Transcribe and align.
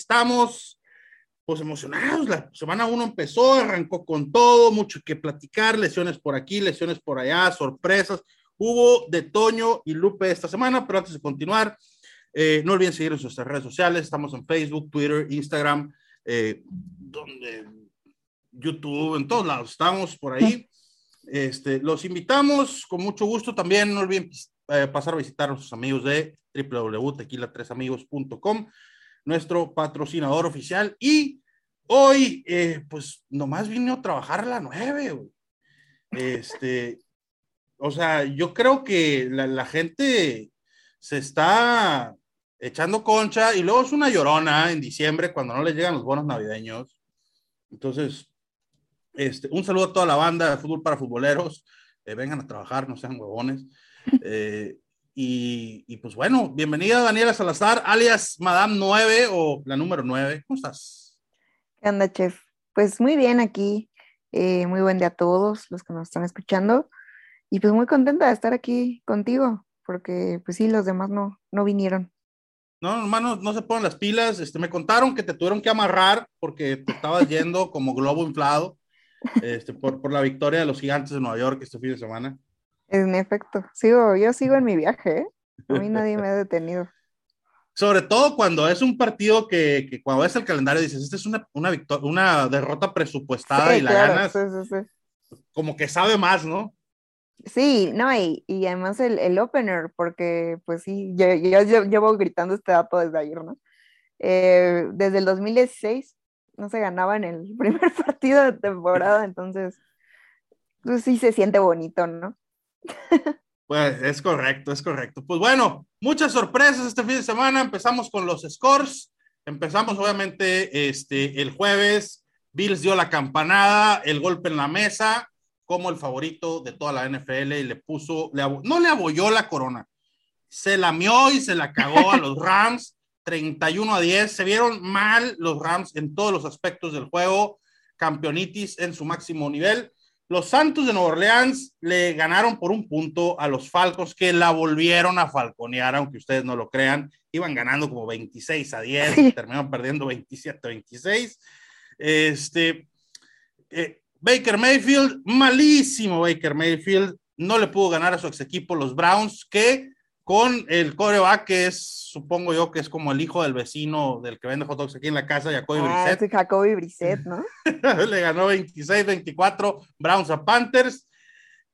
Estamos 0.00 0.80
pues 1.44 1.60
emocionados. 1.60 2.28
La 2.28 2.48
semana 2.54 2.86
uno 2.86 3.04
empezó, 3.04 3.54
arrancó 3.54 4.04
con 4.04 4.32
todo, 4.32 4.70
mucho 4.70 5.00
que 5.04 5.14
platicar, 5.14 5.78
lesiones 5.78 6.18
por 6.18 6.34
aquí, 6.34 6.60
lesiones 6.60 6.98
por 7.00 7.18
allá, 7.18 7.52
sorpresas. 7.52 8.22
Hubo 8.56 9.06
de 9.10 9.22
Toño 9.22 9.82
y 9.84 9.92
Lupe 9.92 10.30
esta 10.30 10.48
semana, 10.48 10.86
pero 10.86 11.00
antes 11.00 11.12
de 11.12 11.20
continuar, 11.20 11.76
eh, 12.32 12.62
no 12.64 12.72
olviden 12.72 12.92
seguir 12.92 13.12
en 13.12 13.20
nuestras 13.20 13.46
redes 13.46 13.64
sociales. 13.64 14.04
Estamos 14.04 14.32
en 14.32 14.46
Facebook, 14.46 14.90
Twitter, 14.90 15.26
Instagram, 15.30 15.92
eh, 16.24 16.62
donde, 16.66 17.66
YouTube, 18.52 19.16
en 19.16 19.28
todos 19.28 19.46
lados. 19.46 19.72
Estamos 19.72 20.16
por 20.16 20.34
ahí. 20.34 20.66
Este, 21.26 21.80
los 21.80 22.04
invitamos 22.06 22.86
con 22.86 23.02
mucho 23.02 23.26
gusto. 23.26 23.54
También 23.54 23.92
no 23.92 24.00
olviden 24.00 24.30
eh, 24.68 24.88
pasar 24.90 25.14
a 25.14 25.18
visitar 25.18 25.50
a 25.50 25.52
nuestros 25.52 25.72
amigos 25.72 26.04
de 26.04 26.38
www.tequila3amigos.com, 26.54 28.66
nuestro 29.24 29.74
patrocinador 29.74 30.46
oficial. 30.46 30.96
Y 30.98 31.40
hoy, 31.86 32.44
eh, 32.46 32.84
pues 32.88 33.24
nomás 33.28 33.68
vine 33.68 33.92
a 33.92 34.02
trabajar 34.02 34.40
a 34.40 34.46
las 34.46 34.62
nueve. 34.62 35.20
Este, 36.10 36.98
o 37.76 37.90
sea, 37.90 38.24
yo 38.24 38.52
creo 38.52 38.84
que 38.84 39.28
la, 39.30 39.46
la, 39.46 39.64
gente 39.64 40.50
se 40.98 41.18
está 41.18 42.14
echando 42.58 43.02
concha 43.02 43.54
y 43.54 43.62
luego 43.62 43.82
es 43.82 43.92
una 43.92 44.10
llorona 44.10 44.70
en 44.70 44.80
diciembre 44.80 45.32
cuando 45.32 45.54
no 45.54 45.62
les 45.62 45.74
llegan 45.74 45.94
los 45.94 46.04
bonos 46.04 46.26
navideños. 46.26 47.00
Entonces, 47.70 48.30
este, 49.14 49.48
un 49.50 49.64
saludo 49.64 49.86
a 49.86 49.92
toda 49.92 50.06
la 50.06 50.16
banda 50.16 50.50
de 50.50 50.56
fútbol 50.56 50.82
para 50.82 50.96
futboleros. 50.96 51.64
Eh, 52.04 52.14
vengan 52.14 52.40
a 52.40 52.46
trabajar, 52.46 52.88
no 52.88 52.96
sean 52.96 53.18
huevones. 53.18 53.64
Eh, 54.22 54.78
y, 55.22 55.84
y, 55.86 55.98
pues 55.98 56.14
bueno, 56.14 56.48
bienvenida 56.48 57.02
Daniela 57.02 57.34
Salazar, 57.34 57.82
alias 57.84 58.36
Madame 58.38 58.76
9 58.78 59.26
o 59.30 59.62
la 59.66 59.76
número 59.76 60.02
9. 60.02 60.44
¿Cómo 60.46 60.56
estás? 60.56 61.20
¿Qué 61.82 61.90
onda, 61.90 62.10
chef? 62.10 62.40
Pues 62.72 63.02
muy 63.02 63.18
bien 63.18 63.38
aquí. 63.38 63.90
Eh, 64.32 64.66
muy 64.66 64.80
buen 64.80 64.96
día 64.96 65.08
a 65.08 65.14
todos 65.14 65.66
los 65.68 65.82
que 65.82 65.92
nos 65.92 66.08
están 66.08 66.24
escuchando. 66.24 66.88
Y 67.50 67.60
pues 67.60 67.70
muy 67.74 67.84
contenta 67.84 68.28
de 68.28 68.32
estar 68.32 68.54
aquí 68.54 69.02
contigo, 69.04 69.66
porque 69.84 70.40
pues 70.42 70.56
sí, 70.56 70.68
los 70.68 70.86
demás 70.86 71.10
no, 71.10 71.38
no 71.52 71.64
vinieron. 71.64 72.10
No, 72.80 73.02
hermano, 73.02 73.36
no 73.36 73.52
se 73.52 73.60
ponen 73.60 73.82
las 73.82 73.96
pilas. 73.96 74.40
Este, 74.40 74.58
me 74.58 74.70
contaron 74.70 75.14
que 75.14 75.22
te 75.22 75.34
tuvieron 75.34 75.60
que 75.60 75.68
amarrar 75.68 76.28
porque 76.38 76.78
te 76.78 76.92
estabas 76.92 77.28
yendo 77.28 77.70
como 77.70 77.92
globo 77.92 78.22
inflado 78.22 78.78
este, 79.42 79.74
por, 79.74 80.00
por 80.00 80.14
la 80.14 80.22
victoria 80.22 80.60
de 80.60 80.66
los 80.66 80.80
gigantes 80.80 81.10
de 81.10 81.20
Nueva 81.20 81.36
York 81.36 81.62
este 81.62 81.78
fin 81.78 81.90
de 81.90 81.98
semana. 81.98 82.38
En 82.90 83.14
efecto, 83.14 83.64
sigo, 83.74 84.16
yo 84.16 84.32
sigo 84.34 84.54
en 84.56 84.64
mi 84.64 84.76
viaje, 84.76 85.18
¿eh? 85.20 85.26
a 85.68 85.78
mí 85.78 85.88
nadie 85.88 86.18
me 86.18 86.28
ha 86.28 86.34
detenido. 86.36 86.88
Sobre 87.74 88.02
todo 88.02 88.36
cuando 88.36 88.68
es 88.68 88.82
un 88.82 88.96
partido 88.98 89.48
que, 89.48 89.86
que 89.90 90.02
cuando 90.02 90.22
ves 90.22 90.36
el 90.36 90.44
calendario 90.44 90.82
dices, 90.82 91.02
esta 91.02 91.16
es 91.16 91.26
una, 91.26 91.48
una, 91.54 91.70
victoria, 91.70 92.06
una 92.08 92.48
derrota 92.48 92.92
presupuestada 92.92 93.74
Sí, 93.74 93.76
y 93.76 93.80
la 93.80 93.94
claro, 93.94 93.94
ganas, 93.94 94.32
sí, 94.32 94.38
sí, 94.50 94.68
sí. 94.68 94.90
como 95.52 95.76
que 95.76 95.88
sabe 95.88 96.16
más, 96.18 96.44
¿no? 96.44 96.74
Sí, 97.46 97.90
no, 97.94 98.12
y, 98.14 98.44
y 98.46 98.66
además 98.66 99.00
el, 99.00 99.18
el 99.18 99.38
opener, 99.38 99.90
porque 99.96 100.58
pues 100.66 100.82
sí, 100.82 101.14
yo, 101.16 101.32
yo- 101.34 101.62
yo 101.62 101.84
llevo 101.84 102.16
gritando 102.18 102.54
este 102.54 102.72
dato 102.72 102.98
desde 102.98 103.18
ayer, 103.18 103.42
¿no? 103.42 103.58
Eh, 104.20 104.86
desde 104.94 105.18
el 105.18 105.26
2016 105.26 106.16
no 106.56 106.70
se 106.70 106.80
ganaba 106.80 107.16
en 107.16 107.24
el 107.24 107.56
primer 107.58 107.94
partido 107.94 108.44
de 108.44 108.52
temporada, 108.54 109.24
entonces, 109.24 109.80
pues 110.82 111.04
sí 111.04 111.18
se 111.18 111.32
siente 111.32 111.58
bonito, 111.58 112.06
¿no? 112.06 112.36
Pues 113.66 114.02
es 114.02 114.20
correcto, 114.20 114.72
es 114.72 114.82
correcto. 114.82 115.24
Pues 115.24 115.38
bueno, 115.38 115.86
muchas 116.00 116.32
sorpresas 116.32 116.86
este 116.86 117.04
fin 117.04 117.18
de 117.18 117.22
semana. 117.22 117.60
Empezamos 117.60 118.10
con 118.10 118.26
los 118.26 118.42
scores. 118.42 119.12
Empezamos 119.46 119.96
obviamente 119.96 120.88
este, 120.88 121.40
el 121.40 121.52
jueves. 121.52 122.24
Bills 122.52 122.82
dio 122.82 122.96
la 122.96 123.08
campanada, 123.10 124.02
el 124.04 124.18
golpe 124.18 124.48
en 124.48 124.56
la 124.56 124.66
mesa, 124.66 125.30
como 125.64 125.88
el 125.88 125.96
favorito 125.96 126.60
de 126.60 126.72
toda 126.72 126.92
la 126.92 127.08
NFL 127.08 127.52
y 127.52 127.62
le 127.62 127.76
puso, 127.76 128.30
le 128.34 128.42
no 128.64 128.80
le 128.80 128.88
abolló 128.88 129.30
la 129.30 129.48
corona, 129.48 129.86
se 130.48 130.76
lamió 130.76 131.30
y 131.30 131.40
se 131.40 131.54
la 131.54 131.72
cagó 131.72 132.10
a 132.10 132.16
los 132.16 132.36
Rams, 132.42 132.98
31 133.22 133.94
a 133.94 134.00
10. 134.00 134.32
Se 134.32 134.44
vieron 134.44 134.82
mal 134.82 135.36
los 135.38 135.60
Rams 135.60 135.94
en 135.94 136.14
todos 136.14 136.32
los 136.32 136.44
aspectos 136.44 136.92
del 136.92 137.04
juego, 137.04 137.60
campeonitis 137.96 138.78
en 138.80 138.94
su 138.94 139.04
máximo 139.04 139.48
nivel. 139.48 139.92
Los 140.30 140.48
Santos 140.48 140.86
de 140.86 140.92
Nueva 140.92 141.08
Orleans 141.08 141.74
le 141.80 142.12
ganaron 142.12 142.56
por 142.56 142.70
un 142.70 142.88
punto 142.88 143.38
a 143.40 143.48
los 143.48 143.68
Falcons 143.68 144.14
que 144.14 144.32
la 144.32 144.52
volvieron 144.52 145.18
a 145.18 145.28
falconear, 145.28 145.96
aunque 145.96 146.18
ustedes 146.18 146.44
no 146.44 146.54
lo 146.54 146.70
crean. 146.70 147.10
Iban 147.32 147.52
ganando 147.52 147.88
como 147.88 148.06
26 148.06 148.72
a 148.74 148.80
10, 148.80 149.14
Sí. 149.16 149.32
terminaron 149.32 149.68
perdiendo 149.68 150.06
27 150.06 150.60
a 150.62 150.68
26. 150.68 151.36
Este, 151.98 152.86
eh, 153.70 154.02
Baker 154.20 154.56
Mayfield, 154.56 155.20
malísimo 155.24 156.20
Baker 156.20 156.54
Mayfield, 156.54 157.16
no 157.36 157.58
le 157.58 157.66
pudo 157.66 157.88
ganar 157.90 158.14
a 158.14 158.18
su 158.18 158.28
ex 158.28 158.40
equipo, 158.40 158.76
los 158.76 158.94
Browns, 158.94 159.44
que 159.44 159.90
con 160.24 160.64
el 160.68 160.94
coreback, 160.94 161.44
que 161.44 161.66
es, 161.66 162.08
supongo 162.12 162.54
yo, 162.54 162.70
que 162.70 162.80
es 162.80 162.88
como 162.88 163.10
el 163.12 163.20
hijo 163.20 163.42
del 163.42 163.52
vecino 163.52 164.20
del 164.22 164.38
que 164.38 164.48
vende 164.48 164.66
hot 164.66 164.78
dogs 164.78 164.94
aquí 164.96 165.08
en 165.08 165.14
la 165.14 165.26
casa, 165.26 165.50
Jacoby 165.50 165.80
Ah, 165.82 166.04
Brissett. 166.04 166.30
Jacoby 166.30 166.74
Brissett, 166.74 167.20
¿no? 167.24 167.44
le 168.06 168.20
ganó 168.20 168.50
26-24 168.52 169.86
Browns 169.98 170.30
a 170.30 170.44
Panthers. 170.44 171.06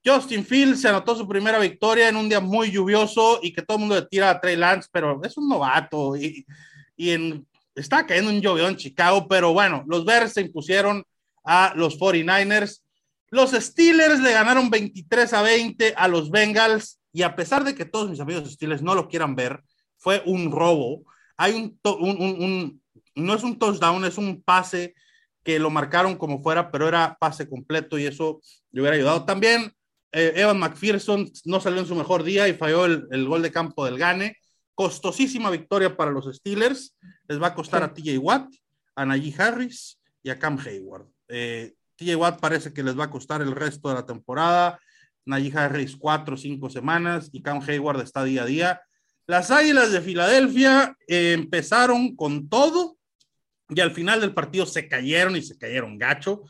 Justin 0.05 0.45
Fields 0.45 0.81
se 0.81 0.89
anotó 0.89 1.17
su 1.17 1.27
primera 1.27 1.59
victoria 1.59 2.09
en 2.09 2.17
un 2.17 2.29
día 2.29 2.39
muy 2.41 2.71
lluvioso 2.71 3.41
y 3.43 3.53
que 3.53 3.63
todo 3.63 3.77
el 3.77 3.81
mundo 3.81 3.97
le 3.97 4.07
tira 4.07 4.31
a 4.31 4.41
Trey 4.41 4.57
Lance, 4.57 4.89
pero 4.93 5.21
es 5.25 5.37
un 5.37 5.49
novato 5.49 6.17
y, 6.17 6.47
y 6.97 7.11
en, 7.11 7.47
está 7.75 8.07
cayendo 8.07 8.31
un 8.31 8.41
llovión 8.41 8.71
en 8.71 8.77
Chicago, 8.77 9.27
pero 9.29 9.53
bueno, 9.53 9.85
los 9.89 10.05
Bears 10.05 10.33
se 10.33 10.43
impusieron 10.43 11.05
a 11.45 11.73
los 11.75 11.99
49ers. 11.99 12.83
Los 13.31 13.51
Steelers 13.51 14.21
le 14.21 14.33
ganaron 14.33 14.71
23 14.71 15.33
a 15.33 15.43
20 15.43 15.95
a 15.97 16.07
los 16.09 16.31
Bengals 16.31 17.01
y 17.17 17.23
a 17.23 17.35
pesar 17.35 17.65
de 17.65 17.75
que 17.75 17.87
todos 17.87 18.11
mis 18.11 18.21
amigos 18.21 18.51
Steelers 18.53 18.83
no 18.83 18.95
lo 18.95 19.09
quieran 19.09 19.35
ver, 19.35 19.63
fue 19.97 20.23
un 20.27 20.51
robo. 20.53 21.05
Hay 21.39 21.55
un, 21.55 21.79
un, 21.99 22.11
un- 22.21 22.43
un- 22.45 22.83
no 23.15 23.35
es 23.35 23.43
un 23.43 23.59
touchdown, 23.59 24.05
es 24.05 24.19
un 24.19 24.43
pase 24.43 24.95
que 25.43 25.59
lo 25.59 25.71
marcaron 25.71 26.17
como 26.17 26.43
fuera, 26.43 26.71
pero 26.71 26.87
era 26.89 27.17
pase 27.19 27.49
completo 27.49 27.99
y 27.99 28.05
eso 28.05 28.41
le 28.71 28.81
hubiera 28.83 28.97
ayudado. 28.97 29.25
También 29.25 29.73
eh, 30.13 30.33
Evan 30.37 30.59
McPherson 30.59 31.31
no 31.47 31.59
salió 31.61 31.81
en 31.81 31.87
su 31.87 31.95
mejor 31.95 32.23
día 32.23 32.49
y 32.49 32.53
falló 32.55 32.85
el, 32.85 33.07
el 33.11 33.27
gol 33.27 33.41
de 33.43 33.51
campo 33.53 33.85
del 33.87 33.97
Gane. 33.99 34.37
Costosísima 34.75 35.49
victoria 35.51 35.97
para 35.97 36.11
los 36.11 36.27
Steelers. 36.37 36.95
Les 37.29 37.41
va 37.41 37.47
a 37.49 37.55
costar 37.55 37.83
a 37.83 37.95
TJ 37.95 38.19
Watt, 38.19 38.49
a 38.95 39.07
Najee 39.07 39.35
Harris 39.39 39.99
y 40.23 40.29
a 40.29 40.39
Cam 40.39 40.59
Hayward. 40.59 41.07
Eh, 41.29 41.73
TJ 41.97 42.15
Watt 42.17 42.41
parece 42.41 42.75
que 42.75 42.83
les 42.83 42.99
va 42.99 43.05
a 43.05 43.11
costar 43.11 43.41
el 43.41 43.53
resto 43.53 43.89
de 43.89 43.95
la 43.95 44.05
temporada. 44.05 44.79
Najee 45.27 45.53
Harris 45.57 45.97
cuatro 45.97 46.35
o 46.35 46.39
cinco 46.39 46.71
semanas 46.71 47.29
y 47.33 47.43
Cam 47.43 47.61
Hayward 47.61 48.01
está 48.01 48.25
día 48.25 48.43
a 48.43 48.47
día. 48.47 48.81
Las 49.27 49.51
Águilas 49.51 49.93
de 49.93 50.01
Filadelfia 50.01 50.97
eh, 51.09 51.33
empezaron 51.33 52.15
con 52.15 52.49
todo 52.49 52.97
y 53.69 53.81
al 53.81 53.91
final 53.91 54.21
del 54.21 54.33
partido 54.33 54.65
se 54.65 54.89
cayeron 54.89 55.37
y 55.37 55.43
se 55.43 55.59
cayeron 55.59 55.99
gacho. 55.99 56.45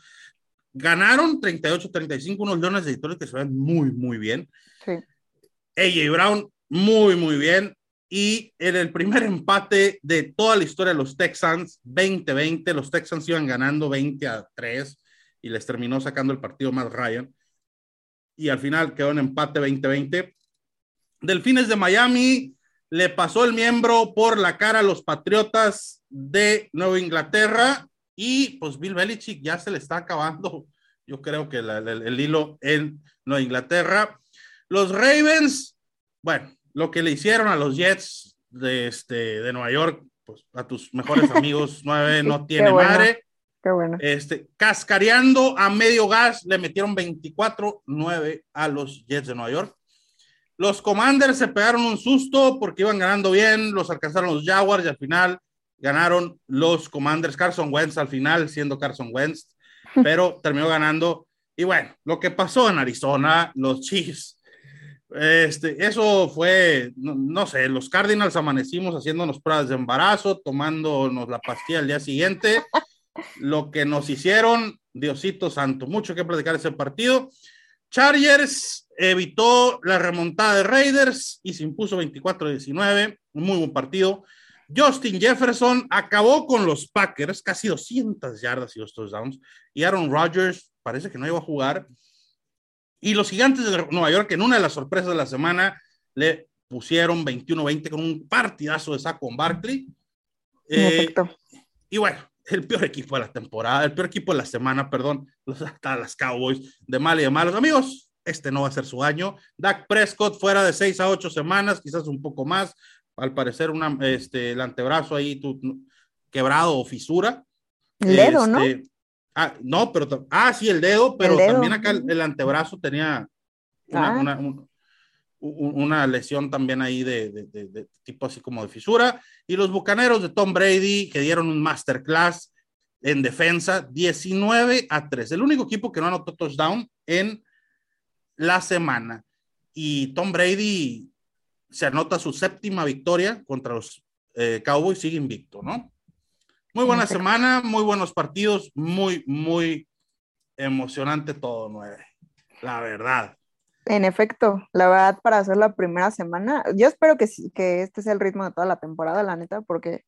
Ganaron 0.73 1.41
38-35 1.41 2.35
unos 2.37 2.59
Leones 2.59 2.85
de 2.85 2.91
Detroit 2.91 3.19
que 3.19 3.27
se 3.27 3.35
ven 3.35 3.57
muy, 3.57 3.91
muy 3.91 4.19
bien. 4.19 4.47
Sí. 4.85 4.91
AJ 5.75 6.11
Brown, 6.11 6.51
muy, 6.69 7.15
muy 7.15 7.37
bien. 7.37 7.75
Y 8.09 8.53
en 8.59 8.75
el 8.75 8.91
primer 8.91 9.23
empate 9.23 9.99
de 10.01 10.23
toda 10.23 10.55
la 10.55 10.63
historia 10.63 10.93
de 10.93 10.99
los 10.99 11.17
Texans, 11.17 11.81
20-20, 11.83 12.73
los 12.73 12.89
Texans 12.89 13.27
iban 13.27 13.47
ganando 13.47 13.89
20 13.89 14.27
a 14.27 14.47
3 14.55 14.97
y 15.41 15.49
les 15.49 15.65
terminó 15.65 15.99
sacando 15.99 16.31
el 16.31 16.39
partido 16.39 16.71
más 16.71 16.91
Ryan. 16.91 17.33
Y 18.37 18.49
al 18.49 18.59
final 18.59 18.93
quedó 18.93 19.11
en 19.11 19.19
empate 19.19 19.59
20-20. 19.59 20.33
Delfines 21.21 21.67
de 21.67 21.75
Miami 21.75 22.53
le 22.89 23.09
pasó 23.09 23.43
el 23.43 23.51
miembro 23.53 24.13
por 24.15 24.37
la 24.37 24.57
cara 24.57 24.79
a 24.79 24.83
los 24.83 25.03
Patriotas 25.03 26.03
de 26.09 26.69
Nueva 26.71 26.99
Inglaterra 26.99 27.85
y 28.15 28.57
pues 28.59 28.79
Bill 28.79 28.93
Belichick 28.93 29.41
ya 29.43 29.59
se 29.59 29.71
le 29.71 29.77
está 29.79 29.97
acabando, 29.97 30.65
yo 31.05 31.21
creo 31.21 31.49
que 31.49 31.61
la- 31.61 31.79
el, 31.79 32.03
el 32.03 32.19
hilo 32.19 32.57
en 32.61 33.03
Nueva 33.25 33.41
Inglaterra. 33.41 34.19
Los 34.69 34.91
Ravens, 34.91 35.77
bueno, 36.21 36.55
lo 36.73 36.89
que 36.91 37.03
le 37.03 37.11
hicieron 37.11 37.47
a 37.47 37.55
los 37.55 37.75
Jets 37.75 38.37
de, 38.49 38.87
este, 38.87 39.41
de 39.41 39.51
Nueva 39.53 39.71
York, 39.71 40.03
pues 40.23 40.43
a 40.53 40.65
tus 40.67 40.93
mejores 40.93 41.29
amigos 41.31 41.81
nueve 41.83 42.23
no 42.23 42.45
tiene 42.45 42.69
bueno. 42.71 42.89
madre. 42.89 43.25
Qué 43.67 43.71
bueno. 43.73 43.97
Este, 43.99 44.47
cascareando 44.55 45.57
a 45.57 45.69
medio 45.69 46.07
gas, 46.07 46.45
le 46.45 46.57
metieron 46.57 46.95
24-9 46.95 48.43
a 48.53 48.67
los 48.69 49.05
Jets 49.05 49.27
de 49.27 49.35
Nueva 49.35 49.51
York. 49.51 49.75
Los 50.55 50.81
Commanders 50.81 51.37
se 51.37 51.49
pegaron 51.49 51.81
un 51.81 51.97
susto 51.97 52.61
porque 52.61 52.83
iban 52.83 52.97
ganando 52.97 53.29
bien, 53.31 53.73
los 53.73 53.91
alcanzaron 53.91 54.33
los 54.33 54.45
Jaguars 54.45 54.85
y 54.85 54.87
al 54.87 54.95
final 54.95 55.39
ganaron 55.79 56.39
los 56.47 56.87
Commanders. 56.87 57.35
Carson 57.35 57.67
Wentz 57.73 57.97
al 57.97 58.07
final, 58.07 58.47
siendo 58.47 58.79
Carson 58.79 59.09
Wentz, 59.11 59.53
pero 60.01 60.39
terminó 60.41 60.69
ganando. 60.69 61.27
Y 61.57 61.65
bueno, 61.65 61.93
lo 62.05 62.21
que 62.21 62.31
pasó 62.31 62.69
en 62.69 62.79
Arizona, 62.79 63.51
los 63.53 63.81
Chiefs 63.81 64.41
Este, 65.13 65.85
eso 65.85 66.29
fue, 66.29 66.93
no, 66.95 67.45
sé, 67.45 67.67
los 67.67 67.89
Cardinals 67.89 68.37
amanecimos 68.37 68.95
haciéndonos 68.95 69.41
pruebas 69.41 69.67
de 69.67 69.75
embarazo, 69.75 70.39
tomándonos 70.39 71.27
la 71.27 71.39
pastilla 71.39 71.79
al 71.79 71.87
día 71.87 71.99
siguiente. 71.99 72.63
Lo 73.39 73.71
que 73.71 73.85
nos 73.85 74.09
hicieron, 74.09 74.79
Diosito 74.93 75.49
Santo, 75.49 75.87
mucho 75.87 76.15
que 76.15 76.25
platicar 76.25 76.55
ese 76.55 76.71
partido. 76.71 77.29
Chargers 77.89 78.87
evitó 78.97 79.79
la 79.83 79.99
remontada 79.99 80.55
de 80.55 80.63
Raiders 80.63 81.39
y 81.43 81.53
se 81.53 81.63
impuso 81.63 82.01
24-19, 82.01 83.17
un 83.33 83.43
muy 83.43 83.57
buen 83.57 83.73
partido. 83.73 84.23
Justin 84.75 85.19
Jefferson 85.19 85.87
acabó 85.89 86.45
con 86.45 86.65
los 86.65 86.87
Packers, 86.89 87.41
casi 87.41 87.69
200 87.69 88.41
yardas 88.41 88.75
y 88.75 88.79
dos 88.79 88.93
touchdowns. 88.93 89.39
Y 89.73 89.83
Aaron 89.83 90.11
Rodgers 90.11 90.73
parece 90.83 91.09
que 91.09 91.17
no 91.17 91.27
iba 91.27 91.37
a 91.37 91.41
jugar. 91.41 91.87
Y 92.99 93.13
los 93.13 93.29
gigantes 93.29 93.69
de 93.69 93.87
Nueva 93.91 94.11
York, 94.11 94.31
en 94.31 94.41
una 94.41 94.55
de 94.55 94.61
las 94.61 94.73
sorpresas 94.73 95.09
de 95.09 95.15
la 95.15 95.25
semana, 95.25 95.81
le 96.15 96.49
pusieron 96.67 97.25
21-20 97.25 97.89
con 97.89 98.01
un 98.01 98.27
partidazo 98.27 98.93
de 98.93 98.99
saco 98.99 99.27
con 99.27 99.37
Barkley. 99.37 99.87
Eh, 100.69 101.13
y 101.89 101.97
bueno, 101.97 102.19
el 102.47 102.65
peor 102.65 102.83
equipo 102.85 103.15
de 103.15 103.21
la 103.21 103.31
temporada, 103.31 103.83
el 103.83 103.93
peor 103.93 104.07
equipo 104.07 104.31
de 104.31 104.39
la 104.39 104.45
semana, 104.45 104.89
perdón, 104.89 105.27
los, 105.45 105.61
hasta 105.61 105.97
las 105.97 106.15
Cowboys, 106.15 106.79
de 106.85 106.99
mal 106.99 107.19
y 107.19 107.23
de 107.23 107.29
malos. 107.29 107.55
Amigos, 107.55 108.09
este 108.25 108.51
no 108.51 108.61
va 108.61 108.69
a 108.69 108.71
ser 108.71 108.85
su 108.85 109.03
año. 109.03 109.35
Dak 109.57 109.87
Prescott 109.87 110.39
fuera 110.39 110.63
de 110.63 110.73
6 110.73 110.99
a 110.99 111.09
8 111.09 111.29
semanas, 111.29 111.81
quizás 111.81 112.07
un 112.07 112.21
poco 112.21 112.45
más. 112.45 112.73
Al 113.15 113.33
parecer, 113.33 113.71
una, 113.71 113.97
este, 114.01 114.51
el 114.51 114.61
antebrazo 114.61 115.15
ahí 115.15 115.39
tu, 115.39 115.59
quebrado 116.29 116.77
o 116.77 116.85
fisura. 116.85 117.43
El 117.99 118.15
dedo, 118.15 118.47
¿no? 118.47 118.61
Este, 118.61 118.89
ah, 119.35 119.55
no, 119.61 119.91
pero, 119.91 120.27
ah, 120.29 120.53
sí, 120.53 120.69
el 120.69 120.81
dedo, 120.81 121.17
pero 121.17 121.35
también 121.37 121.73
acá 121.73 121.91
el, 121.91 122.21
antebrazo 122.21 122.79
tenía 122.79 123.27
una, 123.87 124.07
ah. 124.07 124.19
una, 124.19 124.66
lesión 126.07 126.49
también 126.49 126.81
ahí 126.81 127.03
de, 127.03 127.29
de, 127.29 127.45
de, 127.45 127.87
tipo 128.03 128.25
así 128.25 128.41
como 128.41 128.61
de 128.61 128.69
fisura. 128.69 129.21
Y 129.47 129.55
los 129.55 129.71
bucaneros 129.71 130.21
de 130.21 130.29
Tom 130.29 130.53
Brady, 130.53 131.09
que 131.09 131.21
dieron 131.21 131.47
un 131.47 131.61
masterclass 131.61 132.53
en 133.01 133.21
defensa, 133.21 133.87
19 133.91 134.87
a 134.89 135.09
3. 135.09 135.31
El 135.31 135.41
único 135.41 135.63
equipo 135.63 135.91
que 135.91 136.01
no 136.01 136.07
anotó 136.07 136.35
touchdown 136.35 136.89
en 137.05 137.43
la 138.35 138.61
semana. 138.61 139.23
Y 139.73 140.13
Tom 140.13 140.31
Brady 140.31 141.09
se 141.69 141.85
anota 141.85 142.17
su 142.19 142.33
séptima 142.33 142.85
victoria 142.85 143.43
contra 143.45 143.75
los 143.75 144.03
eh, 144.35 144.61
Cowboys, 144.63 144.99
sigue 144.99 145.17
invicto, 145.17 145.61
¿no? 145.61 145.91
Muy 146.73 146.85
buena 146.85 147.07
semana, 147.07 147.61
muy 147.63 147.83
buenos 147.83 148.13
partidos, 148.13 148.71
muy, 148.75 149.23
muy 149.25 149.87
emocionante 150.55 151.33
todo, 151.33 151.69
nueve. 151.69 152.05
La 152.61 152.81
verdad. 152.81 153.36
En 153.89 154.05
efecto, 154.05 154.61
la 154.73 154.89
verdad, 154.89 155.19
para 155.23 155.39
hacer 155.39 155.57
la 155.57 155.75
primera 155.75 156.11
semana, 156.11 156.63
yo 156.75 156.87
espero 156.87 157.17
que, 157.17 157.27
que 157.53 157.83
este 157.83 158.01
sea 158.01 158.13
el 158.13 158.19
ritmo 158.19 158.43
de 158.43 158.51
toda 158.51 158.67
la 158.67 158.79
temporada, 158.79 159.23
la 159.23 159.35
neta, 159.35 159.61
porque, 159.61 160.03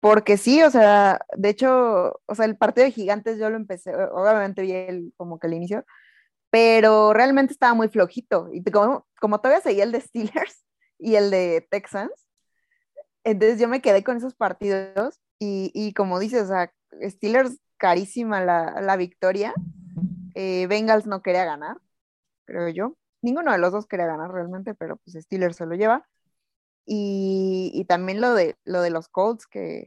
porque 0.00 0.36
sí, 0.36 0.62
o 0.62 0.70
sea, 0.70 1.20
de 1.36 1.48
hecho, 1.50 2.20
o 2.26 2.34
sea, 2.34 2.44
el 2.44 2.56
partido 2.56 2.84
de 2.86 2.92
gigantes 2.92 3.38
yo 3.38 3.50
lo 3.50 3.56
empecé, 3.56 3.94
obviamente 3.94 4.62
vi 4.62 4.72
el, 4.72 5.12
como 5.16 5.38
que 5.38 5.48
el 5.48 5.54
inicio, 5.54 5.84
pero 6.50 7.12
realmente 7.12 7.52
estaba 7.52 7.74
muy 7.74 7.88
flojito. 7.88 8.48
Y 8.52 8.62
como, 8.64 9.06
como 9.20 9.40
todavía 9.40 9.62
seguía 9.62 9.84
el 9.84 9.92
de 9.92 10.00
Steelers 10.00 10.64
y 10.98 11.16
el 11.16 11.30
de 11.30 11.66
Texans, 11.70 12.12
entonces 13.24 13.58
yo 13.58 13.68
me 13.68 13.82
quedé 13.82 14.04
con 14.04 14.16
esos 14.16 14.34
partidos 14.34 15.20
y, 15.38 15.72
y 15.74 15.92
como 15.94 16.18
dices, 16.20 16.44
o 16.44 16.46
sea, 16.48 16.72
Steelers 17.02 17.58
carísima 17.76 18.40
la, 18.40 18.80
la 18.80 18.96
victoria, 18.96 19.52
eh, 20.34 20.66
Bengals 20.68 21.06
no 21.06 21.22
quería 21.22 21.44
ganar, 21.44 21.78
creo 22.46 22.68
yo. 22.70 22.96
Ninguno 23.22 23.52
de 23.52 23.58
los 23.58 23.72
dos 23.72 23.86
quería 23.86 24.06
ganar 24.06 24.30
realmente, 24.32 24.74
pero 24.74 24.96
pues 24.98 25.16
Steelers 25.22 25.56
se 25.56 25.66
lo 25.66 25.74
lleva. 25.74 26.06
Y, 26.86 27.84
también 27.88 28.20
lo 28.20 28.34
de, 28.34 28.56
lo 28.64 28.80
de 28.82 28.90
los 28.90 29.08
Colts, 29.08 29.46
que, 29.46 29.84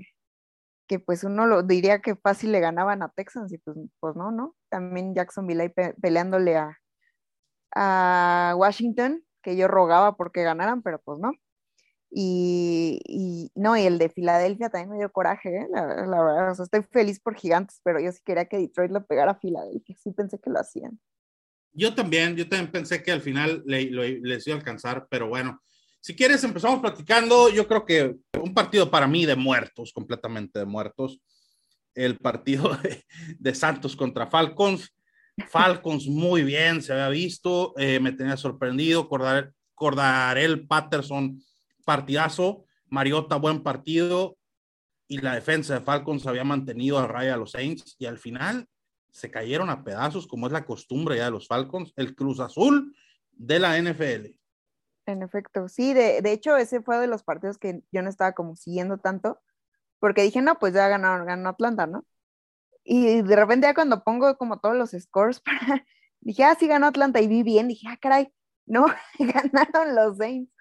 que 0.87 0.99
pues 0.99 1.23
uno 1.23 1.47
lo 1.47 1.63
diría 1.63 2.01
que 2.01 2.15
fácil 2.15 2.51
le 2.51 2.59
ganaban 2.59 3.03
a 3.03 3.09
Texans 3.09 3.53
y 3.53 3.57
pues, 3.59 3.77
pues 3.99 4.15
no, 4.15 4.31
¿no? 4.31 4.55
También 4.69 5.15
Jacksonville 5.15 5.61
ahí 5.63 5.69
peleándole 6.01 6.57
a, 6.57 6.77
a 7.75 8.53
Washington, 8.57 9.23
que 9.41 9.55
yo 9.57 9.67
rogaba 9.67 10.17
porque 10.17 10.43
ganaran, 10.43 10.81
pero 10.83 10.99
pues 10.99 11.19
no. 11.19 11.31
Y, 12.11 13.51
no, 13.55 13.77
y 13.77 13.83
el 13.85 13.99
de 13.99 14.09
Filadelfia 14.09 14.69
también 14.69 14.89
me 14.89 14.97
dio 14.97 15.11
coraje, 15.11 15.57
¿eh? 15.57 15.67
la, 15.69 15.85
verdad, 15.85 16.51
o 16.51 16.55
sea, 16.55 16.63
estoy 16.63 16.81
feliz 16.83 17.19
por 17.19 17.35
gigantes, 17.35 17.81
pero 17.83 17.99
yo 17.99 18.11
sí 18.11 18.19
quería 18.25 18.45
que 18.45 18.57
Detroit 18.57 18.91
lo 18.91 19.05
pegara 19.05 19.33
a 19.33 19.39
Filadelfia, 19.39 19.95
sí 19.97 20.11
pensé 20.11 20.39
que 20.39 20.49
lo 20.49 20.59
hacían. 20.59 20.99
Yo 21.79 21.95
también, 21.95 22.35
yo 22.35 22.47
también 22.47 22.71
pensé 22.71 23.01
que 23.01 23.11
al 23.11 23.21
final 23.21 23.63
le, 23.65 23.89
les 24.19 24.45
iba 24.45 24.55
a 24.55 24.59
alcanzar, 24.59 25.07
pero 25.09 25.29
bueno, 25.29 25.61
si 26.01 26.13
quieres, 26.13 26.43
empezamos 26.43 26.81
platicando. 26.81 27.49
Yo 27.49 27.67
creo 27.67 27.85
que 27.85 28.15
un 28.41 28.53
partido 28.53 28.91
para 28.91 29.07
mí 29.07 29.25
de 29.25 29.37
muertos, 29.37 29.93
completamente 29.93 30.59
de 30.59 30.65
muertos. 30.65 31.21
El 31.95 32.17
partido 32.17 32.77
de, 33.39 33.55
Santos 33.55 33.95
contra 33.95 34.27
Falcons. 34.27 34.93
Falcons 35.49 36.07
muy 36.07 36.43
bien, 36.43 36.81
se 36.81 36.91
había 36.91 37.07
visto. 37.07 37.73
Eh, 37.77 38.01
me 38.01 38.11
tenía 38.11 38.35
sorprendido. 38.35 39.07
Cordarel 39.07 40.67
Patterson, 40.67 41.41
partidazo. 41.85 42.65
Mariota, 42.87 43.37
buen 43.37 43.63
partido. 43.63 44.37
Y 45.07 45.19
la 45.19 45.35
defensa 45.35 45.75
de 45.75 45.81
Falcons 45.81 46.27
había 46.27 46.43
mantenido 46.43 46.99
a 46.99 47.07
raya 47.07 47.35
a 47.35 47.37
los 47.37 47.51
Saints. 47.51 47.95
Y 47.99 48.05
al 48.05 48.17
final 48.17 48.67
se 49.11 49.31
cayeron 49.31 49.69
a 49.69 49.83
pedazos, 49.83 50.27
como 50.27 50.47
es 50.47 50.53
la 50.53 50.65
costumbre 50.65 51.17
ya 51.17 51.25
de 51.25 51.31
los 51.31 51.47
Falcons. 51.47 51.93
El 51.95 52.15
Cruz 52.15 52.39
Azul 52.39 52.95
de 53.31 53.59
la 53.59 53.77
NFL. 53.77 54.37
En 55.05 55.23
efecto, 55.23 55.67
sí, 55.67 55.93
de, 55.93 56.21
de, 56.21 56.31
hecho 56.31 56.55
ese 56.55 56.81
fue 56.81 56.99
de 56.99 57.07
los 57.07 57.23
partidos 57.23 57.57
que 57.57 57.81
yo 57.91 58.01
no 58.03 58.09
estaba 58.09 58.33
como 58.33 58.55
siguiendo 58.55 58.99
tanto, 58.99 59.39
porque 59.99 60.21
dije, 60.21 60.41
no, 60.41 60.59
pues 60.59 60.73
ya 60.73 60.87
ganaron, 60.87 61.25
ganó 61.25 61.49
Atlanta, 61.49 61.87
¿no? 61.87 62.05
Y 62.83 63.21
de 63.21 63.35
repente 63.35 63.67
ya 63.67 63.73
cuando 63.73 64.03
pongo 64.03 64.37
como 64.37 64.59
todos 64.59 64.75
los 64.75 64.91
scores 64.91 65.41
dije, 66.21 66.43
ah, 66.43 66.55
sí 66.59 66.67
ganó 66.67 66.87
Atlanta 66.87 67.21
y 67.21 67.27
vi 67.27 67.43
bien, 67.43 67.67
dije, 67.67 67.87
ah, 67.89 67.97
caray, 67.99 68.31
no, 68.65 68.85
ganaron 69.19 69.95
los 69.95 70.17
Saints. 70.17 70.51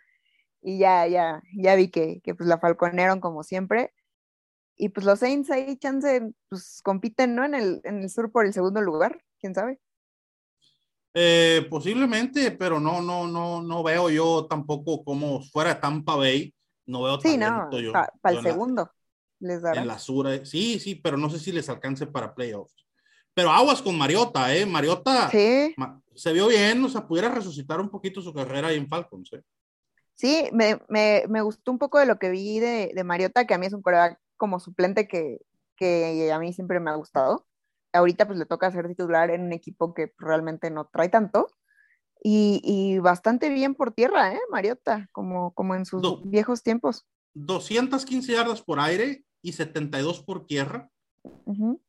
Y 0.61 0.79
ya, 0.79 1.07
ya, 1.07 1.43
ya 1.57 1.77
vi 1.77 1.89
que, 1.89 2.21
que 2.23 2.35
pues 2.35 2.49
la 2.49 2.59
falconearon 2.59 3.21
como 3.21 3.45
siempre. 3.45 3.95
Y 4.79 4.91
pues 4.91 5.05
los 5.05 5.19
Saints 5.19 5.51
ahí, 5.51 5.77
chance, 5.77 6.33
pues 6.49 6.81
compiten, 6.85 7.35
¿no? 7.35 7.45
En 7.45 7.55
el, 7.55 7.81
en 7.83 8.03
el 8.03 8.09
sur 8.09 8.31
por 8.31 8.47
el 8.47 8.53
segundo 8.53 8.81
lugar, 8.81 9.21
quién 9.41 9.53
sabe. 9.55 9.81
Eh, 11.15 11.67
posiblemente, 11.69 12.53
pero 12.53 12.79
no, 12.79 13.03
no, 13.03 13.27
no, 13.27 13.61
no 13.61 13.83
veo 13.83 14.09
yo 14.09 14.47
tampoco 14.49 15.03
como 15.03 15.43
fuera 15.43 15.81
Tampa 15.81 16.15
Bay. 16.15 16.55
No 16.87 17.03
veo 17.03 17.21
sí, 17.21 17.37
no, 17.37 17.69
para 18.23 18.37
el 18.37 18.43
segundo 18.43 18.91
les 19.41 19.63
dará. 19.63 19.81
En 19.81 19.89
la 19.89 19.99
sur, 19.99 20.29
eh, 20.29 20.47
sí, 20.47 20.79
sí, 20.79 20.95
pero 20.95 21.17
no 21.17 21.29
sé 21.29 21.41
si 21.41 21.51
les 21.51 21.69
alcance 21.69 22.07
para 22.07 22.35
playoffs. 22.35 22.87
Pero 23.35 23.51
aguas 23.51 23.83
con 23.83 23.99
Mariota, 23.99 24.55
¿eh? 24.55 24.65
Mariota 24.65 25.29
se 25.29 26.33
vio 26.33 26.49
bien, 26.49 26.83
o 26.85 26.89
sea, 26.89 27.07
pudiera 27.07 27.29
resucitar 27.29 27.81
un 27.81 27.89
poquito 27.89 28.21
su 28.21 28.33
carrera 28.33 28.69
ahí 28.69 28.77
en 28.77 28.89
Falcons, 28.89 29.33
¿eh? 29.33 29.43
Sí, 30.15 30.49
me, 30.53 30.81
me, 30.89 31.25
me, 31.29 31.43
gustó 31.43 31.71
un 31.71 31.79
poco 31.79 31.99
de 32.01 32.07
lo 32.07 32.19
que 32.19 32.31
vi 32.31 32.59
de, 32.59 32.91
de 32.93 33.05
Mariota, 33.05 33.47
que 33.47 33.55
a 33.55 33.59
mí 33.59 33.67
es 33.67 33.73
un 33.73 33.83
coreback 33.83 34.19
como 34.39 34.61
suplente 34.61 35.07
que, 35.07 35.43
que 35.77 36.33
a 36.33 36.39
mí 36.39 36.55
siempre 36.55 36.81
me 36.81 36.91
ha 36.91 36.95
gustado 36.95 37.47
ahorita 37.93 38.27
pues 38.27 38.39
le 38.39 38.47
toca 38.47 38.71
ser 38.71 38.89
titular 38.89 39.31
en 39.31 39.43
un 39.43 39.53
equipo 39.53 39.95
que 39.95 40.15
realmente 40.19 40.71
no 40.71 40.87
trae 40.87 41.09
tanto. 41.09 41.49
Y, 42.21 42.99
bastante 42.99 43.49
bien 43.49 43.77
por 43.77 43.93
tierra, 43.93 44.35
¿eh? 44.35 44.41
Mariota, 44.51 45.09
como, 45.13 45.55
como 45.55 45.77
en 45.77 45.87
sus 45.87 46.03
viejos 46.25 46.65
tiempos. 46.65 47.07
215 47.35 48.33
yardas 48.33 48.61
por 48.61 48.81
aire 48.81 49.25
y 49.41 49.53
72 49.53 50.25
por 50.25 50.45
tierra. 50.45 50.91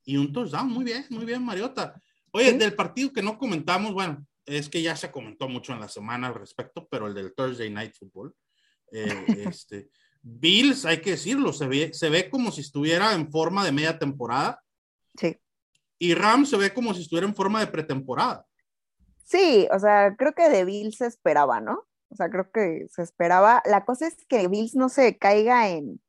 Y 0.05 0.17
un 0.17 0.31
touchdown, 0.31 0.67
muy 0.67 0.85
bien, 0.85 1.03
muy 1.09 1.25
bien, 1.25 1.43
Mariota. 1.43 1.99
Oye, 2.31 2.53
del 2.53 2.75
partido 2.75 3.11
que 3.11 3.23
no 3.23 3.39
comentamos, 3.39 3.91
bueno, 3.91 4.23
es 4.45 4.69
que 4.69 4.83
ya 4.83 4.95
se 4.95 5.09
comentó 5.09 5.49
mucho 5.49 5.73
en 5.73 5.79
la 5.79 5.87
semana 5.87 6.27
al 6.27 6.35
respecto, 6.35 6.87
pero 6.91 7.07
el 7.07 7.15
del 7.15 7.33
Thursday 7.33 7.71
Night 7.71 7.95
Football. 7.97 8.35
Eh, 8.91 9.07
este, 9.55 9.89
Bills, 10.21 10.85
hay 10.85 11.01
que 11.01 11.11
decirlo, 11.11 11.53
se 11.53 11.67
ve, 11.67 11.93
se 11.93 12.09
ve 12.09 12.29
como 12.29 12.51
si 12.51 12.61
estuviera 12.61 13.13
en 13.13 13.31
forma 13.31 13.65
de 13.65 13.71
media 13.71 13.97
temporada. 13.97 14.61
Sí. 15.15 15.37
Y 15.97 16.13
Ram 16.13 16.45
se 16.45 16.57
ve 16.57 16.73
como 16.73 16.93
si 16.93 17.01
estuviera 17.01 17.27
en 17.27 17.35
forma 17.35 17.59
de 17.59 17.67
pretemporada. 17.67 18.45
Sí, 19.23 19.67
o 19.71 19.79
sea, 19.79 20.15
creo 20.17 20.33
que 20.33 20.49
de 20.49 20.65
Bills 20.65 20.97
se 20.97 21.05
esperaba, 21.05 21.61
¿no? 21.61 21.85
O 22.09 22.15
sea, 22.15 22.29
creo 22.29 22.51
que 22.51 22.87
se 22.89 23.03
esperaba. 23.03 23.61
La 23.65 23.85
cosa 23.85 24.07
es 24.07 24.25
que 24.27 24.47
Bills 24.47 24.75
no 24.75 24.89
se 24.89 25.17
caiga 25.17 25.69
en, 25.69 26.01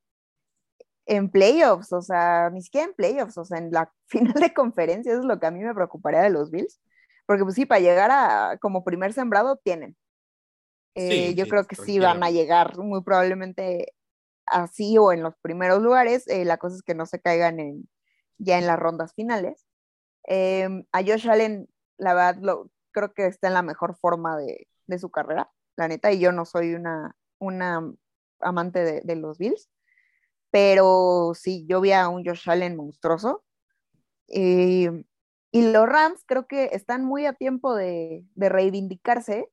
en 1.07 1.31
playoffs, 1.31 1.93
o 1.93 2.03
sea, 2.03 2.51
ni 2.51 2.63
siquiera 2.63 2.87
en 2.87 2.95
playoffs, 2.95 3.37
o 3.37 3.45
sea, 3.45 3.59
en 3.59 3.71
la 3.73 3.93
final 4.07 4.35
de 4.35 4.55
conferencia, 4.55 5.13
eso 5.13 5.21
es 5.21 5.27
lo 5.27 5.39
que 5.39 5.47
a 5.47 5.51
mí 5.51 5.61
me 5.61 5.75
preocuparía 5.75 6.23
de 6.23 6.31
los 6.31 6.51
Bills, 6.51 6.81
porque 7.27 7.45
pues 7.45 7.55
sí, 7.55 7.67
para 7.67 7.81
llegar 7.81 8.11
a 8.11 8.59
como 8.59 8.85
primer 8.85 9.13
sembrado 9.13 9.57
tienen. 9.57 9.97
Eh, 10.97 11.35
yo 11.35 11.47
creo 11.47 11.67
que 11.67 11.77
sí 11.77 12.01
van 12.01 12.23
a 12.25 12.31
llegar 12.31 12.77
muy 12.77 13.03
probablemente 13.03 13.95
así 14.51 14.99
o 14.99 15.13
en 15.13 15.23
los 15.23 15.35
primeros 15.43 15.83
lugares, 15.83 16.27
eh, 16.29 16.45
la 16.45 16.59
cosa 16.59 16.77
es 16.77 16.83
que 16.83 16.95
no 16.95 17.07
se 17.07 17.21
caigan 17.21 17.61
en, 17.61 17.89
ya 18.39 18.59
en 18.59 18.67
las 18.67 18.79
rondas 18.79 19.15
finales. 19.15 19.67
Em, 20.25 20.85
a 20.93 21.03
Josh 21.03 21.29
Allen, 21.29 21.69
la 21.99 22.15
verdad, 22.15 22.37
lo, 22.41 22.71
creo 22.93 23.13
que 23.15 23.27
está 23.27 23.49
en 23.49 23.55
la 23.55 23.63
mejor 23.63 23.97
forma 23.97 24.37
de, 24.37 24.67
su 24.99 25.11
carrera, 25.11 25.51
la 25.77 25.87
neta, 25.87 26.13
y 26.13 26.19
yo 26.19 26.33
no 26.33 26.45
soy 26.45 26.75
una, 26.75 27.15
amante 28.41 29.03
de, 29.03 29.17
los 29.17 29.39
Bills, 29.39 29.71
pero 30.51 31.33
sí, 31.35 31.65
yo 31.69 31.81
vi 31.81 31.93
a 31.93 32.09
un 32.09 32.25
Josh 32.25 32.51
Allen 32.51 32.77
monstruoso. 32.77 33.45
Y, 34.27 34.89
y 35.53 35.73
los 35.73 35.87
Rams 35.87 36.25
creo 36.27 36.47
que 36.47 36.71
están 36.73 37.05
muy 37.05 37.27
a 37.27 37.35
tiempo 37.35 37.75
de, 37.75 38.25
de 38.35 38.49
reivindicarse, 38.49 39.49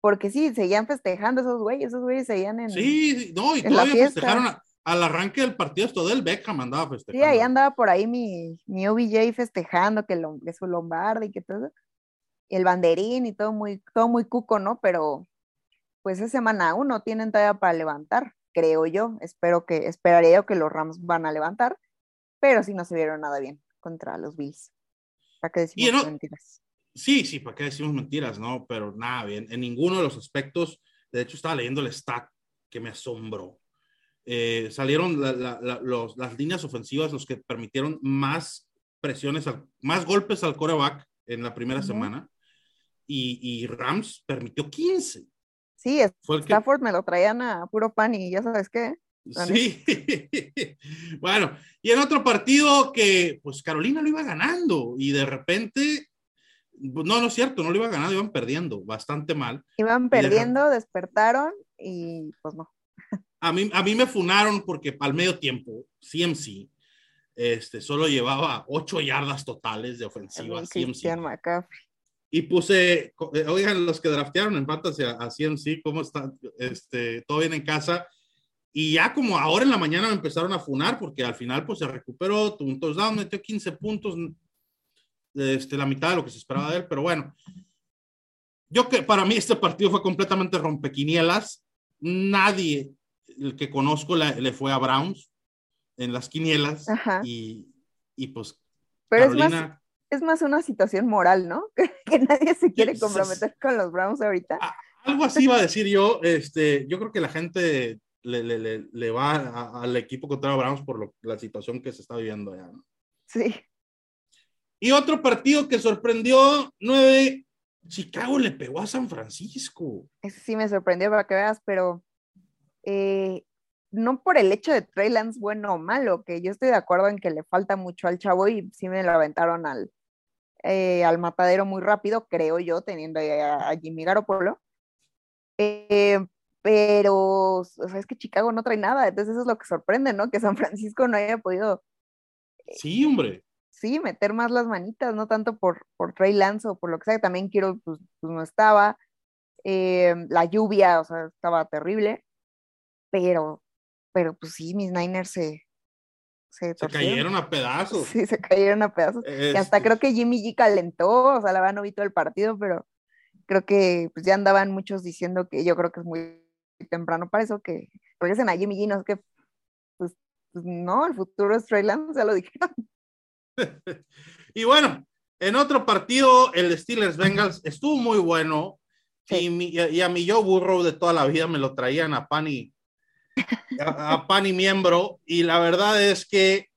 porque 0.00 0.30
sí, 0.30 0.54
seguían 0.54 0.86
festejando 0.86 1.40
esos 1.40 1.60
güeyes, 1.60 1.88
esos 1.88 2.02
güeyes 2.02 2.26
seguían 2.26 2.60
en. 2.60 2.70
Sí, 2.70 3.32
no, 3.36 3.56
y 3.56 3.62
todavía 3.62 4.04
festejaron 4.06 4.46
a- 4.46 4.62
al 4.84 5.02
arranque 5.02 5.42
del 5.42 5.54
partido, 5.54 5.86
esto 5.86 6.06
del 6.08 6.22
Beckham 6.22 6.60
andaba 6.60 6.84
Sí, 6.84 6.90
festejando. 6.90 7.26
ahí 7.26 7.40
andaba 7.40 7.74
por 7.74 7.90
ahí 7.90 8.06
mi, 8.06 8.58
mi 8.66 8.88
OBJ 8.88 9.32
festejando 9.34 10.06
que, 10.06 10.16
lo, 10.16 10.38
que 10.42 10.52
su 10.54 10.66
Lombardi 10.66 11.26
y 11.26 11.30
que 11.32 11.42
todo. 11.42 11.72
Y 12.48 12.56
el 12.56 12.64
banderín 12.64 13.26
y 13.26 13.32
todo 13.34 13.52
muy, 13.52 13.82
todo 13.92 14.08
muy 14.08 14.24
cuco, 14.24 14.58
¿no? 14.58 14.80
Pero 14.80 15.26
pues 16.02 16.20
es 16.20 16.30
semana 16.30 16.72
uno, 16.74 17.02
tienen 17.02 17.30
todavía 17.32 17.58
para 17.58 17.74
levantar, 17.74 18.32
creo 18.54 18.86
yo. 18.86 19.18
Espero 19.20 19.66
que, 19.66 19.88
esperaría 19.88 20.36
yo 20.36 20.46
que 20.46 20.54
los 20.54 20.72
Rams 20.72 21.04
van 21.04 21.26
a 21.26 21.32
levantar, 21.32 21.76
pero 22.40 22.62
sí 22.62 22.72
no 22.72 22.86
se 22.86 22.94
vieron 22.94 23.20
nada 23.20 23.40
bien 23.40 23.60
contra 23.80 24.16
los 24.16 24.36
Bills. 24.36 24.72
¿Para 25.40 25.52
qué 25.52 25.60
Y 25.60 25.62
decimos 25.64 25.92
no- 26.04 26.10
mentiras? 26.10 26.62
Sí, 26.98 27.24
sí, 27.24 27.38
¿para 27.40 27.54
qué 27.54 27.64
decimos 27.64 27.94
mentiras? 27.94 28.38
No, 28.38 28.66
pero 28.68 28.92
nada 28.96 29.24
bien. 29.24 29.46
En 29.50 29.60
ninguno 29.60 29.96
de 29.96 30.02
los 30.02 30.16
aspectos, 30.16 30.80
de 31.12 31.22
hecho, 31.22 31.36
estaba 31.36 31.54
leyendo 31.54 31.80
el 31.80 31.92
stat 31.92 32.28
que 32.68 32.80
me 32.80 32.90
asombró. 32.90 33.58
Eh, 34.26 34.68
salieron 34.70 35.20
la- 35.20 35.32
la- 35.32 35.58
la- 35.62 35.80
los- 35.82 36.16
las 36.16 36.36
líneas 36.36 36.64
ofensivas 36.64 37.12
los 37.12 37.24
que 37.24 37.36
permitieron 37.38 37.98
más 38.02 38.68
presiones, 39.00 39.46
al- 39.46 39.64
más 39.80 40.04
golpes 40.04 40.42
al 40.44 40.56
coreback 40.56 41.06
en 41.26 41.42
la 41.42 41.54
primera 41.54 41.80
Ujú. 41.80 41.86
semana. 41.86 42.28
Y, 43.06 43.38
y 43.40 43.66
Rams 43.66 44.22
permitió 44.26 44.68
15. 44.68 45.24
Sí, 45.76 46.00
Fue 46.24 46.36
el 46.36 46.42
que, 46.44 46.52
Stafford 46.52 46.82
me 46.82 46.92
lo 46.92 47.02
traían 47.04 47.40
a 47.40 47.66
puro 47.68 47.94
pan 47.94 48.14
y 48.14 48.30
ya 48.32 48.42
sabes 48.42 48.68
qué. 48.68 48.96
Sí. 49.46 49.84
bueno, 51.20 51.56
y 51.80 51.90
en 51.90 51.98
otro 52.00 52.24
partido 52.24 52.92
que 52.92 53.40
pues 53.42 53.62
Carolina 53.62 54.02
lo 54.02 54.08
iba 54.08 54.22
ganando 54.22 54.94
y 54.98 55.12
de 55.12 55.24
repente, 55.24 56.08
no, 56.80 57.20
no 57.20 57.26
es 57.26 57.34
cierto, 57.34 57.62
no 57.62 57.70
lo 57.70 57.76
iba 57.76 57.88
ganando, 57.88 58.14
iban 58.14 58.30
perdiendo 58.30 58.82
bastante 58.84 59.34
mal. 59.34 59.64
Iban 59.76 60.10
perdiendo, 60.10 60.70
despertaron 60.70 61.52
y 61.78 62.30
pues 62.42 62.54
no. 62.54 62.70
A 63.40 63.52
mí, 63.52 63.70
a 63.72 63.82
mí 63.82 63.94
me 63.94 64.06
funaron 64.06 64.62
porque 64.62 64.96
al 64.98 65.14
medio 65.14 65.38
tiempo, 65.38 65.86
CMC, 66.00 66.68
este, 67.36 67.80
solo 67.80 68.08
llevaba 68.08 68.64
ocho 68.66 69.00
yardas 69.00 69.44
totales 69.44 69.98
de 69.98 70.06
ofensiva. 70.06 70.60
CMC. 70.62 70.70
Christian 70.72 71.20
McCaffrey. 71.20 71.78
Y 72.30 72.42
puse, 72.42 73.14
eh, 73.32 73.46
oigan, 73.46 73.86
los 73.86 74.00
que 74.00 74.08
draftearon 74.08 74.56
en 74.56 74.66
fantasy 74.66 75.04
a, 75.04 75.12
a 75.12 75.28
CMC, 75.28 75.80
¿cómo 75.82 76.02
están? 76.02 76.38
Este, 76.58 77.22
todo 77.22 77.38
bien 77.38 77.54
en 77.54 77.64
casa. 77.64 78.06
Y 78.72 78.94
ya 78.94 79.14
como 79.14 79.38
ahora 79.38 79.64
en 79.64 79.70
la 79.70 79.78
mañana 79.78 80.08
me 80.08 80.14
empezaron 80.14 80.52
a 80.52 80.58
funar 80.58 80.98
porque 80.98 81.24
al 81.24 81.34
final 81.34 81.64
pues 81.64 81.78
se 81.78 81.86
recuperó, 81.86 82.54
tuvo 82.54 82.68
un 82.68 82.80
touchdown, 82.80 83.16
metió 83.16 83.40
15 83.40 83.72
puntos, 83.72 84.14
este, 85.38 85.76
la 85.76 85.86
mitad 85.86 86.10
de 86.10 86.16
lo 86.16 86.24
que 86.24 86.30
se 86.30 86.38
esperaba 86.38 86.70
de 86.70 86.78
él, 86.78 86.86
pero 86.88 87.02
bueno. 87.02 87.34
Yo 88.70 88.88
que 88.88 89.02
para 89.02 89.24
mí 89.24 89.34
este 89.36 89.56
partido 89.56 89.90
fue 89.90 90.02
completamente 90.02 90.58
rompequinielas. 90.58 91.64
Nadie 92.00 92.90
el 93.26 93.56
que 93.56 93.70
conozco 93.70 94.14
la- 94.16 94.32
le 94.34 94.52
fue 94.52 94.72
a 94.72 94.78
Browns 94.78 95.30
en 95.96 96.12
las 96.12 96.28
quinielas 96.28 96.86
y, 97.24 97.66
y 98.16 98.28
pues 98.28 98.60
Pero 99.08 99.24
es 99.24 99.30
más, 99.30 99.38
Carolina 99.50 99.82
es 100.10 100.22
más 100.22 100.42
una 100.42 100.62
situación 100.62 101.06
moral, 101.06 101.48
¿no? 101.48 101.64
Que 102.06 102.18
nadie 102.18 102.54
se 102.54 102.72
quiere 102.72 102.98
comprometer 102.98 103.56
con 103.60 103.76
los 103.76 103.90
Browns 103.92 104.20
ahorita. 104.20 104.58
Ah, 104.60 104.74
Algo 105.04 105.24
así 105.24 105.44
iba 105.44 105.56
a 105.56 105.62
decir 105.62 105.86
yo. 105.86 106.20
Este, 106.22 106.86
yo 106.88 106.98
creo 106.98 107.12
que 107.12 107.20
la 107.20 107.28
gente 107.28 108.00
le, 108.22 108.42
le- 108.42 108.58
le- 108.58 108.86
le 108.92 109.10
va 109.10 109.32
a- 109.36 109.82
al 109.82 109.96
equipo 109.96 110.28
contra 110.28 110.54
Browns 110.56 110.82
por 110.82 110.98
lo- 110.98 111.14
la 111.22 111.38
situación 111.38 111.80
que 111.82 111.92
se 111.92 112.02
está 112.02 112.16
viviendo 112.16 112.52
allá. 112.52 112.68
¿no? 112.72 112.84
Sí. 113.26 113.54
Y 114.80 114.92
otro 114.92 115.22
partido 115.22 115.68
que 115.68 115.78
sorprendió, 115.78 116.72
nueve, 116.80 117.46
Chicago 117.88 118.38
le 118.38 118.50
pegó 118.52 118.80
a 118.80 118.86
San 118.86 119.08
Francisco. 119.08 120.06
Eso 120.22 120.40
sí 120.42 120.56
me 120.56 120.68
sorprendió 120.68 121.10
para 121.10 121.26
que 121.26 121.34
veas, 121.34 121.60
pero 121.64 122.02
eh, 122.84 123.44
no 123.90 124.22
por 124.22 124.38
el 124.38 124.52
hecho 124.52 124.72
de 124.72 124.82
Trey 124.82 125.10
Lance 125.10 125.40
bueno 125.40 125.74
o 125.74 125.78
malo, 125.78 126.22
que 126.22 126.40
yo 126.40 126.50
estoy 126.50 126.68
de 126.68 126.76
acuerdo 126.76 127.08
en 127.08 127.18
que 127.18 127.30
le 127.30 127.42
falta 127.44 127.76
mucho 127.76 128.06
al 128.06 128.18
chavo 128.18 128.46
y 128.48 128.70
sí 128.72 128.88
me 128.88 129.02
lo 129.02 129.10
aventaron 129.10 129.66
al, 129.66 129.90
eh, 130.62 131.04
al 131.04 131.18
matadero 131.18 131.64
muy 131.64 131.82
rápido, 131.82 132.28
creo 132.28 132.58
yo, 132.58 132.82
teniendo 132.82 133.20
a, 133.20 133.70
a 133.70 133.76
Jimmy 133.76 134.04
Garoppolo. 134.04 134.60
Eh, 135.58 136.24
pero, 136.62 137.16
o 137.56 137.64
sea, 137.64 137.98
es 137.98 138.06
que 138.06 138.16
Chicago 138.16 138.52
no 138.52 138.62
trae 138.62 138.76
nada, 138.76 139.08
entonces 139.08 139.32
eso 139.32 139.40
es 139.40 139.46
lo 139.46 139.58
que 139.58 139.66
sorprende, 139.66 140.12
¿no? 140.12 140.30
Que 140.30 140.38
San 140.38 140.56
Francisco 140.56 141.08
no 141.08 141.16
haya 141.16 141.38
podido, 141.38 141.82
Sí, 142.76 143.04
hombre. 143.04 143.42
Sí, 143.80 144.00
meter 144.00 144.32
más 144.34 144.50
las 144.50 144.66
manitas, 144.66 145.14
no 145.14 145.26
tanto 145.26 145.56
por, 145.56 145.86
por 145.96 146.12
Trey 146.14 146.32
Lance 146.32 146.68
o 146.68 146.76
por 146.76 146.90
lo 146.90 146.98
que 146.98 147.10
sea, 147.10 147.18
también 147.20 147.48
quiero, 147.48 147.78
pues, 147.84 147.98
pues 148.20 148.32
no 148.32 148.42
estaba. 148.42 148.98
Eh, 149.64 150.14
la 150.28 150.44
lluvia, 150.44 151.00
o 151.00 151.04
sea, 151.04 151.26
estaba 151.26 151.64
terrible, 151.66 152.24
pero, 153.10 153.62
pero 154.12 154.34
pues 154.34 154.54
sí, 154.54 154.74
mis 154.74 154.92
Niners 154.92 155.30
se, 155.30 155.62
se, 156.50 156.74
cayeron 156.74 157.36
a 157.36 157.50
pedazos. 157.50 158.06
Sí, 158.06 158.26
se 158.26 158.38
cayeron 158.38 158.82
a 158.82 158.94
pedazos. 158.94 159.24
Y 159.26 159.56
hasta 159.56 159.76
Este, 159.76 159.82
creo 159.82 159.98
que 159.98 160.12
Jimmy 160.12 160.42
G 160.42 160.54
calentó, 160.54 161.36
o 161.36 161.40
sea, 161.40 161.52
la 161.52 161.60
verdad 161.60 161.74
no 161.74 161.82
vi 161.82 161.92
todo 161.92 162.06
el 162.06 162.12
partido, 162.12 162.58
pero 162.58 162.86
creo 163.46 163.64
que 163.64 164.10
pues 164.14 164.24
ya 164.26 164.34
andaban 164.34 164.70
muchos 164.70 165.02
diciendo 165.02 165.48
que 165.48 165.64
yo 165.64 165.76
creo 165.76 165.90
que 165.92 166.00
es 166.00 166.06
muy 166.06 166.44
temprano 166.90 167.28
para 167.28 167.44
eso, 167.44 167.60
que 167.60 167.88
regresen 168.20 168.48
a 168.48 168.56
Jimmy 168.56 168.76
G, 168.76 168.88
no 168.88 168.98
es 168.98 169.04
que, 169.04 169.16
pues, 169.96 170.14
pues 170.52 170.64
no, 170.64 171.06
el 171.06 171.14
futuro 171.14 171.56
es 171.56 171.66
Trey 171.66 171.82
Lance, 171.82 172.18
ya 172.18 172.24
lo 172.24 172.34
dijeron. 172.34 172.70
Y 174.54 174.64
bueno, 174.64 175.06
en 175.40 175.54
otro 175.56 175.86
partido, 175.86 176.52
el 176.54 176.76
Steelers 176.76 177.16
Bengals 177.16 177.60
estuvo 177.64 177.96
muy 177.96 178.18
bueno. 178.18 178.80
Sí. 179.26 179.36
Y, 179.46 179.50
mi- 179.50 179.68
y 179.68 180.00
a- 180.00 180.08
mi 180.08 180.24
yo 180.24 180.42
burro 180.42 180.82
de 180.82 180.92
toda 180.92 181.12
la 181.12 181.26
vida 181.26 181.46
me 181.46 181.58
lo 181.58 181.74
traían 181.74 182.14
a 182.14 182.26
pan 182.26 182.48
y 182.48 182.72
a, 183.80 184.14
a 184.14 184.26
pan 184.26 184.46
y 184.46 184.52
miembro. 184.52 185.20
Y 185.24 185.42
la 185.44 185.58
verdad 185.60 186.02
es 186.02 186.26
que 186.26 186.68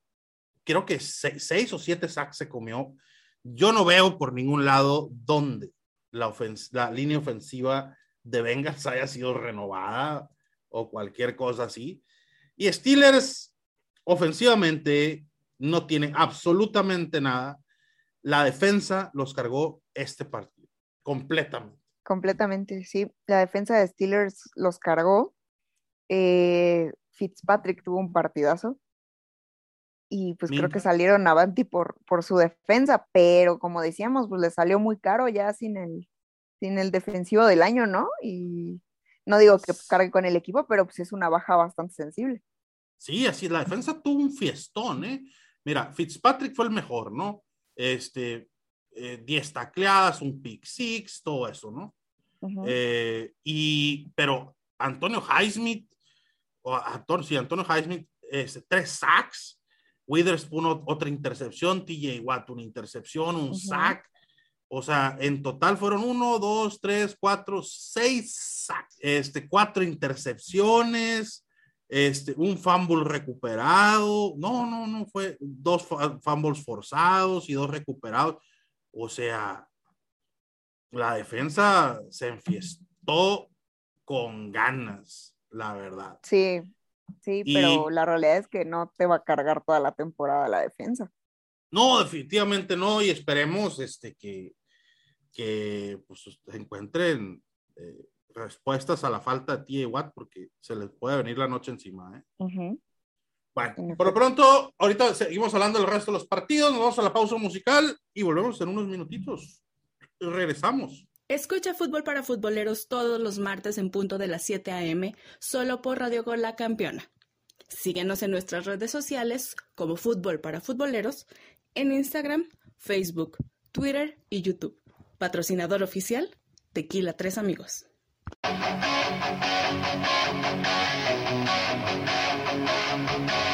creo 0.64 0.84
que 0.86 1.00
se- 1.00 1.40
seis 1.40 1.72
o 1.72 1.78
siete 1.78 2.08
sacks 2.08 2.36
se 2.36 2.48
comió. 2.48 2.94
Yo 3.42 3.72
no 3.72 3.84
veo 3.84 4.16
por 4.18 4.32
ningún 4.32 4.64
lado 4.64 5.08
dónde 5.10 5.72
la, 6.12 6.28
ofens- 6.28 6.68
la 6.72 6.90
línea 6.92 7.18
ofensiva 7.18 7.96
de 8.22 8.42
Bengals 8.42 8.86
haya 8.86 9.06
sido 9.08 9.34
renovada 9.34 10.30
o 10.68 10.88
cualquier 10.88 11.34
cosa 11.34 11.64
así. 11.64 12.00
Y 12.56 12.70
Steelers 12.72 13.56
ofensivamente 14.04 15.26
no 15.62 15.86
tiene 15.86 16.12
absolutamente 16.14 17.20
nada. 17.20 17.58
La 18.20 18.44
defensa 18.44 19.10
los 19.14 19.32
cargó 19.32 19.80
este 19.94 20.24
partido 20.24 20.68
completamente. 21.02 21.78
Completamente, 22.02 22.84
sí. 22.84 23.10
La 23.26 23.38
defensa 23.38 23.78
de 23.78 23.86
Steelers 23.86 24.50
los 24.56 24.80
cargó. 24.80 25.34
Eh, 26.08 26.92
Fitzpatrick 27.12 27.84
tuvo 27.84 27.98
un 27.98 28.12
partidazo. 28.12 28.78
Y 30.08 30.34
pues 30.34 30.50
creo 30.50 30.68
que 30.68 30.80
salieron 30.80 31.26
avanti 31.26 31.64
por, 31.64 31.96
por 32.06 32.22
su 32.22 32.36
defensa, 32.36 33.06
pero 33.12 33.58
como 33.58 33.80
decíamos, 33.80 34.28
pues 34.28 34.42
le 34.42 34.50
salió 34.50 34.78
muy 34.78 34.98
caro 34.98 35.26
ya 35.28 35.54
sin 35.54 35.78
el, 35.78 36.06
sin 36.60 36.78
el 36.78 36.90
defensivo 36.90 37.46
del 37.46 37.62
año, 37.62 37.86
¿no? 37.86 38.10
Y 38.22 38.82
no 39.24 39.38
digo 39.38 39.58
que 39.58 39.72
cargue 39.88 40.10
con 40.10 40.26
el 40.26 40.36
equipo, 40.36 40.66
pero 40.66 40.84
pues 40.84 40.98
es 40.98 41.12
una 41.12 41.30
baja 41.30 41.56
bastante 41.56 41.94
sensible. 41.94 42.42
Sí, 42.98 43.26
así 43.26 43.48
la 43.48 43.60
defensa 43.60 44.02
tuvo 44.02 44.20
un 44.20 44.32
fiestón, 44.32 45.04
¿eh? 45.04 45.24
Mira, 45.64 45.92
Fitzpatrick 45.92 46.54
fue 46.54 46.66
el 46.66 46.70
mejor, 46.72 47.12
¿no? 47.12 47.44
Este, 47.76 48.48
eh, 48.94 49.22
10 49.24 49.52
tacleadas, 49.52 50.20
un 50.20 50.40
pick 50.42 50.64
six, 50.64 51.22
todo 51.22 51.48
eso, 51.48 51.70
¿no? 51.70 51.94
Eh, 52.66 53.32
y, 53.44 54.10
pero 54.14 54.56
Antonio 54.78 55.22
Highsmith, 55.22 55.88
o 56.62 56.74
Antonio, 56.74 57.24
sí, 57.24 57.36
Antonio 57.36 57.64
Highsmith, 57.64 58.08
este, 58.30 58.62
tres 58.62 58.90
sacks, 58.90 59.60
Witherspoon 60.06 60.64
ot- 60.64 60.82
otra 60.86 61.08
intercepción, 61.08 61.84
TJ 61.86 62.20
Watt 62.20 62.50
una 62.50 62.62
intercepción, 62.62 63.36
un 63.36 63.54
sack. 63.56 64.10
O 64.74 64.82
sea, 64.82 65.16
en 65.20 65.42
total 65.42 65.76
fueron 65.76 66.02
uno, 66.02 66.38
dos, 66.38 66.80
tres, 66.80 67.16
cuatro, 67.20 67.62
seis 67.62 68.34
sacks, 68.66 68.96
este, 69.00 69.46
cuatro 69.48 69.82
intercepciones, 69.84 71.46
este, 71.94 72.32
un 72.38 72.56
fumble 72.56 73.04
recuperado. 73.04 74.32
No, 74.38 74.64
no, 74.64 74.86
no, 74.86 75.04
fue 75.04 75.36
dos 75.40 75.82
fu- 75.84 75.98
fumbles 76.22 76.64
forzados 76.64 77.50
y 77.50 77.52
dos 77.52 77.68
recuperados. 77.70 78.36
O 78.92 79.10
sea, 79.10 79.68
la 80.90 81.14
defensa 81.16 82.00
se 82.08 82.28
enfiestó 82.28 83.50
con 84.06 84.50
ganas, 84.52 85.36
la 85.50 85.74
verdad. 85.74 86.18
Sí, 86.22 86.62
sí, 87.20 87.42
Y- 87.44 87.52
pero 87.54 87.90
la 87.90 88.06
realidad 88.06 88.38
es 88.38 88.48
que 88.48 88.64
no 88.64 88.90
te 88.96 89.04
va 89.04 89.16
a 89.16 89.24
cargar 89.24 89.62
toda 89.62 89.78
la 89.78 89.92
temporada 89.92 90.48
la 90.48 90.62
defensa. 90.62 91.12
No, 91.70 92.02
definitivamente 92.02 92.74
no, 92.74 93.02
y 93.02 93.10
esperemos 93.10 93.78
este, 93.80 94.14
que, 94.14 94.54
que 95.30 95.98
pues, 96.06 96.40
encuentren 96.46 97.42
eh, 97.76 98.06
respuestas 98.34 99.04
a 99.04 99.10
la 99.10 99.20
falta 99.20 99.56
de 99.56 99.64
TJ 99.64 99.86
Watt 99.86 100.12
porque 100.14 100.50
se 100.60 100.74
les 100.74 100.90
puede 100.90 101.18
venir 101.18 101.38
la 101.38 101.48
noche 101.48 101.70
encima. 101.70 102.16
¿eh? 102.16 102.76
Bueno, 103.54 103.96
por 103.96 104.06
lo 104.06 104.14
pronto, 104.14 104.74
ahorita 104.78 105.14
seguimos 105.14 105.52
hablando 105.54 105.78
del 105.78 105.88
resto 105.88 106.10
de 106.10 106.18
los 106.18 106.26
partidos, 106.26 106.70
nos 106.70 106.80
vamos 106.80 106.98
a 106.98 107.02
la 107.02 107.12
pausa 107.12 107.36
musical 107.36 107.96
y 108.14 108.22
volvemos 108.22 108.60
en 108.60 108.68
unos 108.68 108.86
minutitos. 108.86 109.62
Regresamos. 110.18 111.06
Escucha 111.28 111.74
Fútbol 111.74 112.02
para 112.02 112.22
Futboleros 112.22 112.88
todos 112.88 113.20
los 113.20 113.38
martes 113.38 113.78
en 113.78 113.90
punto 113.90 114.18
de 114.18 114.26
las 114.26 114.42
7 114.42 114.70
a.m. 114.70 115.14
solo 115.38 115.82
por 115.82 115.98
Radio 115.98 116.24
Gol 116.24 116.42
La 116.42 116.56
Campeona. 116.56 117.10
Síguenos 117.68 118.22
en 118.22 118.30
nuestras 118.30 118.66
redes 118.66 118.90
sociales 118.90 119.56
como 119.74 119.96
Fútbol 119.96 120.40
para 120.40 120.60
Futboleros 120.60 121.26
en 121.74 121.92
Instagram, 121.92 122.48
Facebook, 122.76 123.38
Twitter 123.72 124.18
y 124.28 124.42
YouTube. 124.42 124.78
Patrocinador 125.18 125.82
oficial, 125.82 126.36
Tequila 126.72 127.14
Tres 127.14 127.38
Amigos. 127.38 127.86
Thank 128.40 128.62
you. 133.46 133.51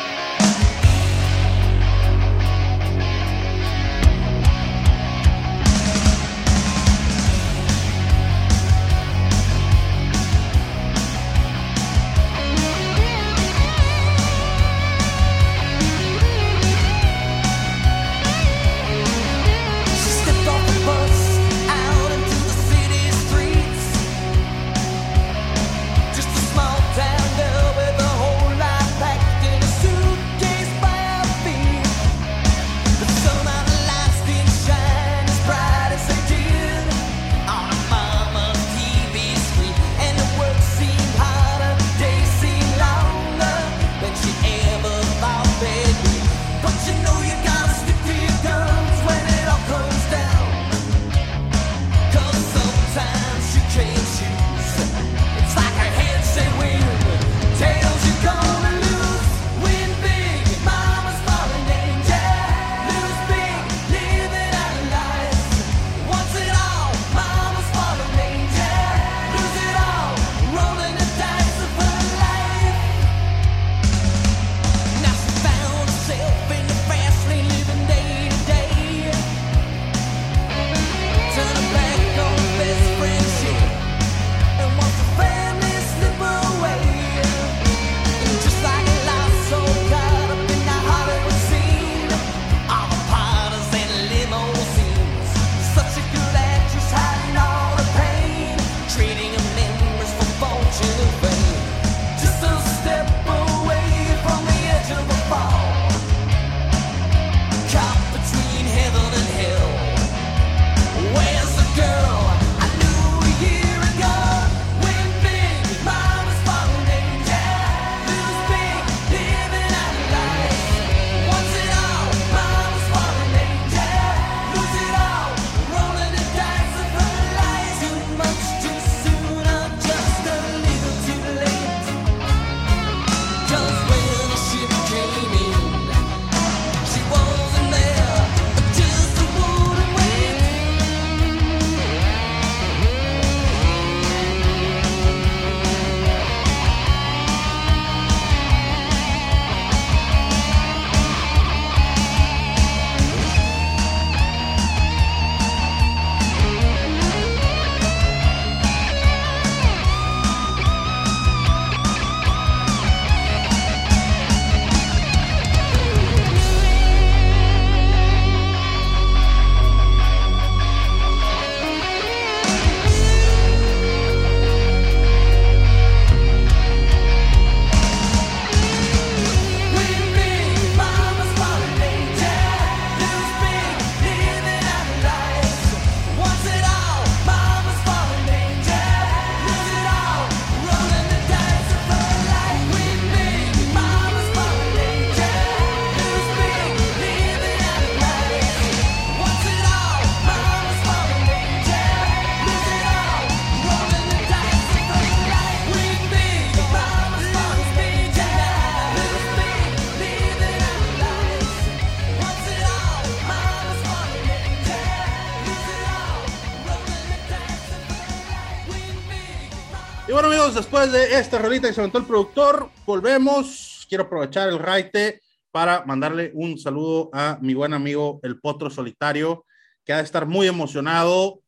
Después 220.78 220.92
de 220.92 221.18
esta 221.18 221.38
rolita 221.38 221.66
que 221.66 221.74
se 221.74 221.80
aventó 221.80 221.98
el 221.98 222.04
productor, 222.04 222.70
volvemos. 222.86 223.84
Quiero 223.88 224.04
aprovechar 224.04 224.48
el 224.48 224.60
raite 224.60 225.20
para 225.50 225.84
mandarle 225.84 226.30
un 226.34 226.56
saludo 226.56 227.10
a 227.12 227.36
mi 227.40 227.54
buen 227.54 227.72
amigo 227.72 228.20
el 228.22 228.38
Potro 228.38 228.70
Solitario, 228.70 229.44
que 229.84 229.92
ha 229.92 229.96
de 229.96 230.04
estar 230.04 230.26
muy 230.26 230.46
emocionado 230.46 231.42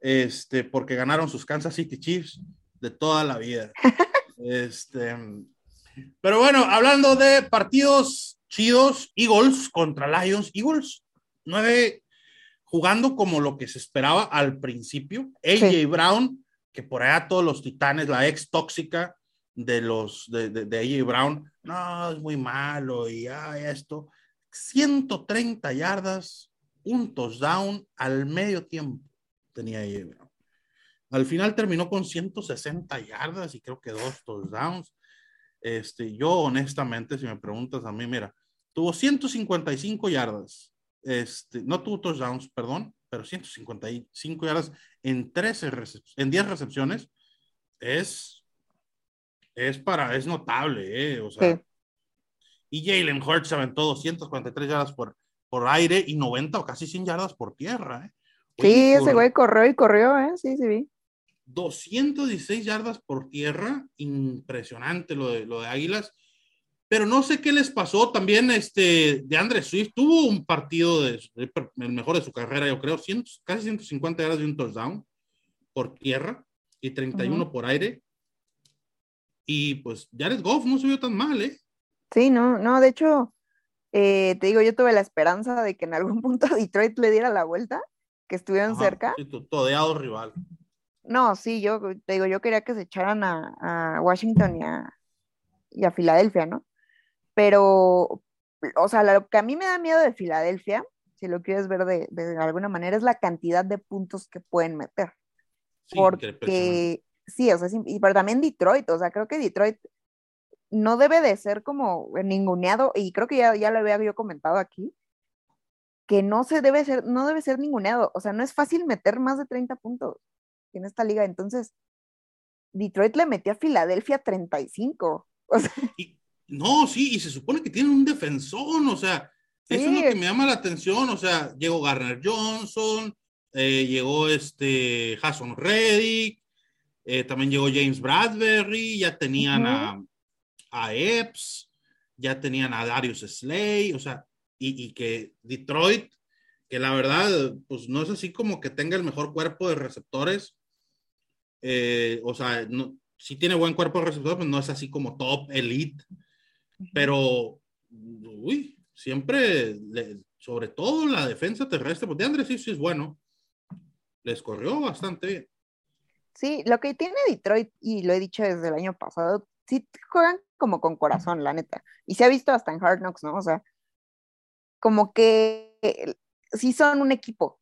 este, 0.00 0.64
porque 0.64 0.94
ganaron 0.94 1.28
sus 1.28 1.44
Kansas 1.44 1.74
City 1.74 1.98
Chiefs 1.98 2.40
de 2.80 2.90
toda 2.90 3.24
la 3.24 3.38
vida. 3.38 3.70
Este, 4.42 5.14
pero 6.22 6.38
bueno, 6.38 6.64
hablando 6.64 7.14
de 7.14 7.42
partidos 7.42 8.38
chidos, 8.48 9.12
Eagles 9.14 9.68
contra 9.68 10.24
Lions, 10.24 10.50
Eagles 10.54 11.02
nueve 11.44 12.02
jugando 12.64 13.14
como 13.16 13.40
lo 13.40 13.58
que 13.58 13.68
se 13.68 13.78
esperaba 13.78 14.22
al 14.22 14.58
principio. 14.58 15.28
AJ 15.44 15.86
Brown 15.86 16.42
que 16.72 16.82
por 16.82 17.02
allá 17.02 17.28
todos 17.28 17.44
los 17.44 17.62
titanes, 17.62 18.08
la 18.08 18.26
ex 18.26 18.48
tóxica 18.50 19.14
de 19.54 19.80
los 19.80 20.26
de, 20.28 20.50
de, 20.50 20.78
AJ 20.78 21.06
Brown, 21.06 21.52
no, 21.62 22.10
es 22.10 22.18
muy 22.18 22.36
malo 22.36 23.08
y 23.08 23.22
ya 23.22 23.58
esto. 23.58 24.08
130 24.52 25.72
yardas, 25.72 26.50
un 26.82 27.14
touchdown 27.14 27.86
al 27.96 28.26
medio 28.26 28.66
tiempo 28.66 29.04
tenía 29.52 29.80
AJ 29.80 30.06
Brown. 30.06 30.30
Al 31.10 31.26
final 31.26 31.54
terminó 31.54 31.88
con 31.88 32.04
160 32.04 33.00
yardas 33.00 33.54
y 33.54 33.60
creo 33.60 33.80
que 33.80 33.90
dos 33.90 34.22
touchdowns. 34.24 34.94
Este, 35.60 36.16
yo 36.16 36.30
honestamente, 36.30 37.18
si 37.18 37.26
me 37.26 37.36
preguntas 37.36 37.84
a 37.84 37.92
mí, 37.92 38.06
mira, 38.06 38.32
tuvo 38.72 38.92
155 38.92 40.08
yardas. 40.08 40.72
Este, 41.02 41.62
no 41.62 41.82
tuvo 41.82 42.00
touchdowns, 42.00 42.48
perdón, 42.50 42.94
pero 43.10 43.24
155 43.24 44.46
yardas 44.46 44.72
en 45.02 45.32
13 45.32 45.70
en 46.16 46.30
10 46.30 46.48
recepciones 46.48 47.10
es 47.80 48.44
es 49.54 49.78
para 49.78 50.14
es 50.16 50.26
notable, 50.26 51.14
¿eh? 51.14 51.20
O 51.20 51.30
sea, 51.30 51.60
y 52.70 52.86
Jalen 52.86 53.20
Hurts 53.20 53.52
aventó 53.52 53.82
243 53.82 54.68
yardas 54.68 54.92
por, 54.92 55.16
por 55.48 55.66
aire 55.66 56.02
y 56.06 56.16
90 56.16 56.60
o 56.60 56.64
casi 56.64 56.86
100 56.86 57.04
yardas 57.04 57.34
por 57.34 57.54
tierra, 57.56 58.06
¿eh? 58.06 58.12
sí, 58.58 58.92
ese 58.92 59.12
güey 59.12 59.32
corrió 59.32 59.66
y 59.66 59.74
corrió, 59.74 60.16
¿eh? 60.18 60.30
Sí, 60.36 60.56
sí 60.56 60.66
vi. 60.66 60.88
216 61.46 62.64
yardas 62.64 63.00
por 63.00 63.28
tierra, 63.28 63.84
impresionante 63.96 65.16
lo 65.16 65.30
de, 65.30 65.46
lo 65.46 65.60
de 65.60 65.66
Águilas. 65.66 66.14
Pero 66.90 67.06
no 67.06 67.22
sé 67.22 67.40
qué 67.40 67.52
les 67.52 67.70
pasó. 67.70 68.10
También 68.10 68.50
este, 68.50 69.22
de 69.24 69.36
Andre 69.36 69.62
Swift 69.62 69.92
tuvo 69.94 70.26
un 70.26 70.44
partido 70.44 71.04
de, 71.04 71.20
el 71.36 71.92
mejor 71.92 72.16
de 72.16 72.22
su 72.22 72.32
carrera, 72.32 72.66
yo 72.66 72.80
creo, 72.80 72.98
casi 73.44 73.62
150 73.62 74.20
yardas 74.20 74.40
de 74.40 74.44
un 74.44 74.56
touchdown 74.56 75.06
por 75.72 75.94
tierra 75.94 76.44
y 76.80 76.90
31 76.90 77.52
por 77.52 77.64
aire. 77.64 78.02
Y 79.46 79.76
pues 79.76 80.08
Jared 80.18 80.42
Goff 80.42 80.64
no 80.64 80.78
se 80.78 80.88
vio 80.88 80.98
tan 80.98 81.16
mal, 81.16 81.40
¿eh? 81.40 81.56
Sí, 82.12 82.28
no, 82.28 82.58
no, 82.58 82.80
de 82.80 82.88
hecho, 82.88 83.32
eh, 83.92 84.36
te 84.40 84.48
digo, 84.48 84.60
yo 84.60 84.74
tuve 84.74 84.92
la 84.92 85.00
esperanza 85.00 85.62
de 85.62 85.76
que 85.76 85.84
en 85.84 85.94
algún 85.94 86.20
punto 86.22 86.48
Detroit 86.48 86.98
le 86.98 87.12
diera 87.12 87.30
la 87.30 87.44
vuelta, 87.44 87.80
que 88.26 88.34
estuvieran 88.34 88.74
cerca. 88.74 89.14
Sí, 89.16 89.26
todeado 89.48 89.96
rival. 89.96 90.32
No, 91.04 91.36
sí, 91.36 91.60
yo 91.60 91.80
te 92.04 92.14
digo, 92.14 92.26
yo 92.26 92.40
quería 92.40 92.62
que 92.62 92.74
se 92.74 92.82
echaran 92.82 93.22
a, 93.22 94.00
Washington 94.02 94.56
y 94.56 94.64
a, 94.64 94.92
y 95.70 95.84
a 95.84 95.92
Filadelfia, 95.92 96.46
¿no? 96.46 96.64
Pero, 97.40 98.22
o 98.76 98.88
sea, 98.88 99.02
lo 99.02 99.26
que 99.30 99.38
a 99.38 99.42
mí 99.42 99.56
me 99.56 99.64
da 99.64 99.78
miedo 99.78 99.98
de 99.98 100.12
Filadelfia, 100.12 100.84
si 101.14 101.26
lo 101.26 101.40
quieres 101.40 101.68
ver 101.68 101.86
de, 101.86 102.36
alguna 102.38 102.68
manera, 102.68 102.98
es 102.98 103.02
la 103.02 103.14
cantidad 103.14 103.64
de 103.64 103.78
puntos 103.78 104.28
que 104.28 104.40
pueden 104.40 104.76
meter. 104.76 105.14
porque, 105.90 107.02
sí, 107.26 107.50
o 107.50 107.56
sea, 107.56 107.70
pero 108.02 108.12
también 108.12 108.42
Detroit, 108.42 108.90
o 108.90 108.98
sea, 108.98 109.10
creo 109.10 109.26
que 109.26 109.38
Detroit 109.38 109.78
no 110.68 110.98
debe 110.98 111.22
de 111.22 111.34
ser 111.38 111.62
como 111.62 112.10
ninguneado, 112.22 112.92
y 112.94 113.10
creo 113.12 113.26
que 113.26 113.38
ya, 113.38 113.56
ya 113.56 113.70
lo 113.70 113.78
había 113.78 113.96
yo 114.04 114.14
comentado 114.14 114.58
aquí, 114.58 114.94
que 116.06 116.22
no 116.22 116.44
se 116.44 116.60
debe 116.60 116.84
ser, 116.84 117.06
no 117.06 117.26
debe 117.26 117.40
ser 117.40 117.58
ninguneado, 117.58 118.10
o 118.14 118.20
sea, 118.20 118.34
no 118.34 118.42
es 118.42 118.52
fácil 118.52 118.84
meter 118.84 119.18
más 119.18 119.38
de 119.38 119.46
30 119.46 119.76
puntos 119.76 120.18
en 120.74 120.84
esta 120.84 121.04
liga, 121.04 121.24
entonces 121.24 121.72
Detroit 122.74 123.16
le 123.16 123.24
metió 123.24 123.52
a 123.52 123.56
Filadelfia 123.56 124.18
35, 124.18 125.26
o 125.46 125.58
sea, 125.58 125.72
no, 126.50 126.86
sí, 126.86 127.14
y 127.14 127.20
se 127.20 127.30
supone 127.30 127.62
que 127.62 127.70
tienen 127.70 127.92
un 127.92 128.04
defensor, 128.04 128.86
o 128.86 128.96
sea, 128.96 129.30
eso 129.68 129.84
es 129.84 129.92
lo 129.92 130.02
que 130.02 130.14
me 130.16 130.22
llama 130.22 130.46
la 130.46 130.54
atención, 130.54 131.08
o 131.08 131.16
sea, 131.16 131.54
llegó 131.56 131.80
Garner 131.80 132.20
Johnson, 132.22 133.14
eh, 133.52 133.86
llegó 133.86 134.28
este 134.28 135.16
Jason 135.20 135.56
Reddick, 135.56 136.42
eh, 137.04 137.24
también 137.24 137.50
llegó 137.50 137.68
James 137.68 138.00
Bradbury, 138.00 138.98
ya 138.98 139.16
tenían 139.16 139.66
a, 139.66 140.04
a 140.72 140.94
Epps, 140.94 141.70
ya 142.16 142.40
tenían 142.40 142.74
a 142.74 142.84
Darius 142.84 143.20
Slay, 143.20 143.92
o 143.92 143.98
sea, 143.98 144.24
y, 144.58 144.84
y, 144.84 144.92
que 144.92 145.32
Detroit, 145.42 146.12
que 146.68 146.78
la 146.78 146.92
verdad, 146.92 147.54
pues 147.66 147.88
no 147.88 148.02
es 148.02 148.10
así 148.10 148.32
como 148.32 148.60
que 148.60 148.70
tenga 148.70 148.96
el 148.96 149.04
mejor 149.04 149.32
cuerpo 149.32 149.68
de 149.68 149.76
receptores, 149.76 150.56
eh, 151.62 152.20
o 152.24 152.34
sea, 152.34 152.66
no, 152.68 152.96
sí 153.16 153.36
tiene 153.36 153.54
buen 153.54 153.74
cuerpo 153.74 154.00
de 154.00 154.06
receptores, 154.06 154.38
pero 154.38 154.50
no 154.50 154.58
es 154.58 154.68
así 154.68 154.90
como 154.90 155.16
top 155.16 155.50
elite, 155.50 156.04
pero, 156.92 157.60
uy, 157.90 158.78
siempre, 158.94 159.78
sobre 160.38 160.68
todo 160.68 161.06
la 161.06 161.26
defensa 161.26 161.68
terrestre, 161.68 162.06
porque 162.06 162.24
Andrés 162.24 162.48
sí, 162.48 162.58
sí 162.58 162.70
es 162.72 162.78
bueno, 162.78 163.18
les 164.22 164.42
corrió 164.42 164.80
bastante 164.80 165.26
bien. 165.26 165.48
Sí, 166.34 166.62
lo 166.66 166.80
que 166.80 166.94
tiene 166.94 167.16
Detroit, 167.28 167.72
y 167.80 168.02
lo 168.02 168.12
he 168.12 168.20
dicho 168.20 168.42
desde 168.42 168.68
el 168.68 168.74
año 168.74 168.96
pasado, 168.96 169.46
sí 169.66 169.86
juegan 170.10 170.38
como 170.56 170.80
con 170.80 170.96
corazón, 170.96 171.44
la 171.44 171.52
neta. 171.52 171.82
Y 172.06 172.14
se 172.14 172.24
ha 172.24 172.28
visto 172.28 172.52
hasta 172.52 172.72
en 172.72 172.82
Hard 172.84 173.00
Knocks, 173.00 173.24
¿no? 173.24 173.34
O 173.34 173.42
sea, 173.42 173.62
como 174.78 175.12
que 175.12 176.16
sí 176.52 176.72
son 176.72 177.02
un 177.02 177.12
equipo. 177.12 177.60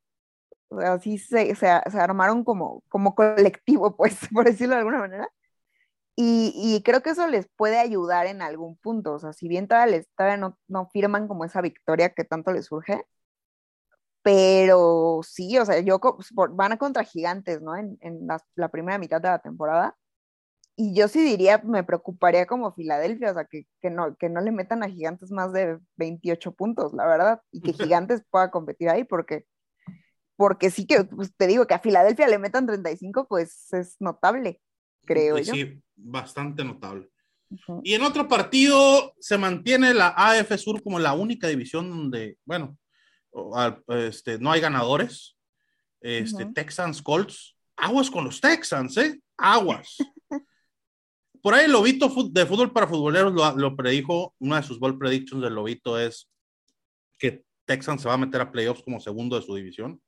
O 0.68 0.81
sea, 0.81 0.98
sí 0.98 1.18
se, 1.18 1.54
se, 1.54 1.66
se 1.90 1.98
armaron 1.98 2.44
como, 2.44 2.83
como 2.88 3.14
colectivo, 3.14 3.96
pues, 3.96 4.16
por 4.33 4.44
decirlo 4.44 4.74
de 4.74 4.81
alguna 4.81 4.98
manera. 4.98 5.28
Y, 6.20 6.83
creo 6.85 7.00
que 7.00 7.11
eso 7.11 7.28
les 7.28 7.46
puede 7.57 7.78
ayudar 7.78 8.26
en 8.26 8.42
algún 8.42 8.76
punto. 8.78 9.14
O 9.14 9.18
sea, 9.20 9.33
si 9.33 9.46
bien 9.48 9.68
todavía, 9.68 9.98
les, 9.98 10.09
no, 10.38 10.59
no, 10.66 10.88
firman 10.92 11.28
como 11.28 11.44
esa 11.44 11.61
victoria 11.61 12.12
que 12.12 12.24
tanto 12.24 12.52
les 12.52 12.66
surge, 12.66 13.04
pero 14.22 15.20
sí, 15.22 15.59
o 15.59 15.64
sea, 15.64 15.81
yo 15.81 16.00
pues, 16.00 16.31
van 16.35 16.72
a 16.72 16.78
contra 16.78 17.04
gigantes, 17.04 17.62
¿no? 17.62 17.76
En, 17.76 17.98
en 18.00 18.26
la, 18.57 18.68
primera 18.68 18.98
mitad 18.98 19.20
de 19.20 19.28
la 19.28 19.38
temporada. 19.38 19.96
Y 20.76 20.94
yo 20.94 21.09
sí 21.09 21.22
diría, 21.22 21.59
me 21.64 21.85
preocuparía 21.85 22.46
como 22.46 22.72
Filadelfia, 22.72 23.33
o 23.33 23.35
sea, 23.35 23.44
que, 23.46 23.66
que, 23.81 23.90
no, 23.90 24.16
que 24.16 24.28
no 24.31 24.40
le 24.40 24.52
metan 24.52 24.83
a 24.83 24.88
gigantes 24.88 25.31
más 25.33 25.52
de 25.52 25.78
28 25.96 26.52
puntos, 26.54 26.94
la 26.94 27.07
verdad, 27.07 27.42
y 27.52 27.62
que 27.62 27.72
gigantes 27.72 28.22
pueda 28.31 28.50
competir 28.50 28.90
ahí, 28.90 29.04
porque, 29.04 29.46
porque 30.37 30.70
sí 30.70 30.87
que, 30.87 31.04
pues, 31.04 31.35
te 31.37 31.46
digo, 31.48 31.66
que 31.66 31.74
a 31.74 31.81
Filadelfia 31.81 32.28
le 32.28 32.38
metan 32.38 32.66
35, 32.66 33.26
pues 33.28 33.72
es 33.72 33.96
notable 34.00 34.61
creo 35.09 35.38
yo. 35.38 35.55
Sí, 35.55 35.81
bastante 35.97 36.62
notable. 36.62 37.09
Y 37.83 37.94
en 37.94 38.03
otro 38.03 38.29
partido 38.29 39.14
se 39.18 39.38
mantiene 39.38 39.94
la 39.94 40.09
AF 40.09 40.55
Sur 40.59 40.83
como 40.83 40.99
la 40.99 41.14
única 41.14 41.49
división 41.49 41.88
donde, 41.88 42.37
bueno, 42.44 42.77
este, 43.88 44.38
no 44.38 44.53
hay 44.53 44.61
ganadores. 44.61 45.37
Este, 46.01 46.44
Texans 46.47 47.01
Colts. 47.03 47.57
Aguas 47.77 48.11
con 48.11 48.25
los 48.25 48.40
Texans, 48.40 48.97
¿eh? 48.99 49.21
Aguas. 49.37 49.97
Por 51.42 51.55
ahí 51.55 51.64
el 51.64 51.73
Lobito 51.73 52.09
de 52.31 52.47
fútbol 52.47 52.73
para 52.73 52.88
futboleros 52.88 53.33
lo, 53.33 53.57
lo, 53.57 53.77
predijo, 53.77 54.35
una 54.40 54.57
de 54.57 54.66
sus 54.66 54.79
ball 54.79 54.99
predictions 54.99 55.42
del 55.42 55.55
Lobito 55.55 55.99
es 55.99 56.29
que 57.16 57.44
Texans 57.64 58.03
se 58.03 58.09
va 58.09 58.14
a 58.14 58.18
meter 58.18 58.40
a 58.40 58.51
playoffs 58.51 58.83
como 58.83 59.01
segundo 59.01 59.37
de 59.37 59.47
su 59.47 59.55
división. 59.55 60.03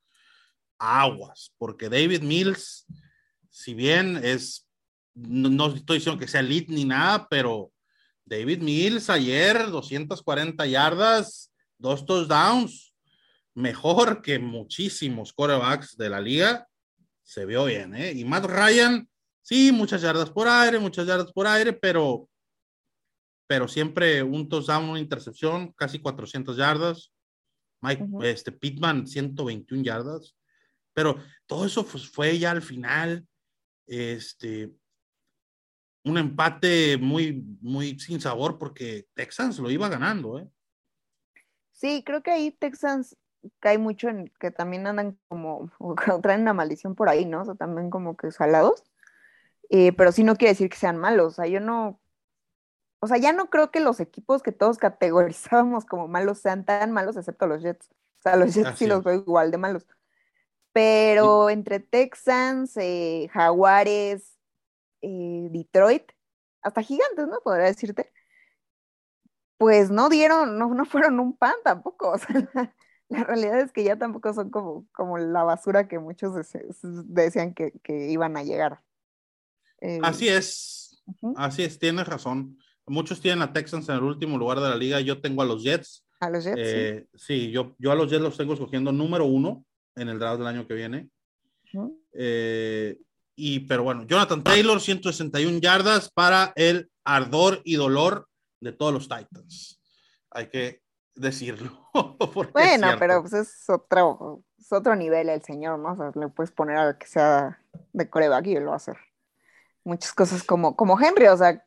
Aguas, 0.79 1.55
porque 1.59 1.89
David 1.89 2.23
Mills, 2.23 2.87
si 3.49 3.75
bien 3.75 4.19
es 4.23 4.70
no, 5.15 5.75
estoy 5.75 5.99
diciendo 5.99 6.19
que 6.19 6.29
sea 6.29 6.41
elite 6.41 6.73
ni 6.73 6.85
nada, 6.85 7.27
pero 7.29 7.73
David 8.25 8.61
Mills 8.61 9.11
ayer, 9.11 9.71
240 9.71 10.67
yardas, 10.67 11.53
dos 11.79 12.05
touchdowns, 12.07 12.95
mejor 13.55 14.23
que 14.23 14.39
muchísimos 14.39 15.33
corebacks 15.33 15.97
de 15.97 16.11
la 16.11 16.21
liga, 16.21 16.69
se 17.23 17.47
vio 17.47 17.65
bien, 17.65 17.95
¿eh? 17.95 18.13
Y 18.13 18.25
Matt 18.25 18.45
Ryan, 18.47 19.09
sí, 19.43 19.73
muchas 19.73 20.03
yardas 20.03 20.31
por 20.31 20.49
aire, 20.49 20.79
muchas 20.79 21.07
yardas 21.07 21.33
por 21.33 21.47
aire, 21.47 21.73
pero, 21.73 22.29
pero 23.47 23.69
siempre 23.69 24.23
un 24.23 24.49
touchdown, 24.49 24.91
una 24.91 25.01
intercepción, 25.01 25.73
casi 25.73 25.99
400 25.99 26.57
yardas. 26.57 27.13
Mike, 27.83 28.05
este, 28.23 28.53
Pittman, 28.53 29.07
121 29.07 29.83
yardas. 29.83 30.37
Pero 30.93 31.23
todo 31.47 31.65
eso 31.65 31.85
fue 31.85 32.39
ya 32.39 32.51
al 32.51 32.63
final. 32.63 33.27
Este, 33.87 34.73
un 36.05 36.19
empate 36.19 36.97
muy, 36.99 37.45
muy 37.61 37.99
sin 37.99 38.21
sabor 38.21 38.59
porque 38.59 39.09
Texans 39.15 39.59
lo 39.59 39.71
iba 39.71 39.89
ganando, 39.89 40.39
¿eh? 40.39 40.49
Sí, 41.73 42.03
creo 42.05 42.23
que 42.23 42.31
ahí 42.31 42.51
Texans 42.51 43.17
cae 43.59 43.79
mucho 43.79 44.09
en 44.09 44.31
que 44.39 44.51
también 44.51 44.87
andan 44.87 45.19
como, 45.29 45.71
traen 46.23 46.43
una 46.43 46.55
maldición 46.55 46.95
por 46.95 47.09
ahí, 47.09 47.25
¿no? 47.25 47.43
O 47.43 47.45
sea, 47.45 47.55
también 47.55 47.91
como 47.91 48.17
que 48.17 48.31
salados. 48.31 48.85
Eh, 49.71 49.93
pero 49.93 50.13
sí 50.13 50.25
no 50.25 50.37
quiere 50.37 50.53
decir 50.53 50.69
que 50.69 50.77
sean 50.77 50.99
malos. 50.99 51.35
O 51.35 51.37
sea, 51.37 51.47
yo 51.47 51.61
no. 51.61 52.01
O 53.01 53.07
sea, 53.07 53.17
ya 53.17 53.33
no 53.33 53.49
creo 53.49 53.71
que 53.71 53.81
los 53.81 54.01
equipos 54.01 54.43
que 54.43 54.53
todos 54.53 54.79
categorizábamos 54.79 55.85
como 55.87 56.09
malos 56.09 56.39
sean 56.39 56.65
tan 56.65 56.93
malos, 56.93 57.17
excepto 57.17 57.47
los 57.47 57.63
Jets. 57.63 57.89
O 57.91 58.23
sea, 58.23 58.37
los 58.37 58.55
Jets 58.55 58.79
sí 58.79 58.87
los 58.87 59.03
veo 59.03 59.15
igual 59.15 59.51
de 59.51 59.59
malos. 59.59 59.87
Pero 60.73 61.51
entre 61.51 61.81
Texans, 61.81 62.77
eh, 62.77 63.29
Jaguares, 63.33 64.39
eh, 65.03 65.49
Detroit, 65.51 66.13
hasta 66.63 66.83
gigantes, 66.83 67.27
¿no? 67.27 67.41
Podría 67.41 67.67
decirte, 67.67 68.13
pues 69.61 69.91
no 69.91 70.09
dieron, 70.09 70.59
no, 70.59 70.73
no 70.75 70.85
fueron 70.87 71.21
un 71.21 71.37
pan 71.37 71.55
tampoco. 71.63 72.13
O 72.15 72.19
sea, 72.19 72.49
la, 73.09 73.25
realidad 73.25 73.61
es 73.61 73.73
que 73.73 73.83
ya 73.83 73.99
tampoco 73.99 74.33
son 74.33 74.51
como, 74.51 74.87
como 74.93 75.19
la 75.19 75.43
basura 75.43 75.89
que 75.89 75.99
muchos 75.99 76.33
decían 76.83 77.55
que, 77.55 77.73
iban 78.09 78.37
a 78.37 78.45
llegar. 78.45 78.83
Eh, 79.81 79.99
así 80.03 80.29
es, 80.29 81.03
así 81.35 81.65
es, 81.65 81.79
tienes 81.79 82.07
razón. 82.07 82.57
Muchos 82.87 83.21
tienen 83.21 83.43
a 83.43 83.53
Texans 83.53 83.89
en 83.89 83.97
el 83.97 84.05
último 84.05 84.39
lugar 84.39 84.61
de 84.61 84.69
la 84.69 84.77
liga, 84.77 85.01
yo 85.01 85.21
tengo 85.21 85.43
a 85.43 85.45
los 85.45 85.65
Jets. 85.65 86.07
A 86.21 86.31
los 86.31 86.45
Jets. 86.45 86.57
Eh, 86.57 87.07
sí. 87.15 87.51
yo, 87.51 87.75
yo 87.79 87.91
a 87.91 87.97
los 87.97 88.09
Jets 88.09 88.23
los 88.23 88.37
tengo 88.37 88.55
escogiendo 88.55 88.93
número 88.93 89.27
uno 89.27 89.65
en 89.97 90.09
el 90.09 90.21
draft 90.21 90.39
del 90.39 90.47
año 90.47 90.67
que 90.69 90.75
viene. 90.75 91.11
Y, 93.43 93.61
pero 93.61 93.83
bueno, 93.83 94.05
Jonathan 94.05 94.45
Taylor, 94.45 94.79
161 94.81 95.61
yardas 95.61 96.11
para 96.11 96.53
el 96.57 96.91
ardor 97.05 97.63
y 97.65 97.77
dolor 97.77 98.29
de 98.61 98.73
todos 98.73 98.93
los 98.93 99.09
Titans. 99.09 99.81
Hay 100.31 100.49
que 100.49 100.83
decirlo. 101.15 101.89
bueno, 102.53 102.89
pero 102.99 103.23
pues 103.23 103.33
es 103.33 103.65
otro, 103.71 104.43
es 104.59 104.71
otro 104.71 104.95
nivel 104.95 105.31
el 105.31 105.43
señor, 105.43 105.79
¿no? 105.79 105.93
O 105.93 105.97
sea, 105.97 106.13
le 106.15 106.29
puedes 106.29 106.51
poner 106.51 106.77
a 106.77 106.99
que 106.99 107.07
sea 107.07 107.59
de 107.95 108.11
coreback 108.11 108.47
y 108.47 108.61
lo 108.61 108.67
va 108.67 108.73
a 108.75 108.77
hacer. 108.77 108.99
Muchas 109.85 110.13
cosas 110.13 110.43
como, 110.43 110.77
como 110.77 111.01
Henry, 111.01 111.27
o 111.29 111.37
sea. 111.39 111.65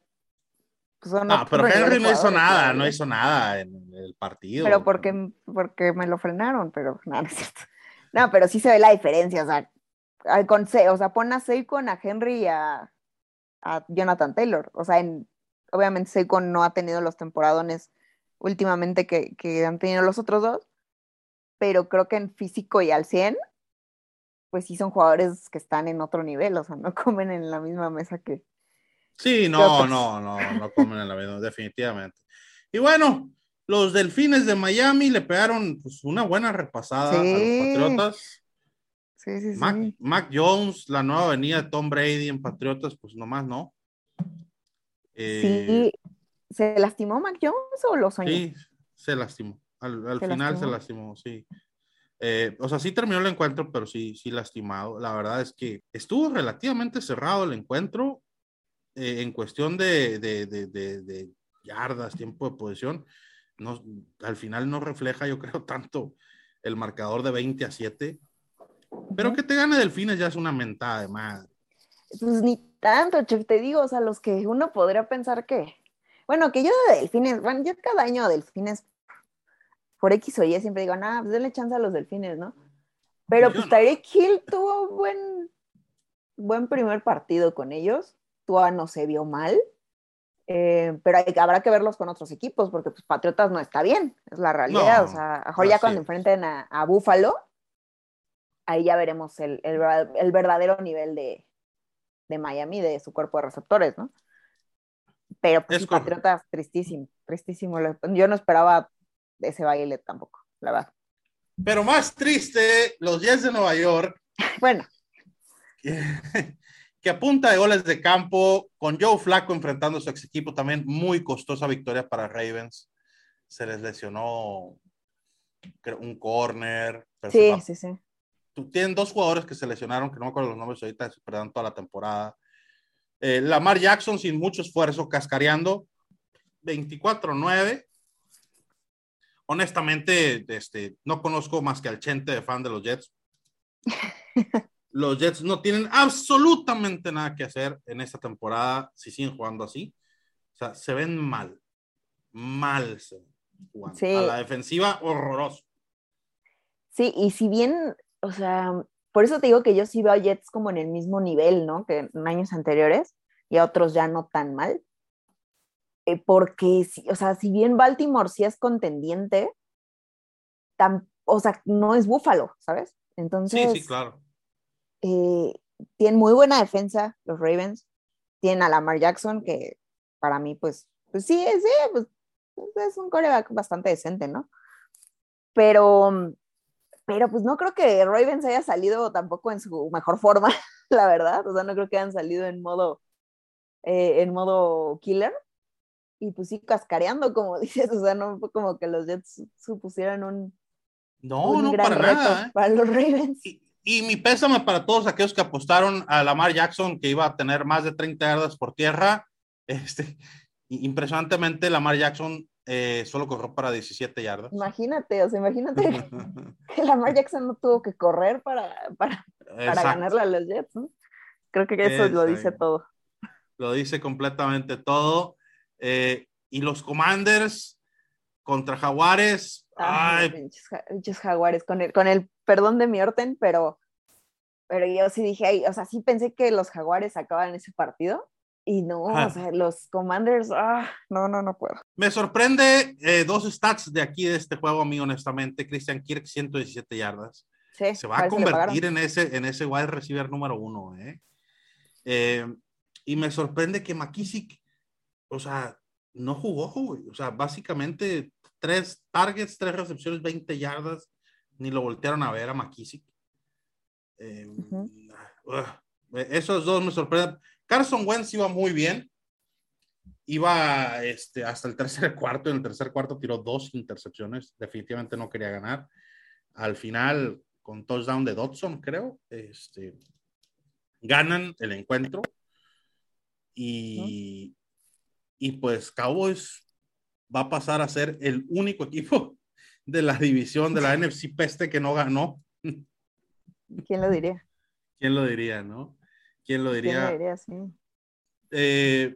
Pues 0.99 1.11
no, 1.25 1.45
pero 1.49 1.67
Henry 1.67 1.99
no 1.99 2.11
hizo 2.11 2.29
nada, 2.29 2.71
no 2.71 2.87
hizo 2.87 3.05
nada 3.05 3.59
en 3.59 3.91
el 3.93 4.13
partido. 4.13 4.63
Pero 4.63 4.83
porque, 4.83 5.31
porque 5.43 5.91
me 5.91 6.05
lo 6.05 6.19
frenaron, 6.19 6.71
pero 6.71 7.01
nada, 7.05 7.23
no 7.23 7.27
es 7.29 7.35
cierto. 7.35 7.61
No, 8.13 8.29
pero 8.29 8.47
sí 8.47 8.59
se 8.59 8.69
ve 8.69 8.77
la 8.77 8.91
diferencia, 8.91 9.43
o 9.43 9.47
sea, 9.47 9.69
con, 10.47 10.63
o 10.63 10.97
sea, 10.97 11.13
pon 11.13 11.33
a 11.33 11.39
Seikon, 11.39 11.89
a 11.89 11.99
Henry 12.01 12.41
y 12.41 12.47
a, 12.47 12.91
a 13.61 13.85
Jonathan 13.87 14.35
Taylor. 14.35 14.71
O 14.73 14.85
sea, 14.85 14.99
en, 14.99 15.27
obviamente 15.71 16.11
Seikon 16.11 16.51
no 16.51 16.63
ha 16.63 16.73
tenido 16.73 17.01
los 17.01 17.17
temporadones 17.17 17.91
últimamente 18.39 19.07
que, 19.07 19.35
que, 19.37 19.65
han 19.65 19.79
tenido 19.79 20.01
los 20.01 20.19
otros 20.19 20.41
dos, 20.41 20.67
pero 21.57 21.87
creo 21.89 22.07
que 22.07 22.17
en 22.17 22.33
físico 22.33 22.81
y 22.81 22.91
al 22.91 23.05
100, 23.05 23.37
pues 24.49 24.65
sí 24.65 24.75
son 24.75 24.91
jugadores 24.91 25.49
que 25.49 25.57
están 25.57 25.87
en 25.87 26.01
otro 26.01 26.23
nivel, 26.23 26.57
o 26.57 26.63
sea, 26.63 26.75
no 26.75 26.93
comen 26.95 27.31
en 27.31 27.49
la 27.49 27.59
misma 27.59 27.89
mesa 27.89 28.17
que... 28.17 28.43
Sí, 29.17 29.47
no, 29.47 29.85
no, 29.85 30.19
no, 30.19 30.53
no 30.53 30.71
comen 30.71 30.99
en 30.99 31.07
la 31.07 31.15
misma, 31.15 31.39
definitivamente. 31.39 32.19
Y 32.71 32.79
bueno, 32.79 33.31
los 33.67 33.93
Delfines 33.93 34.45
de 34.45 34.55
Miami 34.55 35.09
le 35.09 35.21
pegaron 35.21 35.81
pues, 35.81 36.03
una 36.03 36.23
buena 36.23 36.51
repasada 36.51 37.11
a 37.11 37.23
los 37.23 37.23
Patriotas. 37.23 38.42
Sí, 39.23 39.39
sí, 39.39 39.53
sí. 39.53 39.95
Mac, 39.99 40.29
Jones, 40.33 40.89
la 40.89 41.01
nueva 41.01 41.27
avenida 41.27 41.61
de 41.61 41.69
Tom 41.69 41.89
Brady 41.89 42.27
en 42.27 42.41
Patriotas, 42.41 42.97
pues 42.99 43.15
nomás 43.15 43.45
no. 43.45 43.73
Eh, 45.15 45.41
sí, 45.41 45.91
¿se 46.49 46.77
lastimó 46.77 47.21
Mac 47.21 47.37
Jones 47.41 47.85
o 47.89 47.95
lo 47.95 48.11
soñó? 48.11 48.29
Sí, 48.29 48.53
se 48.95 49.15
lastimó. 49.15 49.61
Al, 49.79 50.19
final 50.19 50.57
se 50.57 50.65
lastimó, 50.65 51.15
sí. 51.15 51.45
Eh, 52.19 52.55
o 52.59 52.67
sea, 52.67 52.79
sí 52.79 52.91
terminó 52.91 53.19
el 53.19 53.27
encuentro, 53.27 53.71
pero 53.71 53.85
sí, 53.85 54.13
sí 54.15 54.29
lastimado. 54.29 54.99
La 54.99 55.13
verdad 55.13 55.41
es 55.41 55.53
que 55.53 55.83
estuvo 55.93 56.29
relativamente 56.29 57.01
cerrado 57.01 57.45
el 57.45 57.53
encuentro 57.53 58.21
eh, 58.95 59.21
en 59.21 59.31
cuestión 59.31 59.77
de, 59.77 60.19
de, 60.19 60.45
de, 60.47 60.67
de, 60.67 61.29
yardas, 61.63 62.15
tiempo 62.15 62.49
de 62.49 62.57
posición. 62.57 63.05
No, 63.57 63.81
al 64.21 64.35
final 64.35 64.69
no 64.69 64.81
refleja, 64.81 65.27
yo 65.27 65.39
creo, 65.39 65.63
tanto 65.63 66.13
el 66.61 66.75
marcador 66.75 67.23
de 67.23 67.31
20 67.31 67.63
a 67.63 67.71
7 67.71 68.19
pero 69.15 69.33
que 69.33 69.43
te 69.43 69.55
gane 69.55 69.77
Delfines 69.77 70.19
ya 70.19 70.27
es 70.27 70.35
una 70.35 70.51
mentada 70.51 71.01
de 71.01 71.07
madre. 71.07 71.49
Pues 72.19 72.41
ni 72.41 72.57
tanto, 72.79 73.21
chef, 73.23 73.45
te 73.45 73.59
digo, 73.59 73.81
o 73.81 73.87
sea, 73.87 73.99
los 73.99 74.19
que 74.19 74.45
uno 74.47 74.73
podría 74.73 75.07
pensar 75.07 75.45
que, 75.45 75.75
bueno, 76.27 76.51
que 76.51 76.63
yo 76.63 76.71
de 76.89 77.01
Delfines, 77.01 77.41
bueno, 77.41 77.63
yo 77.63 77.73
cada 77.81 78.03
año 78.03 78.27
Delfines, 78.27 78.85
por 79.99 80.13
X 80.13 80.39
o 80.39 80.43
Y 80.43 80.59
siempre 80.59 80.83
digo, 80.83 80.95
nada, 80.95 81.21
pues 81.21 81.31
denle 81.31 81.51
chance 81.51 81.73
a 81.73 81.79
los 81.79 81.93
Delfines, 81.93 82.37
¿no? 82.37 82.55
Pero 83.29 83.53
pues 83.53 83.69
Tyreek 83.69 84.03
Hill 84.13 84.43
tuvo 84.45 84.89
buen, 84.89 85.49
buen 86.35 86.67
primer 86.67 87.03
partido 87.03 87.55
con 87.55 87.71
ellos, 87.71 88.15
Tua 88.45 88.69
no 88.69 88.87
se 88.87 89.05
vio 89.07 89.23
mal, 89.23 89.57
eh, 90.47 90.99
pero 91.03 91.19
habrá 91.37 91.61
que 91.61 91.69
verlos 91.69 91.95
con 91.95 92.09
otros 92.09 92.31
equipos, 92.31 92.69
porque 92.69 92.91
pues 92.91 93.01
Patriotas 93.03 93.49
no 93.49 93.59
está 93.59 93.81
bien, 93.81 94.15
es 94.29 94.39
la 94.39 94.51
realidad, 94.51 95.05
o 95.05 95.07
sea, 95.07 95.43
mejor 95.47 95.67
ya 95.69 95.79
cuando 95.79 96.01
enfrenten 96.01 96.43
a, 96.43 96.67
a 96.69 96.85
Búfalo, 96.85 97.35
ahí 98.65 98.83
ya 98.83 98.95
veremos 98.95 99.39
el, 99.39 99.59
el, 99.63 100.31
verdadero 100.31 100.77
nivel 100.81 101.15
de, 101.15 101.45
de, 102.29 102.37
Miami, 102.37 102.81
de 102.81 102.99
su 102.99 103.13
cuerpo 103.13 103.37
de 103.37 103.45
receptores, 103.45 103.97
¿no? 103.97 104.11
Pero 105.41 105.65
pues 105.65 105.85
Patriotas, 105.87 106.43
tristísimo, 106.49 107.09
tristísimo. 107.25 107.77
Yo 108.13 108.27
no 108.27 108.35
esperaba 108.35 108.89
ese 109.39 109.63
baile 109.63 109.97
tampoco, 109.97 110.45
la 110.61 110.71
verdad. 110.71 110.93
Pero 111.63 111.83
más 111.83 112.15
triste, 112.15 112.95
los 112.99 113.21
Jets 113.21 113.43
de 113.43 113.51
Nueva 113.51 113.75
York. 113.75 114.19
bueno. 114.61 114.85
Que, 115.81 116.01
que 117.01 117.09
apunta 117.09 117.51
de 117.51 117.57
goles 117.57 117.83
de 117.83 118.01
campo, 118.01 118.69
con 118.77 118.97
Joe 118.99 119.17
Flaco 119.17 119.53
enfrentando 119.53 119.97
a 119.97 120.01
su 120.01 120.09
ex 120.09 120.23
equipo, 120.23 120.53
también 120.53 120.83
muy 120.85 121.23
costosa 121.23 121.67
victoria 121.67 122.07
para 122.07 122.27
Ravens. 122.27 122.89
Se 123.47 123.65
les 123.65 123.81
lesionó 123.81 124.77
un 125.99 126.19
corner. 126.19 127.05
Sí, 127.29 127.53
sí, 127.65 127.75
sí 127.75 127.99
tienen 128.71 128.95
dos 128.95 129.11
jugadores 129.11 129.45
que 129.45 129.55
se 129.55 129.67
lesionaron, 129.67 130.09
que 130.09 130.19
no 130.19 130.25
me 130.25 130.29
acuerdo 130.29 130.49
los 130.49 130.57
nombres 130.57 130.81
ahorita, 130.81 131.11
perdieron 131.23 131.51
toda 131.51 131.63
la 131.63 131.73
temporada. 131.73 132.35
Eh, 133.19 133.41
Lamar 133.41 133.79
Jackson 133.79 134.19
sin 134.19 134.37
mucho 134.37 134.61
esfuerzo, 134.61 135.09
cascareando 135.09 135.87
24-9. 136.63 137.85
Honestamente, 139.45 140.45
este, 140.47 140.97
no 141.03 141.21
conozco 141.21 141.61
más 141.61 141.81
que 141.81 141.89
al 141.89 141.99
Chente 141.99 142.31
de 142.31 142.41
fan 142.41 142.63
de 142.63 142.69
los 142.69 142.83
Jets. 142.83 143.13
los 144.91 145.17
Jets 145.17 145.41
no 145.41 145.61
tienen 145.61 145.87
absolutamente 145.91 147.11
nada 147.11 147.35
que 147.35 147.43
hacer 147.43 147.79
en 147.85 148.01
esta 148.01 148.17
temporada 148.17 148.91
si 148.95 149.11
siguen 149.11 149.35
jugando 149.35 149.63
así. 149.63 149.93
O 150.53 150.57
sea, 150.57 150.75
se 150.75 150.93
ven 150.93 151.17
mal. 151.17 151.59
Mal 152.31 152.99
se 152.99 153.21
A 154.17 154.21
la 154.21 154.37
defensiva, 154.37 154.99
horroroso. 155.01 155.63
Sí, 156.89 157.11
y 157.15 157.31
si 157.31 157.47
bien 157.47 157.95
o 158.23 158.31
sea, 158.31 158.73
por 159.11 159.25
eso 159.25 159.39
te 159.39 159.47
digo 159.47 159.61
que 159.63 159.75
yo 159.75 159.85
sí 159.85 160.01
veo 160.01 160.13
a 160.13 160.17
Jets 160.17 160.49
como 160.49 160.69
en 160.69 160.77
el 160.77 160.87
mismo 160.87 161.21
nivel, 161.21 161.65
¿no? 161.65 161.85
Que 161.85 162.09
en 162.11 162.27
años 162.27 162.53
anteriores 162.53 163.15
y 163.49 163.57
a 163.57 163.65
otros 163.65 163.93
ya 163.93 164.07
no 164.07 164.29
tan 164.31 164.55
mal. 164.55 164.81
Eh, 166.05 166.21
porque, 166.25 166.87
o 167.09 167.15
sea, 167.15 167.35
si 167.35 167.51
bien 167.51 167.77
Baltimore 167.77 168.29
sí 168.29 168.43
es 168.43 168.57
contendiente, 168.57 169.51
tan, 170.77 171.07
o 171.25 171.39
sea, 171.39 171.61
no 171.65 171.95
es 171.95 172.07
Búfalo, 172.07 172.55
¿sabes? 172.59 172.95
Entonces. 173.17 173.71
Sí, 173.71 173.81
sí, 173.81 173.85
claro. 173.85 174.21
Eh, 175.01 175.53
tienen 175.97 176.17
muy 176.17 176.33
buena 176.33 176.59
defensa 176.59 177.17
los 177.25 177.39
Ravens. 177.39 177.85
Tienen 178.41 178.63
a 178.63 178.69
Lamar 178.69 178.99
Jackson, 178.99 179.43
que 179.43 179.77
para 180.19 180.39
mí, 180.39 180.55
pues, 180.55 180.87
pues 181.11 181.25
sí, 181.25 181.45
sí, 181.45 181.69
pues 181.91 182.07
es 182.75 182.97
un 182.97 183.09
coreback 183.09 183.53
bastante 183.53 183.89
decente, 183.89 184.27
¿no? 184.27 184.49
Pero 185.53 186.33
pero 187.05 187.29
pues 187.29 187.43
no 187.43 187.57
creo 187.57 187.73
que 187.73 188.05
Ravens 188.05 188.45
haya 188.45 188.61
salido 188.61 189.11
tampoco 189.11 189.51
en 189.51 189.59
su 189.59 189.89
mejor 189.91 190.19
forma, 190.19 190.49
la 190.89 191.07
verdad. 191.07 191.45
O 191.47 191.53
sea, 191.53 191.63
no 191.63 191.73
creo 191.73 191.89
que 191.89 191.97
hayan 191.97 192.13
salido 192.13 192.45
en 192.45 192.61
modo, 192.61 193.01
eh, 193.83 194.21
en 194.21 194.33
modo 194.33 194.99
killer. 195.01 195.33
Y 196.19 196.31
pues 196.31 196.49
sí, 196.49 196.59
cascareando, 196.59 197.33
como 197.33 197.59
dices, 197.59 197.89
o 197.91 198.03
sea, 198.03 198.15
no 198.15 198.39
fue 198.39 198.51
como 198.51 198.77
que 198.77 198.87
los 198.87 199.05
Jets 199.05 199.43
supusieran 199.57 200.23
un. 200.23 200.57
No, 201.19 201.61
no, 201.61 201.71
para 201.71 201.95
nada. 201.95 202.47
¿eh? 202.47 202.51
Para 202.53 202.69
los 202.69 202.87
Ravens. 202.87 203.45
Y, 203.45 203.61
y, 203.83 204.01
mi 204.03 204.17
pésame 204.17 204.59
para 204.61 204.85
todos 204.85 205.07
aquellos 205.07 205.33
que 205.33 205.41
apostaron 205.41 206.03
a 206.07 206.23
Lamar 206.23 206.53
Jackson, 206.53 206.99
que 206.99 207.09
iba 207.09 207.25
a 207.25 207.35
tener 207.35 207.65
más 207.65 207.83
de 207.83 207.93
30 207.93 208.25
yardas 208.25 208.57
por 208.57 208.73
tierra. 208.73 209.25
Este, 209.67 210.17
impresionantemente, 210.67 211.69
Lamar 211.69 211.95
Jackson 211.95 212.47
eh, 212.65 213.03
solo 213.05 213.27
corrió 213.27 213.53
para 213.53 213.71
17 213.71 214.23
yardas. 214.23 214.53
Imagínate, 214.53 215.23
o 215.23 215.29
sea, 215.29 215.39
imagínate 215.39 215.81
que 216.75 216.83
Lamar 216.83 217.13
Jackson 217.13 217.47
no 217.47 217.55
tuvo 217.55 217.81
que 217.81 217.93
correr 217.93 218.41
para, 218.41 218.73
para, 218.97 219.25
para 219.47 219.83
ganarle 219.83 220.21
a 220.21 220.25
los 220.25 220.45
Jets, 220.47 220.75
¿no? 220.75 220.89
Creo 221.51 221.67
que 221.67 221.75
eso 221.75 222.07
lo 222.09 222.25
dice 222.25 222.51
todo. 222.51 222.85
Lo 223.57 223.73
dice 223.73 223.99
completamente 223.99 224.75
todo. 224.77 225.37
Eh, 225.77 226.27
y 226.49 226.61
los 226.61 226.81
Commanders 226.81 227.79
contra 228.41 228.75
Jaguares. 228.75 229.67
Ay, 229.75 230.31
Pinches, 230.87 231.19
Jaguares, 231.19 231.63
con 231.63 231.81
el, 231.81 231.93
con 231.93 232.07
el 232.07 232.29
perdón 232.45 232.79
de 232.79 232.87
mi 232.87 233.01
orden, 233.01 233.37
pero, 233.39 233.79
pero 234.67 234.87
yo 234.87 235.09
sí 235.09 235.21
dije, 235.21 235.63
o 235.67 235.73
sea, 235.73 235.85
sí 235.85 236.01
pensé 236.01 236.33
que 236.33 236.49
los 236.49 236.71
Jaguares 236.71 237.17
acaban 237.17 237.53
ese 237.53 237.71
partido 237.71 238.27
y 238.65 238.81
no, 238.81 239.03
o 239.03 239.29
sea, 239.29 239.51
los 239.51 239.87
Commanders, 239.89 240.49
ah, 240.51 240.89
no, 241.09 241.27
no, 241.27 241.41
no 241.41 241.57
puedo. 241.57 241.75
Me 241.97 242.09
sorprende 242.09 242.95
eh, 243.01 243.25
dos 243.25 243.51
stats 243.51 243.91
de 243.91 244.01
aquí 244.01 244.25
de 244.25 244.37
este 244.37 244.55
juego 244.55 244.81
a 244.81 244.85
mí, 244.85 244.99
honestamente. 244.99 245.67
Christian 245.67 246.01
Kirk, 246.01 246.25
117 246.25 246.95
yardas. 246.95 247.45
Sí, 247.73 247.93
se 247.95 248.07
va 248.07 248.19
a 248.19 248.27
convertir 248.29 248.85
en 248.85 248.97
ese, 248.97 249.35
en 249.35 249.45
ese 249.45 249.65
wide 249.65 249.87
receiver 249.87 250.29
número 250.29 250.57
uno. 250.57 250.95
¿eh? 250.97 251.19
Eh, 252.05 252.45
y 253.03 253.15
me 253.17 253.31
sorprende 253.31 253.83
que 253.83 253.95
McKissick, 253.95 254.61
o 255.27 255.39
sea, 255.39 255.77
no 256.13 256.35
jugó, 256.35 256.69
güey. 256.69 257.09
O 257.09 257.13
sea, 257.13 257.31
básicamente 257.31 258.31
tres 258.59 259.03
targets, 259.11 259.57
tres 259.57 259.75
recepciones, 259.75 260.21
20 260.21 260.57
yardas. 260.57 261.11
Ni 261.57 261.69
lo 261.69 261.81
voltearon 261.81 262.23
a 262.23 262.31
ver 262.31 262.49
a 262.49 262.53
McKissick. 262.53 263.03
Esos 266.13 266.63
dos 266.63 266.83
me 266.83 266.91
sorprenden. 266.91 267.37
Carson 267.65 268.07
Wentz 268.07 268.33
iba 268.33 268.47
muy 268.47 268.71
bien. 268.71 269.09
Iba 270.25 271.03
este, 271.03 271.43
hasta 271.43 271.67
el 271.67 271.75
tercer 271.75 272.15
cuarto. 272.15 272.49
En 272.49 272.57
el 272.57 272.63
tercer 272.63 272.91
cuarto 272.91 273.17
tiró 273.17 273.37
dos 273.37 273.73
intercepciones. 273.73 274.53
Definitivamente 274.57 275.17
no 275.17 275.29
quería 275.29 275.49
ganar. 275.49 275.87
Al 276.53 276.75
final, 276.75 277.41
con 277.61 277.85
touchdown 277.85 278.25
de 278.25 278.35
Dodson, 278.35 278.79
creo. 278.79 279.19
Este, 279.29 279.97
ganan 281.01 281.53
el 281.59 281.73
encuentro 281.73 282.21
y, 283.55 284.55
y 285.37 285.51
pues 285.53 285.91
Cowboys 285.91 286.67
va 287.35 287.41
a 287.41 287.49
pasar 287.49 287.81
a 287.81 287.87
ser 287.87 288.17
el 288.21 288.45
único 288.49 288.83
equipo 288.85 289.37
de 289.85 290.01
la 290.01 290.17
división 290.17 290.73
de 290.73 290.81
la 290.81 290.95
NFC 290.97 291.35
Peste 291.35 291.69
que 291.69 291.79
no 291.79 291.93
ganó. 291.93 292.41
¿Quién 292.61 294.01
lo 294.01 294.09
diría? 294.09 294.45
¿Quién 294.99 295.15
lo 295.15 295.25
diría, 295.25 295.61
no? 295.61 295.97
¿Quién 296.45 296.63
lo 296.63 296.73
diría? 296.73 296.91
¿Quién 296.93 297.03
lo 297.05 297.11
diría, 297.11 297.37
sí. 297.37 297.53
Eh, 298.51 299.15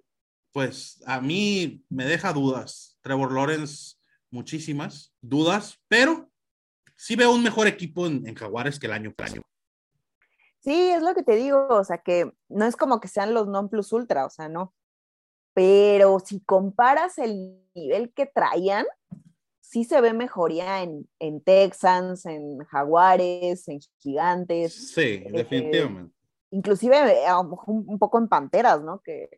pues 0.52 1.02
a 1.06 1.22
mí 1.22 1.84
me 1.90 2.06
deja 2.06 2.34
dudas. 2.34 2.98
Trevor 3.02 3.32
Lawrence, 3.32 3.96
muchísimas 4.32 5.14
dudas, 5.22 5.80
pero 5.88 6.30
sí 6.96 7.16
veo 7.16 7.32
un 7.34 7.44
mejor 7.44 7.68
equipo 7.68 8.08
en, 8.08 8.28
en 8.28 8.36
Jaguares 8.36 8.80
que 8.80 8.88
el 8.88 8.94
año 8.94 9.14
año. 9.18 9.42
Sí, 10.60 10.90
es 10.90 11.02
lo 11.02 11.14
que 11.14 11.24
te 11.24 11.36
digo, 11.36 11.68
o 11.70 11.84
sea, 11.84 12.00
que 12.00 12.32
no 12.50 12.66
es 12.66 12.76
como 12.76 13.00
que 13.00 13.08
sean 13.08 13.34
los 13.34 13.48
non 13.48 13.70
plus 13.70 13.94
ultra, 13.94 14.26
o 14.26 14.30
sea, 14.30 14.50
no. 14.50 14.74
Pero 15.54 16.20
si 16.20 16.40
comparas 16.42 17.18
el 17.20 17.62
nivel 17.74 18.12
que 18.14 18.26
traían, 18.26 18.86
sí 19.62 19.84
se 19.84 20.02
ve 20.02 20.14
mejoría 20.14 20.82
en, 20.84 21.08
en 21.20 21.42
Texans, 21.42 22.26
en 22.26 22.60
Jaguares, 22.66 23.68
en 23.68 23.80
Gigantes. 24.00 24.94
Sí, 24.94 25.24
eh, 25.24 25.30
definitivamente. 25.32 26.12
eh, 26.12 26.17
mejor 27.44 27.70
un, 27.70 28.00
poco 28.00 28.18
en 28.18 28.28
Panteras, 28.28 28.82
¿no? 28.82 29.02
Que, 29.02 29.30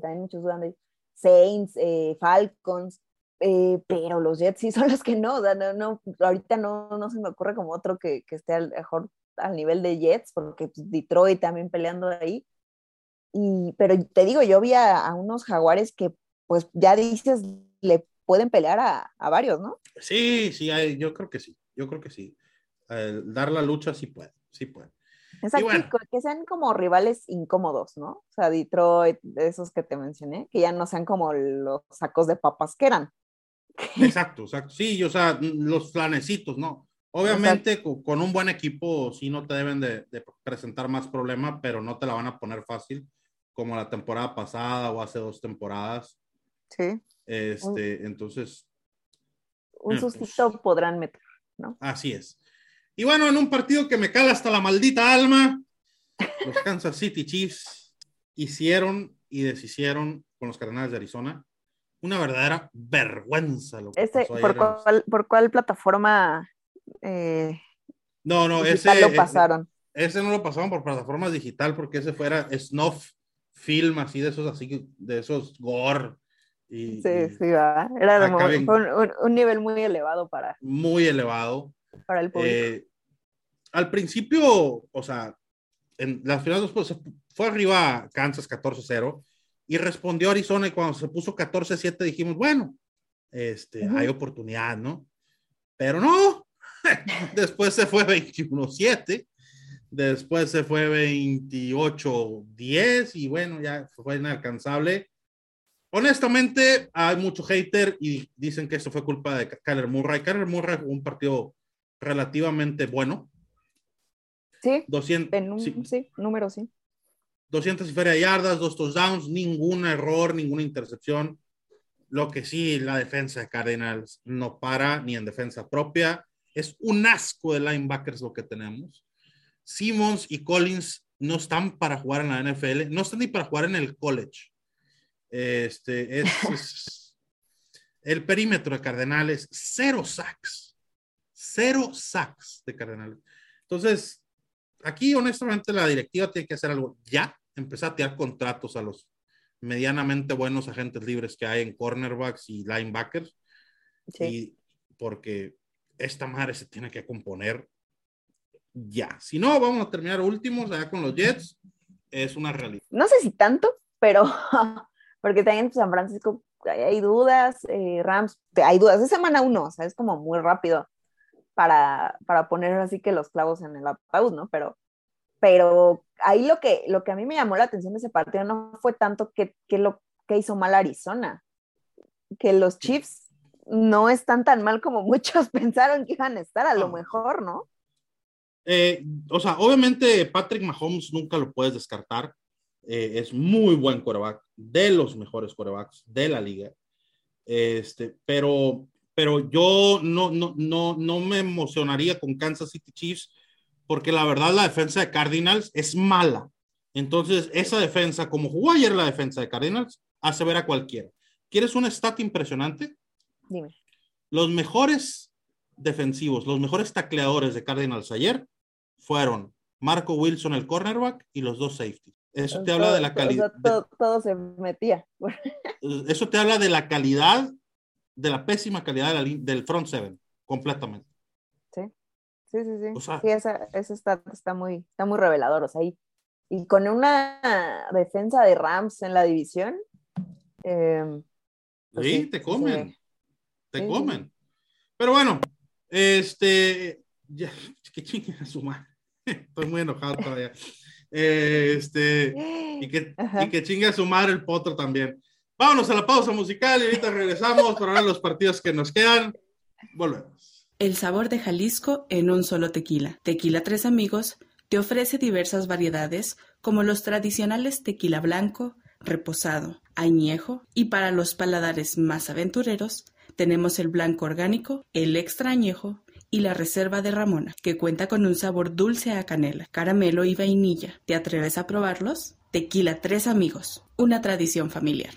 también 0.00 0.20
muchos 0.20 0.42
dudan 0.42 0.60
de 0.60 0.76
Saints, 1.14 1.76
eh, 1.76 2.16
Falcons, 2.18 3.00
eh, 3.40 3.80
pero 3.86 4.20
los 4.20 4.38
Jets 4.38 4.60
sí 4.60 4.72
son 4.72 4.88
los 4.90 5.02
que 5.02 5.16
no, 5.16 5.40
no, 5.54 5.72
no, 5.74 6.00
ahorita 6.20 6.56
no, 6.56 6.96
no 6.96 7.10
se 7.10 7.20
me 7.20 7.28
ocurre 7.28 7.54
como 7.54 7.72
otro 7.72 7.98
que, 7.98 8.22
que 8.26 8.36
esté 8.36 8.54
al 8.54 8.70
mejor 8.70 9.08
al 9.36 9.56
nivel 9.56 9.82
de 9.82 9.98
Jets, 9.98 10.32
porque 10.32 10.68
pues, 10.68 10.90
Detroit 10.90 11.40
también 11.40 11.70
peleando 11.70 12.08
ahí. 12.08 12.46
Y, 13.32 13.74
pero 13.76 13.96
te 14.04 14.24
digo, 14.24 14.42
yo 14.42 14.60
vi 14.60 14.74
a, 14.74 15.06
a 15.06 15.14
unos 15.14 15.44
jaguares 15.44 15.92
que, 15.92 16.12
pues 16.46 16.68
ya 16.72 16.94
dices, 16.94 17.42
le 17.80 18.06
pueden 18.24 18.50
pelear 18.50 18.78
a, 18.78 19.12
a 19.18 19.30
varios, 19.30 19.60
¿no? 19.60 19.80
Sí, 19.96 20.52
sí, 20.52 20.70
yo 20.98 21.12
creo 21.14 21.28
que 21.30 21.40
sí, 21.40 21.56
yo 21.74 21.88
creo 21.88 22.00
que 22.00 22.10
sí. 22.10 22.36
El 22.88 23.32
dar 23.34 23.50
la 23.50 23.62
lucha 23.62 23.94
sí 23.94 24.06
puede, 24.06 24.32
sí 24.50 24.66
puede. 24.66 24.90
Exacto, 25.44 25.66
bueno. 25.66 25.88
que 26.10 26.20
sean 26.20 26.44
como 26.44 26.72
rivales 26.72 27.24
incómodos, 27.28 27.96
¿no? 27.96 28.10
O 28.10 28.24
sea, 28.30 28.50
Detroit, 28.50 29.18
de 29.22 29.48
esos 29.48 29.70
que 29.70 29.82
te 29.82 29.96
mencioné, 29.96 30.48
que 30.50 30.60
ya 30.60 30.72
no 30.72 30.86
sean 30.86 31.04
como 31.04 31.32
los 31.32 31.82
sacos 31.90 32.26
de 32.26 32.36
papas 32.36 32.76
que 32.76 32.86
eran. 32.86 33.10
Exacto, 34.00 34.42
exacto. 34.42 34.70
Sí, 34.70 35.02
o 35.02 35.10
sea, 35.10 35.38
los 35.40 35.92
flanecitos, 35.92 36.56
¿no? 36.56 36.88
Obviamente 37.10 37.82
co- 37.82 38.02
con, 38.02 38.20
un 38.20 38.32
buen 38.32 38.48
equipo 38.48 39.12
sí 39.12 39.30
no 39.30 39.46
te 39.46 39.54
deben 39.54 39.80
de, 39.80 40.06
de 40.10 40.24
presentar 40.42 40.88
más 40.88 41.06
problema, 41.08 41.60
pero 41.60 41.80
no 41.80 41.98
te 41.98 42.06
la 42.06 42.14
van 42.14 42.26
a 42.26 42.38
poner 42.38 42.64
fácil 42.64 43.06
como 43.52 43.76
la 43.76 43.88
temporada 43.88 44.34
pasada 44.34 44.90
o 44.90 45.00
hace 45.00 45.18
dos 45.18 45.40
temporadas. 45.40 46.18
Sí. 46.70 47.00
Este, 47.26 48.04
entonces, 48.04 48.68
Un 49.72 49.98
pues. 49.98 50.00
sustito 50.00 50.60
podrán 50.60 50.98
meter. 50.98 51.22
así 51.80 52.12
es. 52.12 52.38
Y 52.96 53.04
bueno, 53.04 53.26
en 53.28 53.36
un 53.36 53.50
partido 53.50 53.88
que 53.88 53.96
me 53.98 54.12
cala 54.12 54.32
hasta 54.32 54.50
la 54.50 54.60
maldita 54.60 55.12
alma, 55.12 55.60
los 56.46 56.56
Kansas 56.62 56.96
City 56.96 57.24
Chiefs 57.26 57.94
hicieron 58.36 59.16
y 59.28 59.42
deshicieron 59.42 60.24
con 60.38 60.48
los 60.48 60.58
Cardenales 60.58 60.90
de 60.90 60.98
Arizona. 60.98 61.44
Una 62.02 62.18
verdadera 62.18 62.70
vergüenza 62.72 63.80
lo 63.80 63.90
que 63.92 64.02
Ese, 64.02 64.26
pasó 64.26 64.40
¿por, 64.40 64.56
cuál, 64.56 65.04
¿Por 65.10 65.26
cuál 65.26 65.50
plataforma 65.50 66.48
eh, 67.00 67.58
No, 68.22 68.46
no, 68.46 68.64
ese, 68.64 69.00
lo 69.00 69.12
pasaron? 69.14 69.68
Ese 69.94 70.22
no 70.22 70.30
lo 70.30 70.42
pasaban 70.42 70.70
por 70.70 70.84
plataformas 70.84 71.32
digital 71.32 71.74
porque 71.74 71.98
ese 71.98 72.12
fuera 72.12 72.48
snuff 72.58 73.10
film 73.54 73.98
así 74.00 74.20
de 74.20 74.28
esos 74.28 74.50
así 74.50 74.88
de 74.98 75.20
esos 75.20 75.56
gore 75.58 76.14
y, 76.68 77.00
Sí, 77.00 77.08
y 77.08 77.30
sí, 77.30 77.50
va. 77.50 77.88
Era 78.00 78.26
un, 78.26 78.68
un- 78.68 79.12
un 79.22 79.34
nivel 79.34 79.60
muy 79.60 79.80
elevado 79.82 80.28
para, 80.28 80.56
muy 80.60 81.06
elevado. 81.06 81.72
Para 82.06 82.20
el 82.20 82.30
público. 82.30 82.54
Eh, 82.54 82.86
al 83.72 83.90
principio, 83.90 84.84
o 84.90 85.02
sea, 85.02 85.36
en 85.98 86.22
las 86.24 86.42
finales 86.42 86.70
pues, 86.70 86.94
fue 87.34 87.46
arriba 87.46 88.08
Kansas 88.12 88.48
14-0 88.48 89.22
y 89.66 89.78
respondió 89.78 90.30
Arizona 90.30 90.68
y 90.68 90.70
cuando 90.70 90.94
se 90.94 91.08
puso 91.08 91.34
14-7 91.34 92.04
dijimos, 92.04 92.36
bueno, 92.36 92.76
este, 93.30 93.86
Ujú. 93.86 93.96
hay 93.96 94.08
oportunidad, 94.08 94.76
¿no? 94.76 95.06
Pero 95.76 96.00
no, 96.00 96.46
después 97.34 97.74
se 97.74 97.86
fue 97.86 98.06
21-7, 98.06 99.26
después 99.90 100.50
se 100.50 100.62
fue 100.62 100.88
28-10 100.88 103.10
y 103.14 103.28
bueno, 103.28 103.60
ya 103.60 103.88
fue 103.92 104.16
inalcanzable. 104.16 105.10
Honestamente, 105.90 106.90
hay 106.92 107.16
mucho 107.16 107.42
hater 107.44 107.96
y 108.00 108.28
dicen 108.36 108.68
que 108.68 108.76
eso 108.76 108.90
fue 108.90 109.04
culpa 109.04 109.38
de 109.38 109.48
Kyler 109.48 109.86
Murray. 109.86 110.20
Kyler 110.20 110.46
Murray 110.46 110.76
jugó 110.78 110.90
un 110.90 111.02
partido 111.02 111.54
relativamente 112.00 112.86
bueno. 112.86 113.30
sí, 114.62 114.84
200, 114.88 115.38
en 115.38 115.52
un, 115.52 115.60
sí, 115.60 115.74
sí, 115.84 116.10
número 116.16 116.48
sí. 116.50 116.70
200 117.50 117.88
y 117.88 117.92
feria 117.92 118.16
yardas, 118.16 118.58
dos 118.58 118.76
touchdowns, 118.76 119.28
ningún 119.28 119.86
error, 119.86 120.34
ninguna 120.34 120.62
intercepción. 120.62 121.38
Lo 122.08 122.30
que 122.30 122.44
sí, 122.44 122.78
la 122.80 122.98
defensa 122.98 123.40
de 123.40 123.48
Cardinals 123.48 124.20
no 124.24 124.58
para 124.58 125.00
ni 125.02 125.16
en 125.16 125.24
defensa 125.24 125.68
propia. 125.68 126.26
Es 126.54 126.76
un 126.80 127.06
asco 127.06 127.52
de 127.54 127.60
linebackers 127.60 128.20
lo 128.22 128.32
que 128.32 128.42
tenemos. 128.42 129.04
Simmons 129.64 130.26
y 130.28 130.44
Collins 130.44 131.06
no 131.18 131.36
están 131.36 131.78
para 131.78 131.96
jugar 131.98 132.22
en 132.22 132.28
la 132.28 132.40
NFL, 132.40 132.90
no 132.90 133.02
están 133.02 133.20
ni 133.20 133.26
para 133.28 133.44
jugar 133.46 133.64
en 133.66 133.76
el 133.76 133.96
college. 133.96 134.50
Este 135.30 136.20
es, 136.20 136.28
es- 136.52 137.16
el 138.02 138.24
perímetro 138.24 138.76
de 138.76 138.82
Cardenales, 138.82 139.48
cero 139.50 140.04
sacks, 140.04 140.63
cero 141.44 141.90
sacks 141.92 142.62
de 142.66 142.74
Cardenales. 142.74 143.18
Entonces, 143.62 144.22
aquí 144.82 145.14
honestamente 145.14 145.72
la 145.72 145.86
directiva 145.86 146.30
tiene 146.30 146.46
que 146.46 146.54
hacer 146.54 146.70
algo 146.70 146.98
ya, 147.04 147.36
empezar 147.56 147.92
a 147.92 147.96
tirar 147.96 148.16
contratos 148.16 148.76
a 148.76 148.82
los 148.82 149.08
medianamente 149.60 150.34
buenos 150.34 150.68
agentes 150.68 151.02
libres 151.04 151.36
que 151.36 151.46
hay 151.46 151.62
en 151.62 151.74
cornerbacks 151.74 152.50
y 152.50 152.64
linebackers, 152.64 153.36
sí. 154.08 154.24
y 154.24 154.58
porque 154.98 155.54
esta 155.96 156.26
madre 156.26 156.54
se 156.54 156.66
tiene 156.66 156.90
que 156.90 157.06
componer 157.06 157.68
ya. 158.72 159.16
Si 159.20 159.38
no, 159.38 159.58
vamos 159.60 159.86
a 159.86 159.90
terminar 159.90 160.20
últimos 160.20 160.70
allá 160.70 160.90
con 160.90 161.02
los 161.02 161.14
Jets. 161.14 161.58
Es 162.10 162.36
una 162.36 162.52
realidad. 162.52 162.82
No 162.90 163.08
sé 163.08 163.20
si 163.20 163.30
tanto, 163.30 163.78
pero 163.98 164.24
porque 165.20 165.42
también 165.42 165.72
San 165.72 165.90
Francisco 165.90 166.42
hay, 166.64 166.80
hay 166.80 167.00
dudas, 167.00 167.64
eh, 167.68 168.02
Rams, 168.02 168.38
hay 168.56 168.78
dudas. 168.78 169.00
Es 169.00 169.08
semana 169.08 169.40
uno, 169.40 169.64
o 169.64 169.70
sea, 169.70 169.86
es 169.86 169.94
como 169.94 170.16
muy 170.18 170.38
rápido 170.40 170.88
para, 171.54 172.18
para 172.26 172.48
poner 172.48 172.72
así 172.74 173.00
que 173.00 173.12
los 173.12 173.28
clavos 173.30 173.62
en 173.62 173.76
el 173.76 173.86
ataúd, 173.86 174.32
¿no? 174.32 174.48
Pero, 174.48 174.76
pero 175.40 176.04
ahí 176.20 176.46
lo 176.46 176.60
que, 176.60 176.84
lo 176.88 177.04
que 177.04 177.12
a 177.12 177.16
mí 177.16 177.26
me 177.26 177.36
llamó 177.36 177.56
la 177.56 177.64
atención 177.64 177.92
de 177.92 177.98
ese 177.98 178.10
partido 178.10 178.44
no 178.44 178.78
fue 178.82 178.92
tanto 178.92 179.32
que, 179.32 179.54
que 179.68 179.78
lo 179.78 180.00
que 180.26 180.38
hizo 180.38 180.56
mal 180.56 180.74
Arizona, 180.74 181.42
que 182.38 182.52
los 182.52 182.78
Chiefs 182.78 183.28
no 183.66 184.08
están 184.08 184.44
tan 184.44 184.62
mal 184.62 184.80
como 184.80 185.02
muchos 185.04 185.48
pensaron 185.50 186.06
que 186.06 186.14
iban 186.14 186.36
a 186.36 186.40
estar, 186.40 186.66
a 186.66 186.74
lo 186.74 186.88
mejor, 186.88 187.42
¿no? 187.42 187.68
Eh, 188.66 189.04
o 189.30 189.38
sea, 189.38 189.58
obviamente 189.58 190.24
Patrick 190.26 190.62
Mahomes 190.62 191.12
nunca 191.12 191.36
lo 191.36 191.52
puedes 191.52 191.74
descartar. 191.74 192.32
Eh, 192.86 193.18
es 193.18 193.32
muy 193.32 193.76
buen 193.76 194.00
quarterback, 194.00 194.42
de 194.56 194.90
los 194.90 195.16
mejores 195.16 195.54
quarterbacks 195.54 196.02
de 196.06 196.28
la 196.28 196.40
liga. 196.40 196.70
Este, 197.46 198.16
pero, 198.24 198.86
pero 199.14 199.48
yo 199.50 200.00
no, 200.02 200.30
no, 200.30 200.54
no, 200.56 200.96
no 200.98 201.20
me 201.20 201.38
emocionaría 201.38 202.18
con 202.18 202.34
Kansas 202.36 202.70
City 202.70 202.92
Chiefs 202.92 203.30
porque 203.86 204.12
la 204.12 204.24
verdad 204.24 204.52
la 204.54 204.62
defensa 204.64 205.00
de 205.00 205.10
Cardinals 205.10 205.70
es 205.74 205.94
mala. 205.94 206.48
Entonces, 206.94 207.50
esa 207.52 207.78
defensa, 207.78 208.30
como 208.30 208.48
jugó 208.48 208.72
ayer 208.72 208.92
la 208.92 209.04
defensa 209.04 209.40
de 209.40 209.48
Cardinals, 209.48 210.00
hace 210.20 210.44
ver 210.44 210.56
a 210.56 210.66
cualquiera. 210.66 211.08
¿Quieres 211.50 211.74
un 211.74 211.84
stat 211.86 212.18
impresionante? 212.20 212.96
Dime. 213.48 213.74
Los 214.30 214.48
mejores 214.48 215.30
defensivos, 215.76 216.46
los 216.46 216.58
mejores 216.60 216.92
tacleadores 216.92 217.54
de 217.54 217.64
Cardinals 217.64 218.10
ayer 218.12 218.46
fueron 218.98 219.52
Marco 219.80 220.14
Wilson, 220.14 220.54
el 220.54 220.66
cornerback, 220.66 221.24
y 221.32 221.42
los 221.42 221.58
dos 221.58 221.76
safety. 221.76 222.14
Eso 222.32 222.62
te 222.62 222.72
habla 222.72 222.92
de 222.94 223.00
la 223.00 223.14
Todo- 223.14 223.24
calidad. 223.26 223.52
todo, 223.62 223.88
todo 223.98 224.20
se 224.20 224.34
metía. 224.34 225.06
Eso 226.08 226.28
te 226.28 226.38
habla 226.38 226.58
de 226.58 226.68
la 226.68 226.88
calidad, 226.88 227.52
de 228.14 228.30
la 228.30 228.44
pésima 228.46 228.84
calidad 228.84 229.08
de 229.08 229.14
la 229.14 229.24
del 229.44 229.64
front 229.64 229.86
seven, 229.86 230.20
completamente. 230.46 231.06
Sí, 231.74 232.62
sí, 232.62 232.78
sí. 232.78 232.92
O 232.94 233.00
sea- 233.00 233.20
sí, 233.20 233.28
esa, 233.30 233.68
ese 233.72 233.94
está, 233.94 234.22
está, 234.32 234.54
muy, 234.54 234.76
está 234.90 235.04
muy 235.06 235.18
revelador. 235.18 235.64
O 235.64 235.68
sea, 235.68 235.82
y, 235.82 235.96
y 236.48 236.66
con 236.66 236.86
una 236.88 237.40
defensa 237.92 238.42
de 238.44 238.54
Rams 238.54 239.02
en 239.02 239.14
la 239.14 239.24
división. 239.24 239.76
eh, 240.62 241.04
pues 241.92 242.06
sí, 242.06 242.20
sí, 242.22 242.26
te 242.26 242.38
sí 242.38 242.44
comen, 242.44 242.94
te 243.70 243.78
sí, 243.80 243.84
sí. 243.84 243.90
comen. 243.92 244.32
Pero 244.96 245.12
bueno, 245.12 245.40
este, 245.88 247.02
ya, 247.28 247.50
que 247.94 248.02
chinguen 248.02 248.36
a 248.40 248.46
su 248.46 248.62
madre. 248.62 248.86
Estoy 249.26 249.66
muy 249.66 249.80
enojado 249.82 250.16
todavía. 250.16 250.52
Eh, 251.10 251.74
este, 251.78 252.34
y 252.80 252.88
que, 252.88 253.14
y 253.40 253.48
que 253.48 253.62
chingue 253.62 253.86
a 253.86 253.92
su 253.92 254.04
madre 254.06 254.32
el 254.32 254.44
potro 254.44 254.76
también. 254.76 255.20
Vámonos 255.56 255.88
a 255.88 255.94
la 255.94 256.06
pausa 256.06 256.32
musical 256.32 256.82
y 256.82 256.86
ahorita 256.86 257.10
regresamos 257.10 257.76
para 257.76 257.92
ver 257.92 258.02
los 258.02 258.18
partidos 258.18 258.60
que 258.60 258.72
nos 258.72 258.90
quedan. 258.90 259.38
Volvemos. 259.94 260.66
El 260.80 260.96
sabor 260.96 261.28
de 261.28 261.38
Jalisco 261.38 262.06
en 262.10 262.30
un 262.30 262.42
solo 262.42 262.72
tequila. 262.72 263.20
Tequila 263.22 263.62
Tres 263.62 263.86
Amigos 263.86 264.36
te 264.68 264.78
ofrece 264.78 265.18
diversas 265.18 265.68
variedades 265.68 266.36
como 266.60 266.82
los 266.82 267.04
tradicionales 267.04 267.84
tequila 267.84 268.20
blanco, 268.20 268.74
reposado, 268.98 269.80
añejo 269.94 270.64
y 270.74 270.86
para 270.86 271.12
los 271.12 271.34
paladares 271.36 271.98
más 271.98 272.30
aventureros 272.30 273.04
tenemos 273.36 273.78
el 273.78 273.88
blanco 273.88 274.24
orgánico, 274.24 274.84
el 274.92 275.16
extra 275.16 275.50
añejo 275.50 276.02
y 276.30 276.40
la 276.40 276.54
reserva 276.54 277.02
de 277.02 277.12
Ramona, 277.12 277.54
que 277.62 277.76
cuenta 277.76 278.08
con 278.08 278.26
un 278.26 278.34
sabor 278.34 278.74
dulce 278.74 279.12
a 279.12 279.24
canela, 279.24 279.66
caramelo 279.70 280.24
y 280.24 280.34
vainilla. 280.34 281.00
¿Te 281.04 281.14
atreves 281.14 281.58
a 281.58 281.66
probarlos? 281.66 282.34
Tequila 282.50 283.00
Tres 283.00 283.26
Amigos, 283.26 283.84
una 283.96 284.20
tradición 284.20 284.70
familiar. 284.70 285.14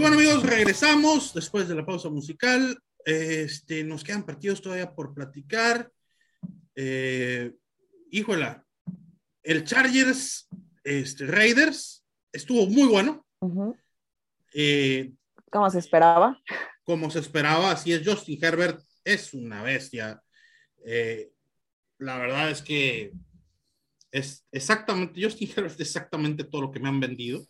Bueno, 0.00 0.16
amigos, 0.16 0.42
regresamos 0.42 1.34
después 1.34 1.68
de 1.68 1.74
la 1.74 1.84
pausa 1.84 2.08
musical. 2.08 2.80
Este, 3.04 3.84
nos 3.84 4.02
quedan 4.02 4.24
partidos 4.24 4.62
todavía 4.62 4.94
por 4.94 5.12
platicar. 5.12 5.92
Eh, 6.74 7.52
híjola, 8.10 8.64
el 9.42 9.64
Chargers 9.64 10.48
este, 10.84 11.26
Raiders 11.26 12.02
estuvo 12.32 12.66
muy 12.66 12.88
bueno. 12.88 13.26
Eh, 14.54 15.12
como 15.50 15.68
se 15.68 15.80
esperaba. 15.80 16.40
Como 16.84 17.10
se 17.10 17.18
esperaba, 17.18 17.72
así 17.72 17.92
es. 17.92 18.06
Justin 18.06 18.42
Herbert 18.42 18.82
es 19.04 19.34
una 19.34 19.62
bestia. 19.62 20.22
Eh, 20.84 21.30
la 21.98 22.16
verdad 22.16 22.50
es 22.50 22.62
que 22.62 23.12
es 24.10 24.46
exactamente, 24.50 25.22
Justin 25.22 25.50
Herbert 25.54 25.74
es 25.74 25.80
exactamente 25.80 26.44
todo 26.44 26.62
lo 26.62 26.70
que 26.70 26.80
me 26.80 26.88
han 26.88 27.00
vendido. 27.00 27.46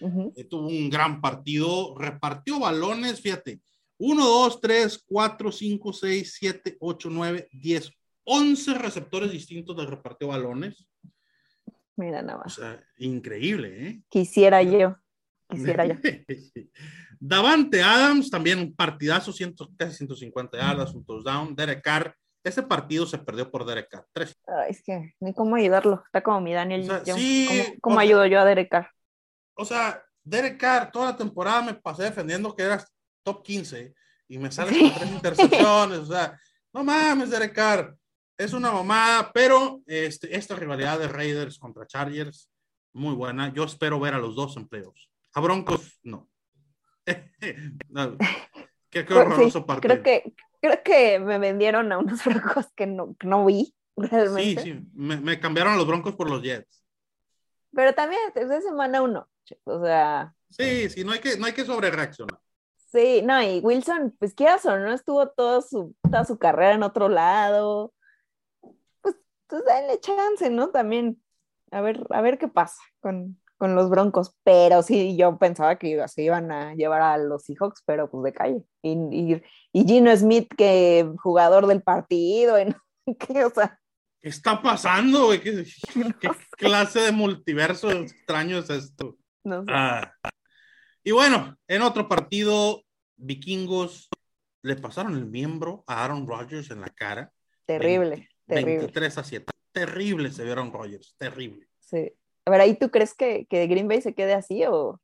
Eh, 0.00 0.44
tuvo 0.44 0.68
un 0.68 0.88
gran 0.88 1.20
partido, 1.20 1.94
repartió 1.98 2.58
balones, 2.58 3.20
fíjate, 3.20 3.60
1, 3.98 4.24
2, 4.24 4.60
3, 4.60 5.04
4, 5.06 5.52
5, 5.52 5.92
6, 5.92 6.34
7, 6.38 6.76
8, 6.80 7.08
9, 7.10 7.48
10, 7.52 7.92
11 8.24 8.74
receptores 8.74 9.30
distintos 9.30 9.76
de 9.76 9.86
repartió 9.86 10.28
balones. 10.28 10.88
Mira 11.96 12.22
nada 12.22 12.38
más. 12.38 12.58
O 12.58 12.60
sea, 12.62 12.82
increíble, 12.98 13.86
¿eh? 13.86 14.02
Quisiera 14.08 14.62
yo, 14.62 14.96
quisiera 15.50 15.84
yo. 15.84 15.94
Davante 17.18 17.82
Adams, 17.82 18.30
también 18.30 18.58
un 18.58 18.74
partidazo, 18.74 19.32
casi 19.76 19.96
150 19.96 20.56
yardas, 20.56 20.94
un 20.94 21.04
touchdown. 21.04 21.54
Derek 21.54 21.82
Carr, 21.82 22.16
ese 22.42 22.62
partido 22.62 23.04
se 23.04 23.18
perdió 23.18 23.50
por 23.50 23.66
Derek 23.66 23.90
Carr. 23.90 24.06
Tres. 24.12 24.34
es 24.68 24.82
que 24.82 25.14
ni 25.20 25.34
cómo 25.34 25.56
ayudarlo, 25.56 26.02
está 26.06 26.22
como 26.22 26.40
mi 26.40 26.54
Daniel. 26.54 26.90
O 26.90 27.80
¿Cómo, 27.82 27.98
ayudo 27.98 28.24
yo 28.24 28.40
a 28.40 28.46
Derek 28.46 28.70
Carr? 28.70 28.90
O 29.60 29.64
sea, 29.66 30.02
Derek 30.24 30.58
Carr, 30.58 30.90
toda 30.90 31.10
la 31.10 31.16
temporada 31.16 31.60
me 31.60 31.74
pasé 31.74 32.04
defendiendo 32.04 32.56
que 32.56 32.62
eras 32.62 32.90
top 33.22 33.42
15 33.42 33.94
y 34.28 34.38
me 34.38 34.50
sales 34.50 34.78
con 34.78 34.94
tres 34.94 35.10
intercepciones, 35.10 35.98
o 35.98 36.06
sea, 36.06 36.40
no 36.72 36.82
mames, 36.82 37.28
Derek 37.28 37.54
Carr, 37.54 37.94
es 38.38 38.54
una 38.54 38.72
mamada, 38.72 39.30
pero 39.34 39.82
este, 39.84 40.34
esta 40.34 40.54
rivalidad 40.54 40.98
de 40.98 41.08
Raiders 41.08 41.58
contra 41.58 41.86
Chargers, 41.86 42.48
muy 42.94 43.14
buena. 43.14 43.52
Yo 43.52 43.64
espero 43.64 44.00
ver 44.00 44.14
a 44.14 44.18
los 44.18 44.34
dos 44.34 44.56
empleos. 44.56 45.10
A 45.34 45.40
Broncos, 45.40 46.00
no. 46.02 46.30
qué, 47.04 49.04
horroroso 49.10 49.66
partido. 49.66 50.00
Creo 50.00 50.02
que, 50.02 50.34
creo 50.62 50.82
que 50.82 51.18
me 51.18 51.38
vendieron 51.38 51.92
a 51.92 51.98
unos 51.98 52.20
Broncos 52.24 52.68
que 52.74 52.86
no, 52.86 53.14
no 53.22 53.44
vi 53.44 53.74
realmente. 53.94 54.62
Sí, 54.62 54.72
sí, 54.72 54.88
me, 54.94 55.18
me, 55.18 55.38
cambiaron 55.38 55.74
a 55.74 55.76
los 55.76 55.86
Broncos 55.86 56.16
por 56.16 56.30
los 56.30 56.42
Jets. 56.42 56.80
Pero 57.72 57.94
también 57.94 58.20
es 58.34 58.48
de 58.48 58.62
semana 58.62 59.02
uno, 59.02 59.28
o 59.64 59.84
sea. 59.84 60.34
Sí, 60.50 60.88
sí, 60.90 61.04
no 61.04 61.12
hay 61.12 61.20
que, 61.20 61.36
no 61.36 61.46
hay 61.46 61.52
que 61.52 61.64
sobre 61.64 61.90
reaccionar. 61.90 62.38
Sí, 62.92 63.22
no, 63.22 63.40
y 63.40 63.60
Wilson, 63.60 64.16
pues 64.18 64.34
quieras 64.34 64.66
o 64.66 64.76
no, 64.76 64.92
estuvo 64.92 65.28
todo 65.28 65.62
su, 65.62 65.94
toda 66.02 66.24
su 66.24 66.38
carrera 66.38 66.74
en 66.74 66.82
otro 66.82 67.08
lado. 67.08 67.94
Pues, 69.00 69.14
pues 69.46 69.64
denle 69.64 70.00
chance, 70.00 70.50
¿no? 70.50 70.70
También, 70.70 71.22
a 71.70 71.80
ver, 71.82 72.04
a 72.10 72.20
ver 72.20 72.38
qué 72.38 72.48
pasa 72.48 72.82
con, 73.00 73.40
con 73.58 73.76
los 73.76 73.90
Broncos. 73.90 74.34
Pero 74.42 74.82
sí, 74.82 75.16
yo 75.16 75.38
pensaba 75.38 75.78
que 75.78 76.02
se 76.08 76.22
iban 76.22 76.50
a 76.50 76.74
llevar 76.74 77.02
a 77.02 77.18
los 77.18 77.44
Seahawks, 77.44 77.82
pero 77.86 78.10
pues 78.10 78.24
de 78.24 78.32
calle. 78.32 78.64
Y, 78.82 78.92
y, 79.12 79.42
y 79.72 79.84
Gino 79.86 80.16
Smith, 80.16 80.48
que 80.56 81.08
jugador 81.22 81.68
del 81.68 81.82
partido, 81.82 82.58
en, 82.58 82.74
¿qué? 83.18 83.44
O 83.44 83.50
sea. 83.50 83.78
¿Qué 84.20 84.28
está 84.28 84.60
pasando, 84.60 85.26
güey? 85.26 85.40
¿Qué, 85.40 85.64
clase 86.58 87.00
de 87.00 87.12
multiverso 87.12 87.90
extraño 87.92 88.58
es 88.58 88.70
esto? 88.70 89.16
No 89.44 89.64
sé. 89.64 89.70
Ah. 89.72 90.14
Y 91.02 91.12
bueno, 91.12 91.56
en 91.66 91.82
otro 91.82 92.08
partido, 92.08 92.82
vikingos 93.16 94.08
le 94.62 94.76
pasaron 94.76 95.16
el 95.16 95.26
miembro 95.26 95.84
a 95.86 96.04
Aaron 96.04 96.26
Rodgers 96.26 96.70
en 96.70 96.80
la 96.80 96.90
cara. 96.90 97.32
Terrible, 97.64 98.28
terrible. 98.46 98.78
23 98.78 99.18
a 99.18 99.24
7. 99.24 99.52
Terrible 99.72 100.30
se 100.30 100.44
vieron 100.44 100.72
Rodgers, 100.72 101.14
terrible. 101.16 101.68
Sí. 101.78 102.12
A 102.44 102.50
ver, 102.50 102.60
¿ahí 102.60 102.76
tú 102.76 102.90
crees 102.90 103.14
que, 103.14 103.46
que 103.48 103.66
Green 103.66 103.88
Bay 103.88 104.02
se 104.02 104.14
quede 104.14 104.34
así 104.34 104.64
o, 104.66 105.00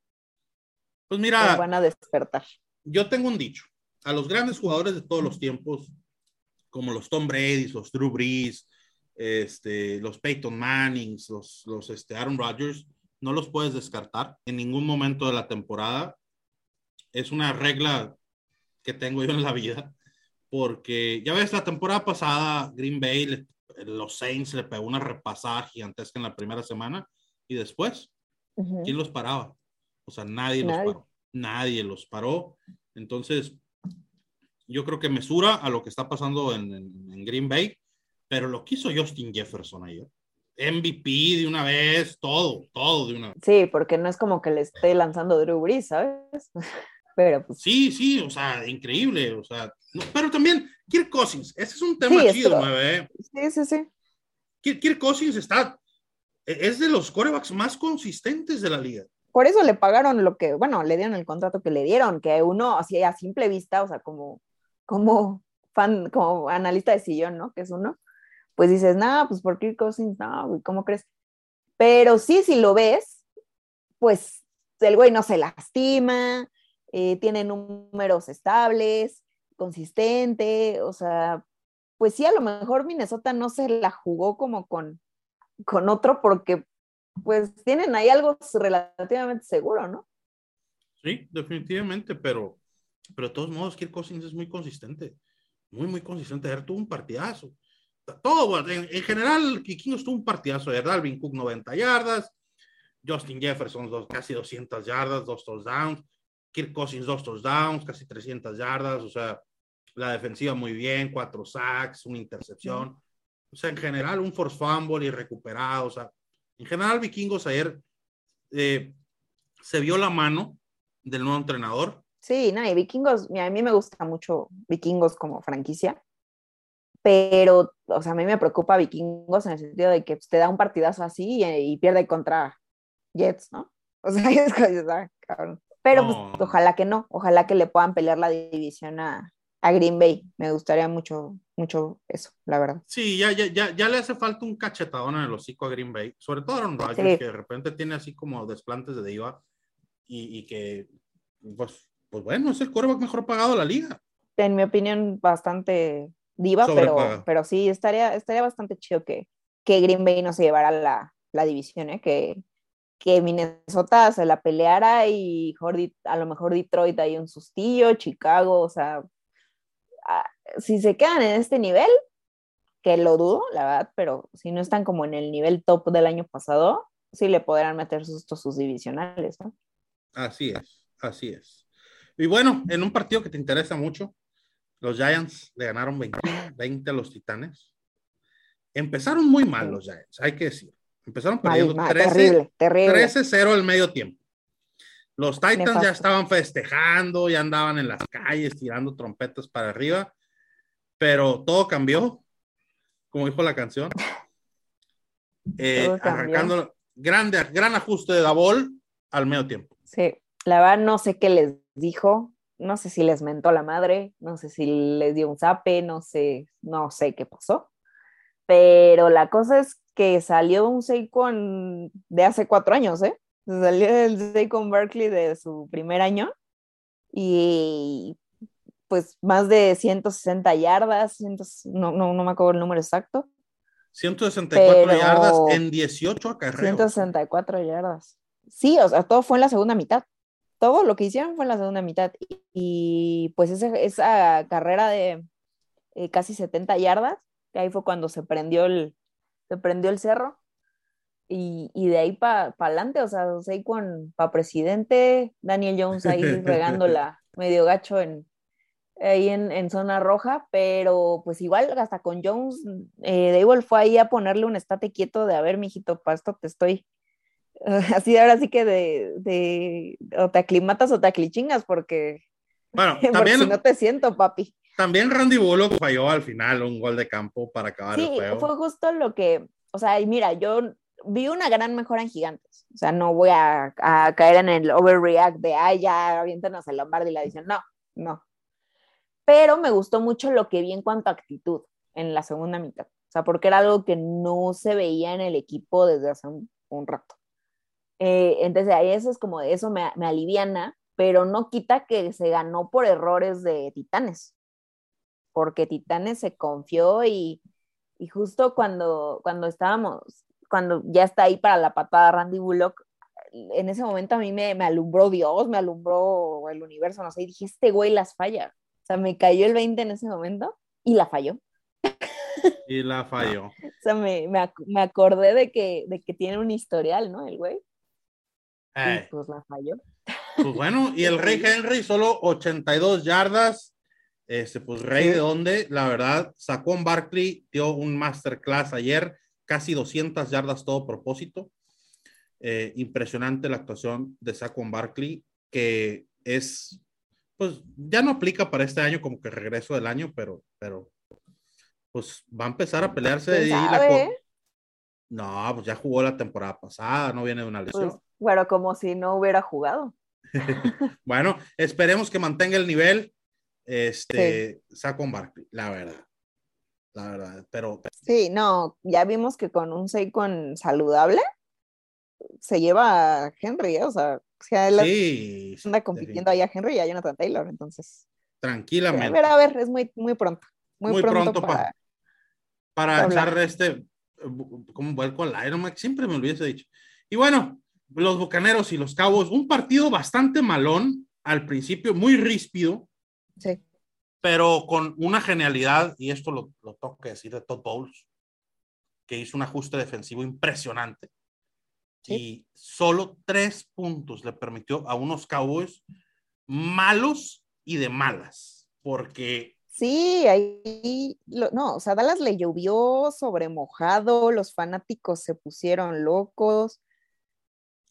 pues 1.09 1.21
mira, 1.21 1.57
van 1.57 1.75
a 1.75 1.81
despertar? 1.81 2.45
Yo 2.85 3.09
tengo 3.09 3.29
un 3.29 3.39
dicho. 3.39 3.65
A 4.05 4.13
los 4.13 4.29
grandes 4.29 4.59
jugadores 4.59 4.95
de 4.95 5.03
todos 5.03 5.23
los 5.23 5.39
tiempos, 5.39 5.93
como 6.71 6.93
los 6.93 7.09
Tom 7.09 7.27
Brady, 7.27 7.69
los 7.69 7.91
Drew 7.93 8.11
Brees, 8.11 8.69
este, 9.15 10.01
los 10.01 10.19
Peyton 10.19 10.57
Mannings, 10.57 11.31
los, 11.31 11.63
los 11.67 11.91
este, 11.91 12.17
Aaron 12.17 12.39
Rodgers, 12.39 12.87
no 13.21 13.33
los 13.33 13.49
puedes 13.49 13.75
descartar 13.75 14.39
en 14.47 14.57
ningún 14.57 14.87
momento 14.87 15.27
de 15.27 15.33
la 15.33 15.49
temporada. 15.49 16.17
Es 17.13 17.33
una 17.33 17.53
regla 17.53 18.17
que 18.83 18.93
tengo 18.93 19.25
yo 19.25 19.31
en 19.31 19.43
la 19.43 19.53
vida, 19.53 19.95
porque 20.51 21.23
ya 21.25 21.35
ves, 21.35 21.53
la 21.53 21.65
temporada 21.65 22.05
pasada 22.05 22.73
Green 22.75 23.01
Bay, 23.01 23.47
los 23.85 24.17
Saints 24.17 24.55
le 24.55 24.65
pegó 24.65 24.87
una 24.87 25.01
repasada 25.01 25.65
gigantesca 25.65 26.19
en 26.19 26.25
la 26.25 26.37
primera 26.37 26.63
semana 26.63 27.09
y 27.49 27.55
después, 27.55 28.13
¿quién 28.55 28.97
los 28.97 29.11
paraba? 29.11 29.55
O 30.07 30.11
sea, 30.11 30.25
nadie, 30.25 30.63
los 30.63 30.77
paró. 30.77 31.09
Nadie 31.33 31.85
los 31.85 32.07
paró. 32.07 32.57
Entonces, 32.95 33.55
yo 34.69 34.85
creo 34.85 34.99
que 34.99 35.09
mesura 35.09 35.57
a 35.57 35.71
lo 35.71 35.83
que 35.83 35.89
está 35.89 36.09
pasando 36.09 36.55
en, 36.55 36.73
en, 36.73 37.25
Green 37.25 37.49
Bay, 37.49 37.77
pero 38.29 38.49
lo 38.49 38.65
quiso 38.65 38.91
Justin 38.95 39.33
Jefferson 39.33 39.85
ayer. 39.85 40.09
MVP 40.59 41.39
de 41.39 41.47
una 41.47 41.63
vez, 41.65 42.19
todo, 42.19 42.65
todo 42.73 43.09
de 43.09 43.15
una 43.15 43.29
vez. 43.29 43.37
Sí, 43.43 43.69
porque 43.71 43.99
no 43.99 44.09
es 44.09 44.17
como 44.17 44.41
que 44.41 44.51
le 44.51 44.63
esté 44.63 44.95
lanzando 44.95 45.39
Drew 45.39 45.61
Brees, 45.61 45.89
¿sabes? 45.89 46.51
Pero 47.17 47.47
pues... 47.47 47.61
Sí, 47.61 47.91
sí, 47.93 48.21
o 48.21 48.31
sea, 48.31 48.67
increíble, 48.67 49.33
o 49.33 49.43
sea, 49.43 49.73
pero 50.13 50.31
también 50.31 50.69
Kirk 50.87 51.09
Cousins, 51.09 51.55
ese 51.57 51.75
es 51.75 51.81
un 51.81 51.99
tema 51.99 52.31
chido, 52.31 52.61
¿eh? 52.79 53.09
Sí, 53.33 53.51
sí, 53.51 53.65
sí. 53.65 53.89
Kirk, 54.61 54.99
Cousins 54.99 55.35
está, 55.37 55.79
e, 56.45 56.59
es 56.69 56.79
de 56.79 56.91
los 56.91 57.11
corebacks 57.11 57.53
más 57.53 57.79
consistentes 57.79 58.61
de 58.61 58.69
la 58.69 58.77
liga. 58.77 59.05
Por 59.33 59.47
eso 59.47 59.63
le 59.63 59.73
pagaron 59.73 60.25
lo 60.25 60.37
que, 60.37 60.55
bueno, 60.55 60.83
le 60.83 60.99
dieron 60.99 61.15
el 61.15 61.25
contrato 61.25 61.63
que 61.63 61.71
le 61.71 61.85
dieron, 61.85 62.21
que 62.21 62.43
uno, 62.43 62.77
así 62.79 63.03
a 63.03 63.17
simple 63.17 63.49
vista, 63.49 63.83
o 63.83 63.89
sea, 63.89 64.01
como, 64.01 64.43
como 64.85 65.43
fan, 65.75 66.11
como 66.11 66.51
analista 66.51 66.93
de 66.93 67.01
sillón, 67.01 67.39
¿no? 67.39 67.53
Que 67.53 67.63
es 67.63 67.71
uno, 67.71 67.99
pues 68.57 68.71
dices, 68.71 68.97
no, 68.97 69.27
pues 69.29 69.41
por 69.43 69.59
Kirk 69.59 69.77
Cousins, 69.77 70.19
no, 70.19 70.61
¿cómo 70.65 70.85
crees? 70.85 71.07
Pero 71.77 72.19
sí, 72.19 72.43
si 72.43 72.59
lo 72.61 72.75
ves, 72.75 73.23
pues 73.99 74.45
el 74.81 74.97
güey 74.97 75.11
no 75.11 75.23
se 75.23 75.37
lastima, 75.39 76.51
eh, 76.91 77.17
tiene 77.21 77.45
números 77.45 78.29
estables, 78.29 79.23
consistente, 79.57 80.81
o 80.83 80.93
sea, 80.93 81.45
pues 81.99 82.15
sí, 82.15 82.25
a 82.25 82.33
lo 82.33 82.41
mejor 82.41 82.85
Minnesota 82.85 83.33
no 83.33 83.51
se 83.51 83.69
la 83.69 83.91
jugó 83.91 84.37
como 84.37 84.67
con, 84.67 85.01
con 85.65 85.89
otro 85.89 86.21
porque 86.21 86.65
pues 87.25 87.55
tienen 87.65 87.95
ahí 87.95 88.09
algo 88.09 88.39
relativamente 88.55 89.45
seguro, 89.45 89.87
¿no? 89.87 90.09
Sí, 91.03 91.29
definitivamente, 91.31 92.15
pero, 92.15 92.59
pero 93.15 93.29
de 93.29 93.35
todos 93.35 93.51
modos, 93.51 93.77
Kirk 93.77 93.91
Cousins 93.91 94.25
es 94.25 94.35
muy 94.35 94.49
consistente, 94.49 95.15
muy, 95.71 95.87
muy 95.87 96.01
consistente. 96.01 96.49
Ayer 96.49 96.65
tuvo 96.65 96.79
un 96.79 96.89
partidazo 96.89 97.53
todo, 98.15 98.59
en, 98.69 98.89
en 98.91 99.03
general, 99.03 99.63
Kikingos 99.63 100.05
tuvo 100.05 100.17
un 100.17 100.25
partidazo 100.25 100.71
de 100.71 100.83
Dalvin 100.83 101.19
Cook 101.19 101.35
90 101.35 101.75
yardas, 101.75 102.33
Justin 103.07 103.41
Jefferson 103.41 103.91
dos, 103.91 104.07
casi 104.09 104.35
200 104.35 104.85
yardas, 104.85 105.25
dos 105.25 105.45
touchdowns, 105.45 106.03
Kirk 106.53 106.73
Cousins 106.73 107.07
dos 107.07 107.23
touchdowns, 107.23 107.85
casi 107.85 108.07
300 108.07 108.57
yardas, 108.57 109.03
o 109.03 109.09
sea, 109.09 109.41
la 109.95 110.13
defensiva 110.13 110.55
muy 110.55 110.73
bien, 110.73 111.11
cuatro 111.13 111.45
sacks, 111.45 112.07
una 112.07 112.19
intercepción, 112.19 112.97
o 113.51 113.57
sea, 113.57 113.71
en 113.71 113.77
general 113.77 114.21
un 114.21 114.33
force 114.33 114.57
fumble 114.57 115.07
y 115.07 115.11
recuperado, 115.11 115.87
o 115.87 115.91
sea, 115.91 116.11
en 116.59 116.67
general 116.67 117.01
Vikingos 117.01 117.47
ayer 117.47 117.81
eh, 118.51 118.93
se 119.63 119.81
vio 119.81 119.99
la 119.99 120.11
mano 120.11 120.59
del 121.03 121.23
nuevo 121.23 121.39
entrenador. 121.39 122.03
Sí, 122.21 122.53
no, 122.53 122.69
y 122.69 122.75
Vikingos, 122.75 123.29
a 123.31 123.51
mí 123.51 123.63
me 123.63 123.73
gusta 123.73 124.05
mucho 124.05 124.49
Vikingos 124.69 125.17
como 125.17 125.41
franquicia 125.43 126.03
pero, 127.07 127.73
o 127.87 128.03
sea, 128.03 128.11
a 128.11 128.15
mí 128.17 128.25
me 128.25 128.37
preocupa 128.37 128.77
Vikingos 128.77 129.47
en 129.47 129.53
el 129.53 129.59
sentido 129.61 129.91
de 129.93 130.05
que 130.05 130.17
pues, 130.17 130.29
te 130.29 130.39
da 130.39 130.49
un 130.49 130.57
partidazo 130.57 131.05
así 131.05 131.41
y, 131.45 131.77
pierde 131.77 132.05
contra 132.09 132.59
Jets, 133.15 133.53
¿no? 133.53 133.71
O 134.03 134.11
sea, 134.11 134.29
es 134.29 134.53
cosa, 134.53 135.09
cabrón. 135.21 135.61
Pero 135.83 136.05
pues, 136.05 136.41
ojalá 136.41 136.75
que 136.75 136.85
no, 136.85 137.07
ojalá 137.09 137.47
que 137.47 137.55
le 137.55 137.69
puedan 137.69 137.95
pelear 137.95 138.19
la 138.19 138.29
división 138.29 138.99
a, 138.99 139.33
a, 139.63 139.73
Green 139.73 140.01
Bay. 140.01 140.25
Me 140.37 140.51
gustaría 140.51 140.89
mucho, 140.89 141.39
mucho 141.57 142.01
eso, 142.09 142.31
la 142.45 142.59
verdad. 142.59 142.83
Sí, 142.87 143.19
ya, 143.19 143.31
ya, 143.31 143.47
ya, 143.47 143.71
ya 143.71 143.89
le 143.89 143.99
hace 143.99 144.17
falta 144.17 144.45
un 144.45 144.57
cachetadón 144.57 145.15
en 145.15 145.23
el 145.23 145.33
hocico 145.33 145.67
a 145.67 145.71
Green 145.71 145.93
Bay, 145.93 146.13
sobre 146.19 146.43
todo 146.43 146.57
a 146.57 146.59
Aaron 146.59 146.77
Rodgers, 146.77 147.19
que 147.19 147.25
de 147.25 147.33
repente 147.33 147.71
tiene 147.71 147.95
así 147.95 148.17
como 148.17 148.47
desplantes 148.47 148.97
de 148.97 149.05
diva 149.05 149.41
y, 150.09 150.39
y 150.39 150.47
que, 150.47 150.89
pues, 151.57 151.89
pues 152.11 152.25
bueno, 152.25 152.51
es 152.51 152.61
el 152.61 152.73
quarterback 152.73 153.01
mejor 153.01 153.27
pagado 153.27 153.53
de 153.53 153.59
la 153.59 153.65
liga. 153.65 154.01
En 154.37 154.57
mi 154.57 154.65
opinión, 154.65 155.21
bastante 155.21 156.13
diva, 156.37 156.67
pero, 156.67 157.23
pero 157.25 157.45
sí, 157.45 157.69
estaría, 157.69 158.15
estaría 158.15 158.43
bastante 158.43 158.77
chido 158.77 159.05
que, 159.05 159.29
que 159.65 159.81
Green 159.81 160.05
Bay 160.05 160.23
no 160.23 160.33
se 160.33 160.45
llevara 160.45 160.71
la, 160.71 161.15
la 161.33 161.45
división, 161.45 161.91
¿eh? 161.91 162.01
que, 162.01 162.43
que 162.99 163.21
Minnesota 163.21 164.13
se 164.13 164.25
la 164.25 164.41
peleara 164.41 165.07
y 165.07 165.55
a 166.05 166.17
lo 166.17 166.27
mejor 166.27 166.55
Detroit 166.55 166.99
hay 166.99 167.19
un 167.19 167.29
sustillo, 167.29 167.95
Chicago, 167.95 168.61
o 168.61 168.69
sea, 168.69 169.03
si 170.59 170.81
se 170.81 170.97
quedan 170.97 171.23
en 171.23 171.41
este 171.41 171.59
nivel, 171.59 171.91
que 172.83 172.97
lo 172.97 173.17
dudo, 173.17 173.43
la 173.53 173.65
verdad, 173.65 173.91
pero 173.97 174.31
si 174.33 174.53
no 174.53 174.61
están 174.61 174.85
como 174.85 175.05
en 175.05 175.15
el 175.15 175.33
nivel 175.33 175.65
top 175.65 175.91
del 175.91 176.07
año 176.07 176.25
pasado, 176.25 176.87
sí 177.13 177.29
le 177.29 177.41
podrán 177.41 177.77
meter 177.77 178.07
sus, 178.07 178.25
sus 178.25 178.57
divisionales, 178.57 179.39
¿no? 179.41 179.55
Así 180.15 180.51
es, 180.51 180.85
así 181.01 181.31
es. 181.31 181.67
Y 182.17 182.27
bueno, 182.27 182.63
en 182.69 182.83
un 182.83 182.93
partido 182.93 183.23
que 183.23 183.29
te 183.29 183.39
interesa 183.39 183.77
mucho, 183.77 184.15
los 184.81 184.97
Giants 184.97 185.53
le 185.57 185.67
ganaron 185.67 185.99
20, 185.99 186.91
a 186.91 186.93
los 186.93 187.11
Titanes. 187.11 187.73
Empezaron 188.75 189.27
muy 189.27 189.45
mal 189.45 189.71
los 189.71 189.85
Giants, 189.85 190.21
hay 190.21 190.33
que 190.33 190.45
decir. 190.47 190.73
Empezaron 191.07 191.41
perdiendo 191.41 191.75
13-0 191.75 193.53
al 193.53 193.63
medio 193.63 193.93
tiempo. 193.93 194.21
Los 195.17 195.41
Titans 195.41 195.83
ya 195.83 195.91
estaban 195.91 196.29
festejando, 196.29 197.29
ya 197.31 197.41
andaban 197.41 197.79
en 197.79 197.89
las 197.89 198.03
calles 198.11 198.55
tirando 198.57 198.95
trompetas 198.95 199.49
para 199.49 199.71
arriba, 199.71 200.13
pero 200.99 201.43
todo 201.43 201.67
cambió, 201.67 202.23
como 203.09 203.27
dijo 203.27 203.43
la 203.43 203.55
canción. 203.55 203.91
Eh, 205.59 205.97
arrancando 206.03 206.75
grande, 206.97 207.41
gran 207.53 207.73
ajuste 207.77 208.13
de 208.13 208.21
Dabol 208.21 208.81
al 209.13 209.27
medio 209.27 209.47
tiempo. 209.47 209.77
Sí, 209.85 210.13
la 210.45 210.61
verdad 210.61 210.85
no 210.85 210.99
sé 210.99 211.21
qué 211.21 211.29
les 211.29 211.55
dijo, 211.75 212.33
no 212.59 212.77
sé 212.77 212.91
si 212.91 213.03
les 213.03 213.23
mentó 213.23 213.53
la 213.53 213.63
madre, 213.63 214.15
no 214.21 214.37
sé 214.37 214.49
si 214.49 214.67
les 214.99 215.15
dio 215.15 215.29
un 215.29 215.39
zape, 215.39 215.83
no 215.83 216.03
sé, 216.03 216.49
no 216.63 216.91
sé 216.91 217.15
qué 217.15 217.27
pasó. 217.27 217.71
Pero 218.47 219.09
la 219.11 219.29
cosa 219.29 219.59
es 219.59 219.81
que 219.95 220.21
salió 220.21 220.69
un 220.69 220.83
Saquon 220.83 221.91
de 222.09 222.25
hace 222.25 222.47
cuatro 222.47 222.75
años, 222.75 223.03
¿eh? 223.03 223.19
Salió 223.47 223.89
el 223.89 224.33
Saquon 224.33 224.71
Barkley 224.71 225.09
de 225.09 225.37
su 225.37 225.69
primer 225.71 226.01
año 226.01 226.33
y 227.13 228.19
pues 228.89 229.19
más 229.21 229.49
de 229.49 229.75
160 229.75 230.55
yardas, 230.55 231.21
no, 231.65 231.93
no, 231.93 232.15
no 232.15 232.25
me 232.25 232.31
acuerdo 232.31 232.53
el 232.53 232.61
número 232.61 232.81
exacto. 232.81 233.29
164 233.93 234.99
yardas 234.99 235.35
en 235.51 235.71
18 235.71 236.29
acarreos. 236.29 236.77
164 236.77 237.63
yardas. 237.63 238.19
Sí, 238.49 238.79
o 238.79 238.89
sea, 238.89 239.03
todo 239.03 239.23
fue 239.23 239.39
en 239.39 239.41
la 239.41 239.49
segunda 239.49 239.75
mitad. 239.75 240.05
Todo 240.59 240.85
lo 240.85 240.97
que 240.97 241.05
hicieron 241.05 241.37
fue 241.37 241.45
en 241.45 241.49
la 241.51 241.59
segunda 241.59 241.83
mitad. 241.83 242.13
Y, 242.53 243.33
pues 243.37 243.51
esa, 243.51 244.47
carrera 244.49 244.89
de 244.89 245.25
eh, 245.95 246.11
casi 246.11 246.35
70 246.35 246.79
yardas, 246.79 247.19
que 247.53 247.61
ahí 247.61 247.71
fue 247.71 247.85
cuando 247.85 248.09
se 248.09 248.23
prendió 248.23 248.67
el, 248.67 248.95
se 249.49 249.57
prendió 249.57 249.91
el 249.91 249.99
cerro. 249.99 250.39
Y, 251.29 251.71
de 251.75 251.99
ahí 251.99 252.13
para 252.13 252.55
adelante, 252.59 253.03
o 253.03 253.09
sea, 253.09 253.27
con 253.65 254.13
para 254.17 254.31
presidente, 254.31 255.35
Daniel 255.43 255.77
Jones 255.79 256.07
ahí 256.07 256.23
regándola 256.43 257.21
medio 257.37 257.65
gacho 257.65 258.01
en, 258.01 258.27
ahí 259.01 259.29
en, 259.29 259.71
zona 259.71 260.01
roja, 260.01 260.47
pero 260.51 261.23
pues 261.25 261.41
igual 261.41 261.77
hasta 261.79 261.99
con 262.01 262.23
Jones, 262.23 262.63
eh, 263.03 263.33
Dable 263.33 263.63
fue 263.63 263.81
ahí 263.81 263.99
a 263.99 264.09
ponerle 264.09 264.47
un 264.47 264.57
estate 264.57 264.93
quieto 264.93 265.27
de, 265.27 265.35
a 265.35 265.41
ver, 265.41 265.59
mijito, 265.59 266.01
para 266.03 266.15
esto 266.15 266.39
te 266.41 266.47
estoy, 266.47 266.87
así 267.95 268.17
ahora 268.17 268.39
sí 268.39 268.49
que 268.49 268.65
de, 268.65 269.15
de, 269.19 269.99
o 270.19 270.31
te 270.31 270.39
aclimatas 270.39 270.93
o 270.93 271.01
te 271.01 271.07
aclichingas, 271.07 271.65
porque, 271.65 272.23
bueno, 272.73 272.99
también, 273.13 273.41
si 273.41 273.47
no 273.47 273.61
te 273.61 273.75
siento, 273.75 274.17
papi. 274.17 274.55
También 274.77 275.11
Randy 275.11 275.39
Bullock 275.39 275.79
falló 275.79 276.11
al 276.11 276.23
final 276.23 276.63
un 276.63 276.81
gol 276.81 276.97
de 276.97 277.09
campo 277.09 277.51
para 277.51 277.71
acabar 277.71 277.99
el 277.99 278.09
juego. 278.09 278.39
fue 278.39 278.57
justo 278.57 278.93
lo 278.93 279.15
que, 279.15 279.47
o 279.73 279.79
sea, 279.79 279.99
y 280.01 280.07
mira, 280.07 280.35
yo 280.35 280.75
vi 281.05 281.29
una 281.29 281.49
gran 281.49 281.75
mejora 281.75 282.03
en 282.03 282.11
Gigantes, 282.11 282.67
o 282.75 282.79
sea, 282.79 282.93
no 282.93 283.15
voy 283.15 283.31
a, 283.31 283.75
a 283.79 284.15
caer 284.15 284.37
en 284.37 284.49
el 284.49 284.71
overreact 284.71 285.39
de, 285.39 285.55
ay, 285.55 285.81
ya, 285.81 286.21
aviéntanos 286.21 286.69
el 286.69 286.77
Lombardi 286.77 287.11
y 287.11 287.13
la 287.15 287.23
edición, 287.23 287.47
no, 287.47 287.63
no, 287.95 288.23
pero 289.27 289.59
me 289.59 289.71
gustó 289.71 290.01
mucho 290.01 290.31
lo 290.31 290.49
que 290.49 290.63
vi 290.63 290.73
en 290.73 290.83
cuanto 290.83 291.11
a 291.11 291.13
actitud 291.13 291.63
en 291.95 292.15
la 292.15 292.23
segunda 292.23 292.59
mitad, 292.59 292.87
o 292.87 293.11
sea, 293.11 293.25
porque 293.25 293.49
era 293.49 293.59
algo 293.59 293.85
que 293.85 293.97
no 293.97 294.55
se 294.55 294.75
veía 294.75 295.15
en 295.15 295.21
el 295.21 295.35
equipo 295.35 295.85
desde 295.85 296.11
hace 296.11 296.29
un, 296.29 296.87
rato. 296.87 297.16
Eh, 297.99 298.39
entonces, 298.41 298.73
ahí 298.75 298.91
eso 298.91 299.11
es 299.11 299.19
como, 299.19 299.41
eso 299.41 299.71
me, 299.71 299.91
me 299.97 300.07
aliviana, 300.07 300.77
pero 300.97 301.25
no 301.25 301.51
quita 301.51 301.87
que 301.87 302.13
se 302.13 302.29
ganó 302.29 302.71
por 302.71 302.87
errores 302.87 303.43
de 303.43 303.73
Titanes, 303.75 304.35
porque 305.33 305.67
Titanes 305.67 306.19
se 306.21 306.37
confió 306.37 307.05
y, 307.05 307.43
y 307.99 308.09
justo 308.09 308.55
cuando, 308.55 309.21
cuando 309.23 309.47
estábamos, 309.47 310.03
cuando 310.49 310.83
ya 310.85 311.05
está 311.05 311.25
ahí 311.25 311.37
para 311.37 311.57
la 311.57 311.75
patada 311.75 312.13
Randy 312.13 312.39
Bullock, 312.39 312.87
en 313.33 313.69
ese 313.69 313.83
momento 313.83 314.15
a 314.15 314.19
mí 314.19 314.33
me, 314.33 314.55
me, 314.55 314.65
alumbró 314.65 315.11
Dios, 315.11 315.49
me 315.49 315.59
alumbró 315.59 316.49
el 316.51 316.63
universo, 316.63 317.03
no 317.03 317.11
sé, 317.11 317.23
y 317.23 317.27
dije, 317.27 317.45
este 317.45 317.71
güey 317.71 317.91
las 317.91 318.15
falla. 318.15 318.55
O 318.83 318.87
sea, 318.87 318.97
me 318.97 319.17
cayó 319.19 319.47
el 319.47 319.53
20 319.53 319.83
en 319.83 319.91
ese 319.91 320.07
momento 320.07 320.57
y 320.85 320.95
la 320.95 321.07
falló. 321.07 321.39
Y 322.69 322.83
la 322.83 323.05
falló. 323.05 323.47
o 323.65 323.83
sea, 323.83 323.95
me, 323.95 324.29
me, 324.29 324.81
acordé 324.81 325.35
de 325.35 325.51
que, 325.51 325.85
de 325.89 326.03
que 326.03 326.15
tiene 326.15 326.39
un 326.39 326.51
historial, 326.51 327.13
¿no? 327.13 327.27
El 327.27 327.37
güey. 327.37 327.61
Y 328.77 329.11
pues 329.11 329.29
la 329.29 329.43
falló. 329.49 329.83
Pues 330.37 330.55
bueno, 330.55 330.93
y 330.95 331.05
el 331.05 331.19
Rey 331.19 331.41
Henry 331.43 331.83
solo 331.83 332.19
82 332.21 333.05
yardas. 333.05 333.75
Este, 334.29 334.61
pues 334.61 334.83
Rey 334.83 335.09
de 335.09 335.17
dónde, 335.17 335.67
la 335.71 335.89
verdad, 335.89 336.35
sacó 336.37 336.73
un 336.73 336.85
Barkley, 336.85 337.47
dio 337.51 337.71
un 337.71 337.97
masterclass 337.97 338.73
ayer, 338.73 339.17
casi 339.45 339.73
200 339.73 340.31
yardas 340.31 340.65
todo 340.65 340.87
propósito. 340.87 341.51
Eh, 342.41 342.73
impresionante 342.77 343.49
la 343.49 343.57
actuación 343.57 344.19
de 344.21 344.35
Saquon 344.35 344.71
Barkley, 344.71 345.25
que 345.51 346.07
es 346.25 346.83
pues 347.37 347.63
ya 347.77 348.03
no 348.03 348.13
aplica 348.13 348.51
para 348.51 348.65
este 348.65 348.81
año 348.81 349.01
como 349.01 349.21
que 349.21 349.31
regreso 349.31 349.75
del 349.75 349.87
año, 349.87 350.13
pero, 350.15 350.43
pero 350.59 350.91
pues 351.93 352.25
va 352.29 352.47
a 352.47 352.49
empezar 352.49 352.83
a 352.85 352.95
pelearse. 352.95 353.31
de 353.31 353.47
la 353.49 354.09
no, 355.09 355.53
pues 355.55 355.67
ya 355.67 355.77
jugó 355.77 356.03
la 356.03 356.17
temporada 356.17 356.59
pasada, 356.59 357.13
no 357.13 357.23
viene 357.23 357.43
de 357.43 357.49
una 357.49 357.63
lesión. 357.63 357.91
Pues, 357.91 358.03
bueno, 358.19 358.47
como 358.47 358.75
si 358.75 358.95
no 358.95 359.17
hubiera 359.17 359.43
jugado. 359.43 359.95
bueno, 361.05 361.39
esperemos 361.57 362.11
que 362.11 362.19
mantenga 362.19 362.57
el 362.57 362.67
nivel. 362.67 363.13
Este, 363.65 364.63
sí. 364.69 364.89
con 364.97 365.11
Barkley, 365.11 365.47
la 365.51 365.71
verdad. 365.71 366.05
La 366.95 367.11
verdad, 367.11 367.47
pero. 367.51 367.83
Sí, 368.03 368.31
no, 368.31 368.79
ya 368.83 369.05
vimos 369.05 369.37
que 369.37 369.51
con 369.51 369.73
un 369.73 369.89
Saquon 369.89 370.57
saludable 370.57 371.21
se 372.41 372.61
lleva 372.61 373.27
a 373.27 373.33
Henry, 373.41 373.77
¿eh? 373.77 373.85
o 373.85 373.91
sea, 373.91 374.21
sí, 374.41 375.57
anda 375.65 375.83
compitiendo 375.83 376.31
ahí 376.31 376.41
a 376.41 376.51
Henry 376.53 376.77
y 376.77 376.81
a 376.81 376.87
Jonathan 376.87 377.17
Taylor, 377.17 377.49
entonces. 377.49 378.09
Tranquilamente. 378.41 379.07
A 379.07 379.11
ver, 379.11 379.25
a 379.25 379.37
ver, 379.37 379.57
es 379.59 379.69
muy, 379.69 379.91
muy 379.95 380.15
pronto. 380.15 380.47
Muy, 380.79 381.03
pronto, 381.03 381.41
para, 381.41 381.75
para, 382.75 383.07
echar 383.07 383.37
este, 383.39 383.85
como 384.73 384.95
vuelco 384.95 385.23
al 385.23 385.47
Iron 385.47 385.73
siempre 385.77 386.07
me 386.07 386.15
lo 386.15 386.21
hubiese 386.21 386.45
dicho. 386.45 386.67
Y 387.09 387.17
bueno, 387.17 387.61
los 387.95 388.19
Bucaneros 388.19 388.73
y 388.73 388.77
los 388.77 388.95
Cabos, 388.95 389.31
un 389.31 389.49
partido 389.49 389.91
bastante 389.91 390.43
malón 390.43 391.09
al 391.25 391.47
principio, 391.47 391.95
muy 391.95 392.17
ríspido. 392.17 392.89
Sí. 393.39 393.61
Pero 394.21 394.65
con 394.67 394.95
una 394.99 395.21
genialidad, 395.21 395.95
y 395.99 396.11
esto 396.11 396.31
lo, 396.31 396.53
lo 396.63 396.75
tengo 396.75 396.99
que 396.99 397.11
decir 397.11 397.33
de 397.33 397.41
Todd 397.41 397.63
Bowles, 397.63 398.07
que 399.07 399.19
hizo 399.19 399.37
un 399.37 399.43
ajuste 399.43 399.77
defensivo 399.77 400.23
impresionante 400.23 401.11
y 402.15 402.47
solo 402.55 403.19
tres 403.25 403.69
puntos 403.75 404.25
le 404.25 404.33
permitió 404.33 404.89
a 404.89 404.95
unos 404.95 405.27
Cowboys 405.27 405.83
malos 406.47 407.45
y 407.65 407.77
de 407.77 407.89
malas, 407.89 408.69
porque... 408.83 409.57
Sí, 409.69 410.27
ahí, 410.27 411.19
no, 411.27 411.77
o 411.77 411.81
sea, 411.81 411.95
Dallas 411.95 412.21
le 412.21 412.37
llovió 412.37 413.11
sobre 413.11 413.49
mojado, 413.49 414.33
los 414.33 414.55
fanáticos 414.55 415.23
se 415.23 415.35
pusieron 415.35 416.03
locos. 416.03 416.81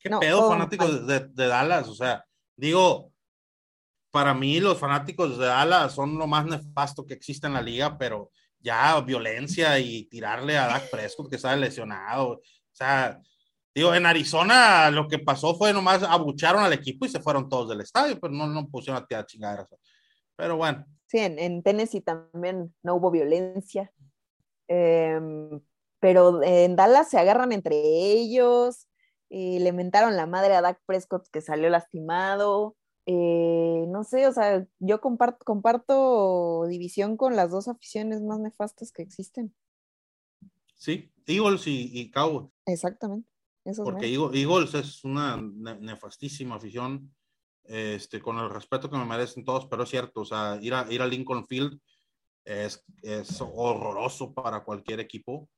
¿Qué 0.06 0.18
pedo 0.20 0.48
fanáticos 0.48 1.08
de, 1.08 1.48
Dallas? 1.48 1.88
O 1.88 1.96
sea, 1.96 2.24
digo, 2.56 3.12
para 4.12 4.34
mí 4.34 4.60
los 4.60 4.78
fanáticos 4.78 5.38
de 5.38 5.46
Dallas 5.46 5.94
son 5.94 6.18
lo 6.18 6.28
más 6.28 6.46
nefasto 6.46 7.06
que 7.06 7.16
existe 7.16 7.48
en 7.48 7.54
la 7.54 7.62
liga, 7.62 7.98
pero 7.98 8.32
ya 8.60 9.00
violencia 9.02 9.80
y 9.80 10.06
tirarle 10.06 10.58
a 10.58 10.68
Dak 10.68 10.92
Prescott 10.92 11.30
que 11.30 11.38
está 11.38 11.56
lesionado, 11.56 12.34
o 12.34 12.42
sea, 12.72 13.20
Digo, 13.76 13.94
en 13.94 14.06
Arizona 14.06 14.90
lo 14.90 15.06
que 15.06 15.20
pasó 15.20 15.54
fue 15.54 15.74
nomás 15.74 16.02
abucharon 16.02 16.64
al 16.64 16.72
equipo 16.72 17.06
y 17.06 17.10
se 17.10 17.20
fueron 17.20 17.50
todos 17.50 17.68
del 17.68 17.82
estadio, 17.82 18.18
pero 18.18 18.34
no, 18.34 18.48
no 18.48 18.70
pusieron 18.70 19.04
a 19.04 19.06
tirar 19.06 19.26
chingaderas. 19.26 19.68
Pero 20.38 20.56
bueno. 20.56 20.86
Sí, 21.08 21.18
en, 21.20 21.62
Tennessee 21.62 22.00
también 22.00 22.74
no 22.84 22.96
hubo 22.96 23.12
violencia. 23.12 23.92
Em, 24.70 25.60
pero 26.00 26.42
en 26.42 26.78
Dallas 26.78 27.10
se 27.10 27.20
agarran 27.20 27.52
entre 27.52 27.76
ellos, 27.76 28.88
le 29.36 29.72
mentaron 29.74 30.16
la 30.16 30.26
madre 30.26 30.56
a 30.56 30.62
Dak 30.62 30.82
Prescott 30.86 31.28
que 31.30 31.42
salió 31.42 31.70
lastimado. 31.70 32.78
Eh, 33.06 33.86
no 33.88 34.04
sé, 34.04 34.28
o 34.28 34.32
sea, 34.32 34.66
yo 34.80 35.02
comparto, 35.02 35.44
comparto 35.46 36.66
división 36.68 37.18
con 37.18 37.36
las 37.36 37.52
dos 37.52 37.68
aficiones 37.68 38.22
más 38.22 38.40
nefastas 38.40 38.92
que 38.92 39.04
existen. 39.04 39.54
Sí, 40.76 41.12
Eagles 41.28 41.68
y, 41.68 41.92
y 41.94 42.12
Cowboys. 42.12 42.50
Exactamente. 42.66 43.30
Porque 43.84 44.14
Eagles 44.14 44.74
es 44.76 45.04
una 45.04 45.38
nefastísima 45.38 46.56
afición, 46.56 47.14
este, 47.64 48.22
con 48.22 48.38
el 48.38 48.50
respeto 48.50 48.90
que 48.90 48.98
me 48.98 49.06
merecen 49.06 49.44
todos, 49.44 49.66
pero 49.66 49.84
es 49.84 49.90
cierto, 49.90 50.22
o 50.22 50.26
sea, 50.26 50.60
ir 50.62 50.74
a, 50.74 50.92
ir 50.92 51.02
a 51.02 51.08
Lincoln 51.08 51.48
Field 51.48 51.80
es, 52.44 52.84
es 53.02 53.42
horroroso 53.42 54.34
para 54.34 54.64
cualquier 54.64 55.00
equipo. 55.00 55.50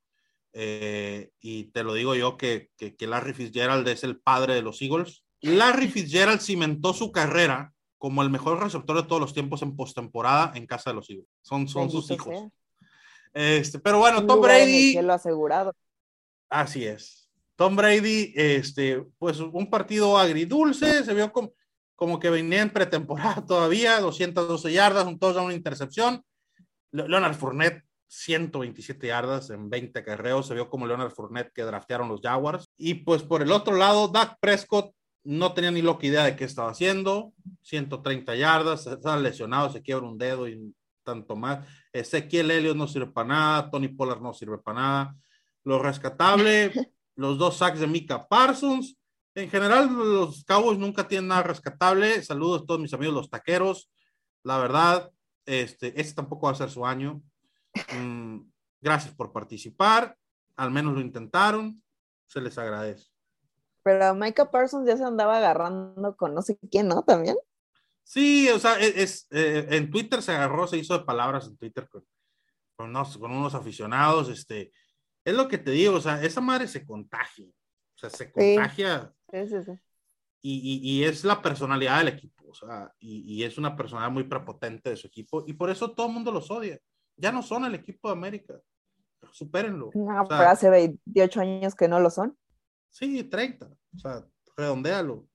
Eh, 0.52 1.30
y 1.40 1.64
te 1.64 1.84
lo 1.84 1.94
digo 1.94 2.14
yo 2.14 2.36
que, 2.36 2.70
que, 2.76 2.96
que, 2.96 3.06
Larry 3.06 3.34
Fitzgerald 3.34 3.86
es 3.88 4.02
el 4.02 4.18
padre 4.18 4.54
de 4.54 4.62
los 4.62 4.80
Eagles. 4.82 5.24
Larry 5.40 5.88
Fitzgerald 5.88 6.40
cimentó 6.40 6.92
su 6.92 7.12
carrera 7.12 7.72
como 7.98 8.22
el 8.22 8.30
mejor 8.30 8.62
receptor 8.62 8.96
de 8.96 9.02
todos 9.02 9.20
los 9.20 9.34
tiempos 9.34 9.62
en 9.62 9.76
postemporada 9.76 10.52
en 10.54 10.66
casa 10.66 10.90
de 10.90 10.96
los 10.96 11.10
Eagles. 11.10 11.28
Son, 11.42 11.68
son 11.68 11.90
sus 11.90 12.10
hijos. 12.10 12.48
Este, 13.34 13.78
pero 13.78 13.98
bueno, 13.98 14.24
Tom 14.24 14.40
Brady. 14.40 15.00
lo 15.02 15.12
asegurado. 15.12 15.74
Así 16.48 16.84
es. 16.86 17.28
Tom 17.56 17.76
Brady, 17.76 18.32
este, 18.36 19.04
pues 19.18 19.40
un 19.40 19.68
partido 19.68 20.16
agridulce, 20.16 21.04
se 21.04 21.12
vio 21.12 21.32
como, 21.32 21.52
como 21.96 22.20
que 22.20 22.30
venía 22.30 22.62
en 22.62 22.70
pretemporada 22.70 23.44
todavía, 23.46 24.00
212 24.00 24.72
yardas, 24.72 25.06
un 25.06 25.18
touchdown, 25.18 25.46
una 25.46 25.54
intercepción. 25.54 26.24
Leonard 26.92 27.34
Fournette, 27.34 27.84
127 28.08 29.06
yardas 29.06 29.50
en 29.50 29.70
20 29.70 30.02
carreos, 30.02 30.46
se 30.46 30.54
vio 30.54 30.68
como 30.68 30.86
Leonard 30.86 31.12
Fournette 31.12 31.52
que 31.52 31.62
draftearon 31.62 32.08
los 32.08 32.20
Jaguars. 32.20 32.66
Y 32.76 32.94
pues 32.94 33.22
por 33.22 33.42
el 33.42 33.52
otro 33.52 33.76
lado, 33.76 34.08
Dak 34.08 34.38
Prescott 34.40 34.92
no 35.24 35.52
tenía 35.52 35.70
ni 35.70 35.82
loca 35.82 36.06
idea 36.06 36.24
de 36.24 36.36
qué 36.36 36.44
estaba 36.44 36.70
haciendo, 36.70 37.32
130 37.62 38.34
yardas, 38.34 38.86
estaba 38.86 39.18
lesionado, 39.18 39.70
se 39.70 39.82
quiebra 39.82 40.06
un 40.06 40.18
dedo 40.18 40.48
y 40.48 40.74
tanto 41.04 41.36
más. 41.36 41.66
Ezequiel 41.92 42.50
Elliott 42.50 42.76
no 42.76 42.88
sirve 42.88 43.08
para 43.12 43.28
nada, 43.28 43.70
Tony 43.70 43.88
Pollard 43.88 44.20
no 44.20 44.32
sirve 44.32 44.58
para 44.58 44.80
nada. 44.80 45.16
Lo 45.64 45.78
rescatable 45.78 46.72
los 47.18 47.36
dos 47.36 47.56
sacks 47.56 47.80
de 47.80 47.86
Mika 47.88 48.28
Parsons, 48.28 48.96
En 49.34 49.50
general, 49.50 49.92
los 49.92 50.44
Cowboys 50.44 50.78
nunca 50.78 51.06
tienen 51.06 51.28
nada 51.28 51.42
rescatable. 51.42 52.22
Saludos 52.22 52.62
a 52.62 52.66
todos 52.66 52.80
mis 52.80 52.92
amigos 52.92 53.14
los 53.14 53.30
taqueros. 53.30 53.90
La 54.42 54.58
verdad, 54.58 55.10
este, 55.46 56.00
este 56.00 56.14
tampoco 56.14 56.46
va 56.46 56.52
a 56.52 56.56
ser 56.56 56.70
su 56.70 56.86
año. 56.86 57.22
Mm, 57.94 58.50
gracias 58.80 59.14
por 59.14 59.32
participar. 59.32 60.16
Al 60.56 60.70
menos 60.70 60.94
lo 60.94 61.00
intentaron. 61.00 61.82
Se 62.26 62.40
les 62.40 62.58
agradece. 62.58 63.08
Pero 63.82 64.14
Micah 64.14 64.50
Parsons 64.50 64.86
ya 64.86 64.96
se 64.96 65.04
andaba 65.04 65.38
agarrando 65.38 66.16
con 66.16 66.34
no 66.34 66.42
sé 66.42 66.58
quién, 66.70 66.88
¿no? 66.88 67.02
También. 67.02 67.36
Sí, 68.04 68.48
o 68.48 68.58
sea, 68.58 68.78
e-, 68.80 69.02
es, 69.02 69.26
eh, 69.30 69.66
en 69.70 69.90
Twitter 69.90 70.22
se 70.22 70.32
agarró, 70.32 70.66
se 70.66 70.78
hizo 70.78 70.98
de 70.98 71.04
palabras 71.04 71.46
en 71.46 71.56
Twitter 71.56 71.88
con, 71.88 72.04
con, 72.76 72.90
unos, 72.90 73.18
con 73.18 73.30
unos 73.30 73.54
aficionados. 73.54 74.28
Este, 74.28 74.72
es 75.24 75.34
lo 75.34 75.46
que 75.48 75.58
te 75.58 75.70
digo, 75.70 75.96
o 75.96 76.00
sea, 76.00 76.22
esa 76.22 76.40
madre 76.40 76.68
se 76.68 76.86
contagia. 76.86 77.46
O 77.46 77.98
sea, 77.98 78.10
se 78.10 78.30
contagia. 78.32 79.12
Sí, 79.30 79.48
sí, 79.48 79.62
sí. 79.62 79.72
Y, 80.40 80.54
y, 80.54 80.90
y, 80.90 81.04
es 81.04 81.24
la 81.24 81.42
personalidad 81.42 81.98
del 81.98 82.08
equipo, 82.08 82.46
o 82.48 82.54
sea, 82.54 82.92
y, 83.00 83.24
y, 83.26 83.42
es 83.42 83.58
una 83.58 83.74
personalidad 83.74 84.12
muy 84.12 84.22
prepotente 84.22 84.90
de 84.90 84.96
su 84.96 85.08
equipo, 85.08 85.42
y 85.48 85.52
por 85.54 85.68
eso 85.68 85.90
todo 85.90 86.06
el 86.06 86.12
mundo 86.12 86.30
los 86.30 86.48
odia. 86.48 86.78
Ya 87.18 87.32
no 87.32 87.42
son 87.42 87.64
el 87.64 87.74
equipo 87.74 88.08
de 88.08 88.12
América. 88.12 88.54
Supérenlo. 89.32 89.90
No, 89.94 90.22
o 90.22 90.26
sea, 90.26 90.38
pero 90.38 90.50
hace 90.50 90.70
28 90.70 91.40
años 91.40 91.74
que 91.74 91.88
no 91.88 92.00
lo 92.00 92.10
son. 92.10 92.36
Sí, 92.90 93.24
30. 93.24 93.66
O 93.66 93.98
sea, 93.98 94.24
redondéalo. 94.56 95.26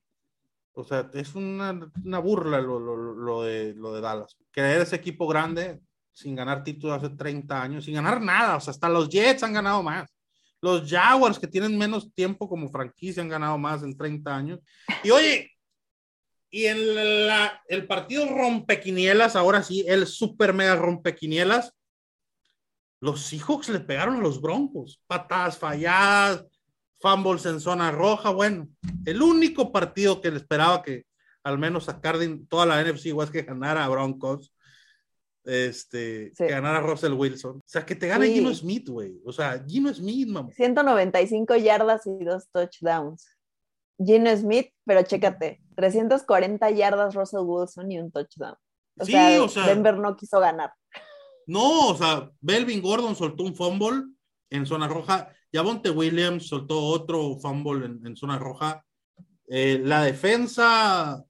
O 0.73 0.83
sea, 0.83 1.09
es 1.13 1.35
una, 1.35 1.91
una 2.03 2.19
burla 2.19 2.59
lo, 2.59 2.79
lo, 2.79 2.95
lo, 2.95 3.43
de, 3.43 3.73
lo 3.75 3.93
de 3.93 4.01
Dallas. 4.01 4.35
Creer 4.51 4.81
ese 4.81 4.95
equipo 4.95 5.27
grande 5.27 5.79
sin 6.11 6.35
ganar 6.35 6.63
títulos 6.63 6.97
hace 6.97 7.15
30 7.15 7.61
años, 7.61 7.85
sin 7.85 7.95
ganar 7.95 8.21
nada. 8.21 8.55
O 8.55 8.59
sea, 8.59 8.71
hasta 8.71 8.89
los 8.89 9.09
Jets 9.09 9.43
han 9.43 9.53
ganado 9.53 9.83
más. 9.83 10.09
Los 10.61 10.89
Jaguars, 10.89 11.37
que 11.37 11.47
tienen 11.47 11.77
menos 11.77 12.13
tiempo 12.13 12.47
como 12.47 12.69
franquicia, 12.69 13.21
han 13.21 13.29
ganado 13.29 13.57
más 13.57 13.83
en 13.83 13.97
30 13.97 14.35
años. 14.35 14.59
Y 15.03 15.11
oye, 15.11 15.51
y 16.55 16.67
en 16.67 17.25
la, 17.25 17.63
el 17.67 17.87
partido 17.87 18.27
rompequinielas, 18.29 19.35
ahora 19.35 19.63
sí, 19.63 19.83
el 19.87 20.05
super 20.05 20.53
mega 20.53 20.75
rompequinielas, 20.75 21.73
los 22.99 23.21
Seahawks 23.21 23.69
le 23.69 23.79
pegaron 23.79 24.17
a 24.17 24.21
los 24.21 24.39
Broncos. 24.39 25.01
Patadas 25.07 25.57
falladas, 25.57 26.45
fumbles 26.99 27.47
en 27.47 27.59
zona 27.59 27.89
roja. 27.89 28.29
Bueno, 28.29 28.69
el 29.03 29.23
único 29.23 29.71
partido 29.71 30.21
que 30.21 30.29
le 30.29 30.37
esperaba 30.37 30.83
que 30.83 31.07
al 31.43 31.57
menos 31.57 31.85
sacar 31.85 32.19
de 32.19 32.37
toda 32.47 32.67
la 32.67 32.83
NFC 32.83 33.07
es 33.07 33.31
que 33.31 33.41
ganara 33.41 33.83
a 33.83 33.89
Broncos 33.89 34.53
este, 35.43 36.29
sí. 36.35 36.45
que 36.45 36.49
ganara 36.49 36.81
Russell 36.81 37.13
Wilson. 37.13 37.57
O 37.57 37.63
sea, 37.65 37.83
que 37.83 37.95
te 37.95 38.07
gane 38.07 38.27
sí. 38.27 38.33
Gino 38.35 38.53
Smith, 38.53 38.89
güey. 38.89 39.19
O 39.25 39.33
sea, 39.33 39.63
Gino 39.67 39.91
Smith, 39.91 40.27
mamá. 40.27 40.51
195 40.51 41.55
yardas 41.55 42.05
y 42.05 42.23
dos 42.23 42.47
touchdowns. 42.51 43.32
Gino 43.97 44.35
Smith, 44.35 44.71
pero 44.85 45.03
chécate, 45.03 45.61
340 45.75 46.71
yardas 46.71 47.15
Russell 47.15 47.41
Wilson 47.43 47.91
y 47.91 47.99
un 47.99 48.11
touchdown. 48.11 48.55
O, 48.99 49.05
sí, 49.05 49.11
sea, 49.11 49.43
o 49.43 49.49
sea, 49.49 49.67
Denver 49.67 49.97
no 49.97 50.15
quiso 50.15 50.39
ganar. 50.39 50.73
No, 51.47 51.89
o 51.89 51.95
sea, 51.95 52.29
Belvin 52.39 52.81
Gordon 52.81 53.15
soltó 53.15 53.43
un 53.43 53.55
fumble 53.55 54.03
en 54.49 54.65
zona 54.65 54.87
roja. 54.87 55.29
Yavonte 55.51 55.89
Williams 55.89 56.47
soltó 56.47 56.79
otro 56.79 57.37
fumble 57.39 57.85
en, 57.85 58.05
en 58.05 58.15
zona 58.15 58.39
roja. 58.39 58.83
Eh, 59.47 59.81
la 59.83 60.03
defensa 60.03 61.23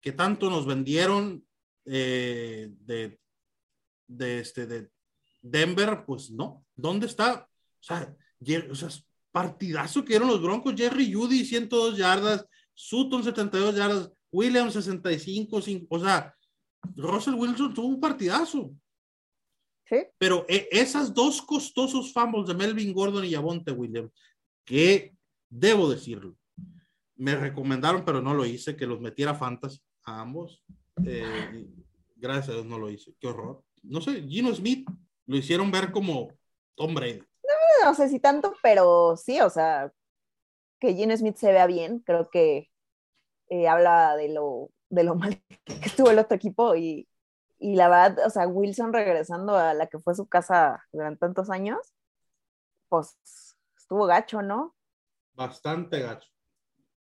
que 0.00 0.12
tanto 0.12 0.48
nos 0.50 0.66
vendieron 0.66 1.44
eh, 1.84 2.68
de 2.80 3.18
de, 4.16 4.40
este, 4.40 4.66
de 4.66 4.90
Denver, 5.40 6.04
pues 6.06 6.30
no. 6.30 6.64
¿Dónde 6.74 7.06
está? 7.06 7.48
O 7.80 7.82
sea, 7.82 8.14
o 8.70 8.74
sea, 8.74 8.88
partidazo 9.32 10.04
que 10.04 10.10
dieron 10.10 10.28
los 10.28 10.42
Broncos. 10.42 10.74
Jerry 10.76 11.12
Judy, 11.12 11.44
102 11.44 11.96
yardas. 11.96 12.46
Sutton, 12.74 13.24
72 13.24 13.74
yardas. 13.74 14.12
Williams, 14.30 14.74
65. 14.74 15.60
5, 15.60 15.86
o 15.88 15.98
sea, 15.98 16.34
Russell 16.96 17.34
Wilson 17.34 17.74
tuvo 17.74 17.88
un 17.88 18.00
partidazo. 18.00 18.70
¿Sí? 19.88 19.96
Pero 20.18 20.46
eh, 20.48 20.68
esas 20.70 21.12
dos 21.12 21.42
costosos 21.42 22.12
fumbles 22.12 22.46
de 22.46 22.54
Melvin 22.54 22.92
Gordon 22.92 23.24
y 23.24 23.32
Javonte 23.32 23.72
Williams, 23.72 24.12
que 24.64 25.14
debo 25.50 25.90
decirlo, 25.90 26.36
me 27.16 27.34
recomendaron, 27.36 28.04
pero 28.04 28.22
no 28.22 28.32
lo 28.32 28.46
hice, 28.46 28.76
que 28.76 28.86
los 28.86 29.00
metiera 29.00 29.34
fantasy 29.34 29.80
a 30.04 30.20
ambos. 30.20 30.64
Eh, 31.04 31.66
gracias 32.16 32.50
a 32.50 32.52
Dios 32.52 32.66
no 32.66 32.78
lo 32.78 32.90
hice. 32.90 33.14
Qué 33.20 33.26
horror 33.26 33.62
no 33.82 34.00
sé, 34.00 34.22
Gino 34.28 34.54
Smith 34.54 34.88
lo 35.26 35.36
hicieron 35.36 35.70
ver 35.70 35.90
como 35.90 36.32
Tom 36.74 36.94
Brady. 36.94 37.22
No, 37.84 37.94
sé 37.94 38.08
si 38.08 38.20
tanto, 38.20 38.54
pero 38.62 39.16
sí, 39.16 39.40
o 39.40 39.50
sea, 39.50 39.92
que 40.80 40.94
Gino 40.94 41.16
Smith 41.16 41.36
se 41.36 41.52
vea 41.52 41.66
bien, 41.66 42.00
creo 42.00 42.28
que 42.30 42.70
eh, 43.48 43.68
habla 43.68 44.16
de 44.16 44.28
lo, 44.28 44.70
de 44.88 45.04
lo 45.04 45.14
mal 45.16 45.42
que 45.64 45.74
estuvo 45.84 46.10
el 46.10 46.18
otro 46.18 46.36
equipo 46.36 46.74
y, 46.74 47.08
y 47.58 47.76
la 47.76 47.88
verdad, 47.88 48.26
o 48.26 48.30
sea, 48.30 48.46
Wilson 48.46 48.92
regresando 48.92 49.56
a 49.56 49.74
la 49.74 49.86
que 49.86 49.98
fue 49.98 50.14
su 50.14 50.26
casa 50.26 50.84
durante 50.92 51.20
tantos 51.20 51.50
años, 51.50 51.94
pues 52.88 53.16
estuvo 53.76 54.06
gacho, 54.06 54.42
¿no? 54.42 54.74
Bastante 55.34 56.00
gacho. 56.00 56.28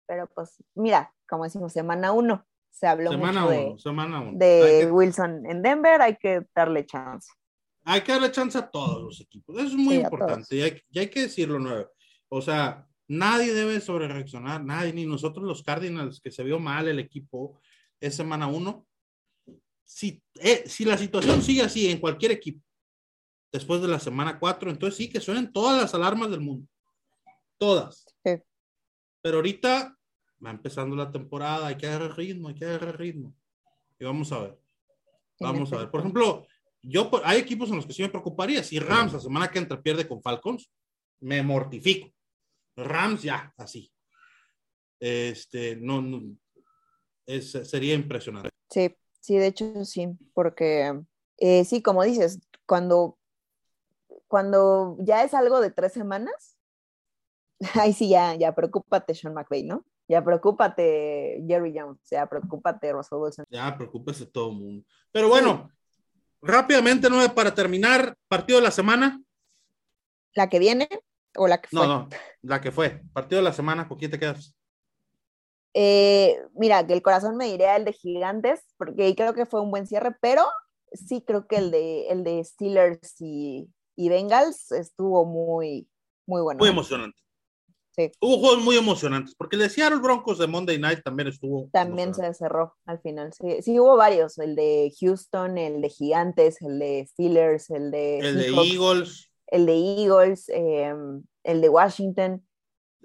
Pero 0.05 0.27
pues, 0.27 0.55
mira, 0.73 1.13
como 1.27 1.43
decimos, 1.43 1.73
semana 1.73 2.11
uno, 2.11 2.45
se 2.71 2.87
habló 2.87 3.11
semana 3.11 3.41
mucho 3.41 3.53
uno, 3.53 3.73
de, 3.73 3.79
semana 3.79 4.21
uno. 4.21 4.31
de 4.33 4.79
que, 4.81 4.91
Wilson 4.91 5.45
en 5.45 5.61
Denver, 5.61 6.01
hay 6.01 6.15
que 6.17 6.45
darle 6.55 6.85
chance. 6.85 7.29
Hay 7.89 8.01
que 8.01 8.11
darle 8.11 8.31
chance 8.31 8.57
a 8.57 8.69
todos 8.69 9.01
los 9.01 9.21
equipos, 9.21 9.55
eso 9.55 9.67
es 9.67 9.75
muy 9.75 9.95
sí, 9.95 10.01
importante 10.01 10.55
y 10.57 10.61
hay, 10.61 10.81
y 10.91 10.99
hay, 10.99 11.09
que 11.09 11.21
decirlo 11.21 11.57
nuevo. 11.57 11.89
O 12.27 12.41
sea, 12.41 12.85
nadie 13.07 13.53
debe 13.53 13.79
sobre 13.79 14.09
reaccionar, 14.09 14.61
nadie, 14.61 14.91
ni 14.91 15.05
nosotros 15.05 15.45
los 15.45 15.63
Cardinals, 15.63 16.19
que 16.19 16.29
se 16.29 16.43
vio 16.43 16.59
mal 16.59 16.89
el 16.89 16.99
equipo 16.99 17.61
es 18.01 18.13
semana 18.13 18.47
uno. 18.47 18.85
Si, 19.85 20.21
eh, 20.35 20.63
si 20.67 20.83
la 20.83 20.97
situación 20.97 21.41
sigue 21.41 21.61
así 21.61 21.89
en 21.89 22.01
cualquier 22.01 22.33
equipo, 22.33 22.61
después 23.53 23.81
de 23.81 23.87
la 23.87 23.99
semana 23.99 24.37
cuatro, 24.37 24.69
entonces 24.69 24.97
sí 24.97 25.09
que 25.09 25.21
suenen 25.21 25.53
todas 25.53 25.81
las 25.81 25.93
alarmas 25.93 26.29
del 26.29 26.41
mundo. 26.41 26.67
Todas. 27.57 28.05
Sí. 28.25 28.33
Pero 29.21 29.37
ahorita 29.37 29.97
va 30.45 30.51
empezando 30.51 30.93
la 30.93 31.09
temporada, 31.09 31.67
hay 31.67 31.77
que 31.77 31.87
agarrar 31.87 32.17
ritmo, 32.17 32.49
hay 32.49 32.55
que 32.55 32.65
agarrar 32.65 32.99
ritmo. 32.99 33.33
Y 33.97 34.03
vamos 34.03 34.29
a 34.33 34.39
ver. 34.39 34.59
Vamos 35.39 35.71
a 35.71 35.77
ver. 35.77 35.89
Por 35.89 36.01
ejemplo, 36.01 36.45
yo 36.87 37.09
hay 37.23 37.39
equipos 37.39 37.69
en 37.69 37.75
los 37.75 37.85
que 37.85 37.93
sí 37.93 38.01
me 38.01 38.09
preocuparía. 38.09 38.63
Si 38.63 38.79
Rams 38.79 39.13
la 39.13 39.19
semana 39.19 39.49
que 39.49 39.59
entra 39.59 39.81
pierde 39.81 40.07
con 40.07 40.21
Falcons, 40.21 40.71
me 41.19 41.43
mortifico. 41.43 42.09
Rams 42.75 43.23
ya, 43.23 43.53
así. 43.57 43.91
Este, 44.99 45.75
no, 45.75 46.01
no 46.01 46.21
es, 47.25 47.51
sería 47.51 47.93
impresionante. 47.93 48.49
Sí, 48.69 48.95
sí, 49.19 49.37
de 49.37 49.47
hecho 49.47 49.85
sí, 49.85 50.09
porque 50.33 50.99
eh, 51.37 51.65
sí, 51.65 51.81
como 51.81 52.03
dices, 52.03 52.39
cuando, 52.65 53.17
cuando 54.27 54.97
ya 54.99 55.23
es 55.23 55.33
algo 55.33 55.59
de 55.59 55.71
tres 55.71 55.93
semanas, 55.93 56.57
ahí 57.75 57.93
sí 57.93 58.09
ya, 58.09 58.35
ya 58.35 58.55
preocúpate 58.55 59.13
Sean 59.13 59.33
McVay, 59.33 59.63
¿no? 59.63 59.85
Ya 60.09 60.23
preocúpate 60.23 61.43
Jerry 61.45 61.73
Jones, 61.77 61.99
ya 62.09 62.27
preocúpate 62.27 62.93
Russell 62.93 63.19
Wilson. 63.19 63.45
Ya 63.49 63.75
preocúpese 63.75 64.25
todo 64.25 64.51
el 64.51 64.57
mundo. 64.57 64.85
Pero 65.11 65.27
bueno. 65.27 65.69
Rápidamente, 66.41 67.09
nueve 67.09 67.33
para 67.33 67.53
terminar, 67.53 68.15
partido 68.27 68.59
de 68.59 68.65
la 68.65 68.71
semana. 68.71 69.21
¿La 70.33 70.49
que 70.49 70.59
viene 70.59 70.87
o 71.35 71.47
la 71.47 71.61
que 71.61 71.69
fue? 71.69 71.79
No, 71.79 71.87
no, 71.87 72.09
la 72.41 72.61
que 72.61 72.71
fue. 72.71 73.01
Partido 73.13 73.39
de 73.41 73.45
la 73.45 73.53
semana, 73.53 73.87
¿con 73.87 73.97
quién 73.97 74.11
te 74.11 74.19
quedas? 74.19 74.55
Eh, 75.73 76.39
mira, 76.55 76.85
que 76.85 76.93
el 76.93 77.01
corazón 77.01 77.37
me 77.37 77.45
diría 77.45 77.75
el 77.75 77.85
de 77.85 77.93
Gigantes, 77.93 78.61
porque 78.77 79.13
creo 79.15 79.33
que 79.33 79.45
fue 79.45 79.61
un 79.61 79.71
buen 79.71 79.85
cierre, 79.85 80.15
pero 80.21 80.43
sí 80.91 81.23
creo 81.25 81.47
que 81.47 81.57
el 81.57 81.71
de, 81.71 82.07
el 82.07 82.23
de 82.23 82.43
Steelers 82.43 83.15
y, 83.19 83.69
y 83.95 84.09
Bengals 84.09 84.71
estuvo 84.71 85.25
muy, 85.25 85.87
muy 86.25 86.41
bueno. 86.41 86.59
Muy 86.59 86.69
emocionante. 86.69 87.19
Sí. 87.97 88.11
Hubo 88.21 88.37
juegos 88.37 88.63
muy 88.63 88.77
emocionantes, 88.77 89.33
porque 89.33 89.55
el 89.55 89.63
de 89.63 89.69
Seattle 89.69 89.99
Broncos 89.99 90.37
de 90.37 90.45
Monday 90.45 90.77
Night 90.77 90.99
también 91.03 91.29
estuvo. 91.29 91.67
También 91.71 92.13
se 92.13 92.31
cerró 92.35 92.75
al 92.85 92.99
final. 92.99 93.33
Sí, 93.33 93.61
sí, 93.63 93.79
hubo 93.79 93.97
varios: 93.97 94.37
el 94.37 94.55
de 94.55 94.93
Houston, 94.99 95.57
el 95.57 95.81
de 95.81 95.89
Gigantes, 95.89 96.61
el 96.61 96.77
de 96.77 97.07
Steelers, 97.09 97.71
el 97.71 97.89
de. 97.89 98.19
El 98.19 98.39
Seahawks, 98.39 98.69
de 98.69 98.75
Eagles. 98.75 99.31
El 99.47 99.65
de 99.65 99.73
Eagles, 99.73 100.49
eh, 100.49 100.93
el 101.43 101.61
de 101.61 101.69
Washington. 101.69 102.45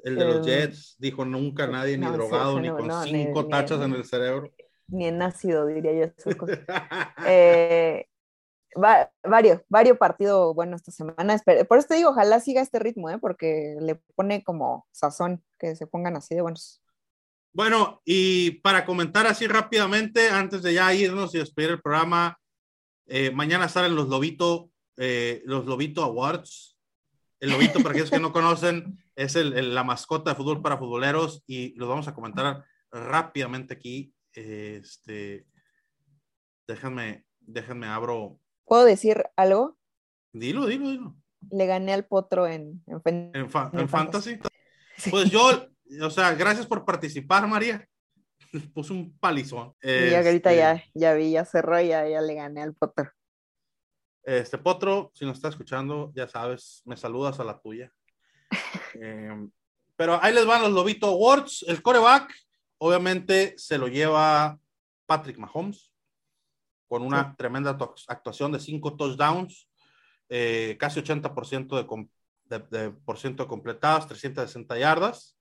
El 0.04 0.16
de 0.16 0.24
los 0.24 0.44
Jets, 0.44 0.96
dijo 0.98 1.24
nunca 1.24 1.66
nadie, 1.68 1.96
ni 1.96 2.06
drogado, 2.06 2.56
sí, 2.56 2.62
ni 2.62 2.70
con 2.70 2.88
no, 2.88 3.02
cinco 3.04 3.44
ni, 3.44 3.48
tachas 3.48 3.78
ni, 3.78 3.84
en 3.84 3.92
el 3.94 4.04
cerebro. 4.04 4.50
Ni 4.88 5.06
en 5.06 5.22
ácido, 5.22 5.66
diría 5.66 5.92
yo. 5.92 6.12
eh, 7.26 8.06
va, 8.82 9.10
varios, 9.22 9.60
varios 9.68 9.98
partidos 9.98 10.54
bueno 10.54 10.76
esta 10.76 10.92
semana. 10.92 11.40
Por 11.68 11.78
eso 11.78 11.88
te 11.88 11.96
digo, 11.96 12.10
ojalá 12.10 12.40
siga 12.40 12.60
este 12.60 12.78
ritmo, 12.78 13.10
¿eh? 13.10 13.18
porque 13.18 13.76
le 13.80 13.96
pone 14.14 14.42
como 14.42 14.86
sazón 14.92 15.42
que 15.58 15.76
se 15.76 15.86
pongan 15.86 16.16
así 16.16 16.34
de 16.34 16.42
buenos. 16.42 16.82
Bueno, 17.54 18.00
y 18.04 18.52
para 18.62 18.86
comentar 18.86 19.26
así 19.26 19.46
rápidamente, 19.46 20.30
antes 20.30 20.62
de 20.62 20.74
ya 20.74 20.94
irnos 20.94 21.34
y 21.34 21.38
despedir 21.38 21.70
el 21.70 21.82
programa, 21.82 22.38
eh, 23.06 23.30
mañana 23.30 23.68
salen 23.68 23.94
los 23.94 24.08
Lobito, 24.08 24.70
eh, 24.96 25.42
los 25.44 25.66
Lobito 25.66 26.02
Awards. 26.02 26.78
El 27.40 27.50
lobito, 27.50 27.80
para 27.80 27.90
aquellos 27.90 28.10
que 28.10 28.20
no 28.20 28.32
conocen, 28.32 29.04
es 29.16 29.36
el, 29.36 29.74
la 29.74 29.84
mascota 29.84 30.30
de 30.30 30.36
fútbol 30.36 30.62
para 30.62 30.78
futboleros 30.78 31.42
y 31.46 31.74
lo 31.74 31.88
vamos 31.88 32.08
a 32.08 32.14
comentar 32.14 32.64
rápidamente 32.90 33.74
aquí. 33.74 34.14
Este, 34.32 35.46
déjenme, 36.66 37.26
déjenme 37.40 37.86
abro. 37.86 38.38
¿Puedo 38.72 38.86
decir 38.86 39.22
algo? 39.36 39.76
Dilo, 40.32 40.64
dilo, 40.64 40.88
dilo. 40.88 41.14
Le 41.50 41.66
gané 41.66 41.92
al 41.92 42.06
potro 42.06 42.46
en, 42.46 42.82
en, 43.04 43.30
en, 43.34 43.50
fantasy. 43.50 44.38
Pues 45.10 45.30
yo, 45.30 45.68
o 46.00 46.08
sea, 46.08 46.32
gracias 46.32 46.66
por 46.66 46.86
participar, 46.86 47.46
María. 47.46 47.86
Puse 48.74 48.94
un 48.94 49.14
palizón. 49.18 49.74
Y 49.82 50.14
ahorita 50.14 50.54
ya, 50.54 50.72
este 50.72 50.90
ya 50.94 51.12
vi, 51.12 51.32
ya 51.32 51.44
cerró 51.44 51.78
y 51.82 51.88
ya, 51.88 52.08
ya 52.08 52.22
le 52.22 52.32
gané 52.32 52.62
al 52.62 52.72
potro. 52.72 53.10
Este 54.22 54.56
Potro, 54.56 55.10
si 55.12 55.26
nos 55.26 55.36
está 55.36 55.48
escuchando, 55.48 56.10
ya 56.14 56.26
sabes, 56.26 56.80
me 56.86 56.96
saludas 56.96 57.38
a 57.40 57.44
la 57.44 57.60
tuya. 57.60 57.92
Em, 58.94 59.50
pero 59.96 60.18
ahí 60.22 60.32
les 60.32 60.46
van 60.46 60.62
los 60.62 60.72
Lobito 60.72 61.08
Awards. 61.08 61.62
El 61.68 61.82
coreback, 61.82 62.32
obviamente, 62.78 63.52
se 63.58 63.76
lo 63.76 63.88
lleva 63.88 64.58
Patrick 65.04 65.36
Mahomes 65.36 65.91
con 66.92 67.00
una 67.00 67.34
tremenda 67.36 67.78
actuación 68.08 68.52
de 68.52 68.60
cinco 68.60 68.94
touchdowns, 68.94 69.66
eh, 70.28 70.76
casi 70.78 71.00
80% 71.00 72.10
de, 72.44 72.58
de, 72.70 72.90
por 72.90 73.16
ciento 73.16 73.48
completadas, 73.48 74.06
360 74.08 74.78
yardas. 74.78 75.34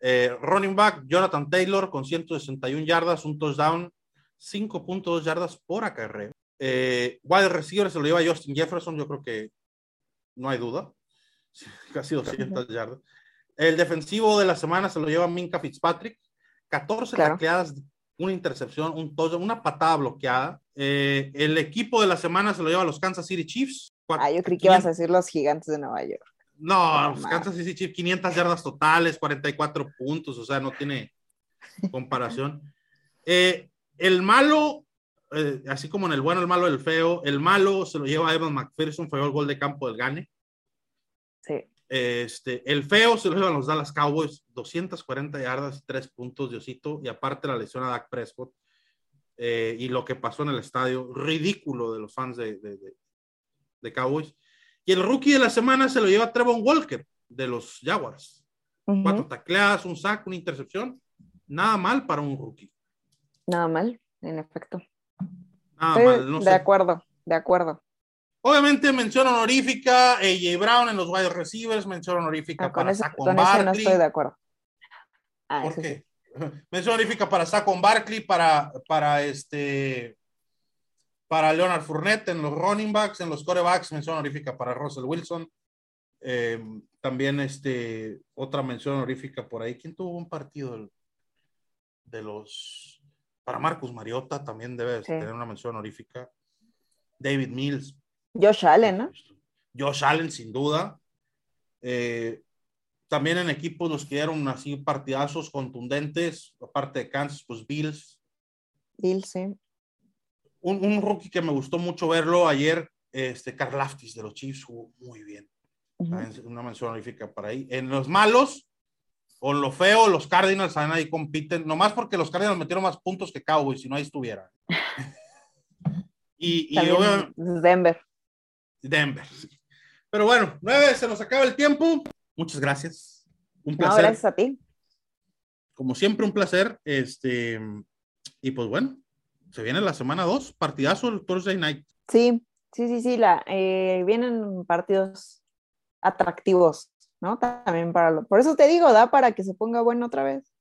Eh, 0.00 0.34
running 0.40 0.74
back, 0.74 1.02
Jonathan 1.06 1.50
Taylor 1.50 1.90
con 1.90 2.06
161 2.06 2.86
yardas, 2.86 3.26
un 3.26 3.38
touchdown, 3.38 3.92
5.2 4.40 5.24
yardas 5.24 5.58
por 5.66 5.84
acarreo. 5.84 6.32
Eh, 6.58 7.20
wide 7.22 7.50
receiver 7.50 7.90
se 7.90 7.98
lo 7.98 8.06
lleva 8.06 8.24
Justin 8.24 8.56
Jefferson, 8.56 8.96
yo 8.96 9.06
creo 9.06 9.22
que 9.22 9.50
no 10.36 10.48
hay 10.48 10.56
duda. 10.56 10.90
Casi 11.92 12.14
200 12.14 12.66
yardas. 12.68 13.00
El 13.58 13.76
defensivo 13.76 14.40
de 14.40 14.46
la 14.46 14.56
semana 14.56 14.88
se 14.88 15.00
lo 15.00 15.06
lleva 15.06 15.28
Minka 15.28 15.60
Fitzpatrick. 15.60 16.18
14 16.70 17.14
tacleadas, 17.14 17.74
una 18.18 18.32
intercepción, 18.32 18.92
un 18.94 19.14
una 19.40 19.62
patada 19.62 19.96
bloqueada. 19.96 20.60
Eh, 20.74 21.30
el 21.34 21.58
equipo 21.58 22.00
de 22.00 22.06
la 22.06 22.16
semana 22.16 22.54
se 22.54 22.62
lo 22.62 22.68
lleva 22.68 22.84
los 22.84 23.00
Kansas 23.00 23.26
City 23.26 23.44
Chiefs. 23.44 23.92
ah, 24.08 24.30
yo 24.30 24.42
creí 24.42 24.58
que 24.58 24.66
ibas 24.66 24.86
a 24.86 24.90
decir 24.90 25.10
los 25.10 25.28
gigantes 25.28 25.66
de 25.66 25.78
Nueva 25.78 26.02
York. 26.02 26.24
No, 26.58 27.10
los 27.10 27.26
Kansas 27.26 27.54
City 27.54 27.74
Chiefs, 27.74 27.94
500 27.94 28.34
yardas 28.34 28.62
totales, 28.62 29.18
44 29.18 29.88
puntos, 29.98 30.38
o 30.38 30.44
sea, 30.44 30.58
no 30.60 30.72
tiene 30.72 31.12
comparación. 31.90 32.62
Eh, 33.24 33.68
el 33.98 34.22
malo 34.22 34.86
eh, 35.32 35.62
así 35.68 35.88
como 35.88 36.06
en 36.06 36.12
el 36.12 36.20
bueno, 36.20 36.40
el 36.40 36.46
malo, 36.46 36.66
el 36.66 36.78
feo, 36.78 37.22
el 37.24 37.40
malo 37.40 37.84
se 37.84 37.98
lo 37.98 38.06
lleva 38.06 38.32
Evan 38.32 38.54
McPherson, 38.54 39.08
fue 39.08 39.22
el 39.22 39.30
gol 39.30 39.46
de 39.46 39.58
campo 39.58 39.88
del 39.88 39.96
Gane. 39.96 40.30
Este, 41.88 42.68
el 42.70 42.82
feo 42.82 43.16
se 43.16 43.28
lo 43.28 43.36
llevan 43.36 43.54
los 43.54 43.66
Dallas 43.66 43.92
Cowboys, 43.92 44.44
240 44.48 45.40
yardas, 45.40 45.84
3 45.86 46.08
puntos 46.08 46.50
de 46.50 46.56
Osito, 46.56 47.00
y 47.02 47.08
aparte 47.08 47.46
la 47.46 47.56
lesión 47.56 47.84
a 47.84 47.88
Dak 47.88 48.08
Prescott. 48.08 48.52
Eh, 49.36 49.76
y 49.78 49.88
lo 49.88 50.04
que 50.04 50.14
pasó 50.14 50.42
en 50.42 50.48
el 50.48 50.58
estadio, 50.58 51.12
ridículo 51.12 51.92
de 51.92 52.00
los 52.00 52.14
fans 52.14 52.36
de, 52.36 52.56
de, 52.58 53.92
Cowboys. 53.92 54.34
Y 54.84 54.92
el 54.92 55.02
rookie 55.02 55.32
de 55.32 55.38
la 55.38 55.50
semana 55.50 55.88
se 55.88 56.00
lo 56.00 56.08
lleva 56.08 56.32
Trevon 56.32 56.60
Walker, 56.62 57.06
de 57.28 57.46
los 57.46 57.78
Jaguars. 57.82 58.44
Cuatro 58.84 59.26
tacleadas, 59.26 59.84
un 59.84 59.96
sack, 59.96 60.26
una 60.26 60.36
intercepción. 60.36 61.00
Nada 61.46 61.76
mal 61.76 62.06
para 62.06 62.22
un 62.22 62.36
rookie. 62.36 62.72
Nada 63.46 63.68
mal, 63.68 64.00
en 64.22 64.38
efecto. 64.38 64.78
De 65.78 66.50
acuerdo, 66.50 67.04
de 67.24 67.34
acuerdo. 67.34 67.82
Obviamente 68.48 68.92
mención 68.92 69.26
honorífica, 69.26 70.18
AJ 70.18 70.56
Brown 70.56 70.88
en 70.88 70.96
los 70.96 71.08
wide 71.08 71.30
receivers, 71.30 71.84
mención 71.84 72.18
honorífica 72.18 72.66
ah, 72.66 72.72
para 72.72 72.94
Saquon 72.94 73.34
Barkley. 73.34 73.64
no 73.64 73.72
estoy 73.72 73.98
de 73.98 74.04
acuerdo. 74.04 74.36
Ah, 75.48 75.62
¿Por 75.64 75.74
qué? 75.74 76.04
Mención 76.70 76.94
honorífica 76.94 77.28
para 77.28 77.44
Saquon 77.44 77.82
Barkley, 77.82 78.20
para, 78.20 78.70
para 78.86 79.24
este 79.24 80.16
para 81.26 81.52
Leonard 81.52 81.82
Fournette 81.82 82.28
en 82.28 82.40
los 82.40 82.52
running 82.52 82.92
backs, 82.92 83.20
en 83.20 83.30
los 83.30 83.42
corebacks, 83.42 83.90
mención 83.90 84.14
honorífica 84.14 84.56
para 84.56 84.74
Russell 84.74 85.04
Wilson. 85.04 85.50
Eh, 86.20 86.62
también 87.00 87.40
este, 87.40 88.20
otra 88.34 88.62
mención 88.62 88.94
honorífica 88.94 89.48
por 89.48 89.62
ahí. 89.62 89.76
¿Quién 89.76 89.96
tuvo 89.96 90.16
un 90.16 90.28
partido 90.28 90.88
de 92.04 92.22
los 92.22 93.02
para 93.42 93.58
Marcus 93.58 93.92
Mariota 93.92 94.44
también 94.44 94.76
debe 94.76 95.02
tener 95.02 95.32
una 95.32 95.46
mención 95.46 95.74
honorífica. 95.74 96.30
David 97.18 97.48
Mills. 97.48 97.96
Josh 98.40 98.64
Allen, 98.64 98.98
¿no? 98.98 99.12
Josh 99.76 100.04
Allen, 100.04 100.30
sin 100.30 100.52
duda. 100.52 100.98
Eh, 101.82 102.42
también 103.08 103.38
en 103.38 103.50
equipos 103.50 103.90
los 103.90 104.04
que 104.04 104.16
dieron 104.16 104.46
así 104.48 104.76
partidazos 104.76 105.50
contundentes, 105.50 106.54
aparte 106.60 107.00
de 107.00 107.10
Kansas, 107.10 107.44
pues 107.46 107.66
Bills. 107.66 108.20
Bills, 108.96 109.28
sí. 109.28 109.54
Un, 110.60 111.00
rookie 111.00 111.30
que 111.30 111.42
me 111.42 111.52
gustó 111.52 111.78
mucho 111.78 112.08
verlo 112.08 112.48
ayer, 112.48 112.90
este 113.12 113.54
Carl 113.54 113.78
Laftis 113.78 114.14
de 114.14 114.22
los 114.22 114.34
Chiefs, 114.34 114.64
jugó 114.64 114.92
muy 114.98 115.22
bien. 115.22 115.48
Una 115.98 116.62
mención 116.62 116.90
honorífica 116.90 117.32
para 117.32 117.48
ahí. 117.48 117.68
En 117.70 117.88
los 117.88 118.08
malos, 118.08 118.68
o 119.38 119.52
lo 119.52 119.70
feo, 119.70 120.08
los 120.08 120.26
Cardinals 120.26 120.76
ahí 120.76 121.08
compiten, 121.08 121.66
nomás 121.66 121.92
porque 121.92 122.16
los 122.16 122.30
Cardinals 122.30 122.58
metieron 122.58 122.82
más 122.82 122.98
puntos 122.98 123.30
que 123.30 123.44
Cowboys, 123.44 123.80
si 123.80 123.88
no 123.88 123.94
ahí 123.94 124.02
estuviera. 124.02 124.50
y, 126.36 126.76
y 126.76 126.86
Denver. 127.36 128.05
Denver. 128.88 129.26
Pero 130.10 130.24
bueno, 130.24 130.58
nueve, 130.60 130.94
se 130.94 131.08
nos 131.08 131.20
acaba 131.20 131.44
el 131.44 131.56
tiempo. 131.56 132.02
Muchas 132.36 132.60
gracias. 132.60 133.26
Un 133.64 133.76
placer. 133.76 134.02
gracias 134.02 134.24
a 134.24 134.34
ti. 134.34 134.58
Como 135.74 135.94
siempre, 135.94 136.26
un 136.26 136.32
placer. 136.32 136.78
Este, 136.84 137.60
y 138.40 138.50
pues 138.50 138.68
bueno, 138.68 138.96
se 139.50 139.62
viene 139.62 139.80
la 139.80 139.94
semana 139.94 140.24
dos, 140.24 140.52
partidazo 140.52 141.08
el 141.08 141.24
Thursday 141.24 141.56
night. 141.56 141.86
Sí, 142.08 142.42
sí, 142.72 142.88
sí, 142.88 143.00
sí. 143.00 143.16
La, 143.16 143.42
eh, 143.46 144.02
vienen 144.06 144.64
partidos 144.64 145.42
atractivos. 146.00 146.90
¿no? 147.20 147.38
También 147.38 147.92
para 147.92 148.10
lo... 148.10 148.26
Por 148.26 148.40
eso 148.40 148.56
te 148.56 148.68
digo, 148.68 148.92
da 148.92 149.10
para 149.10 149.32
que 149.32 149.44
se 149.44 149.54
ponga 149.54 149.80
bueno 149.80 150.06
otra 150.06 150.22
vez. 150.22 150.52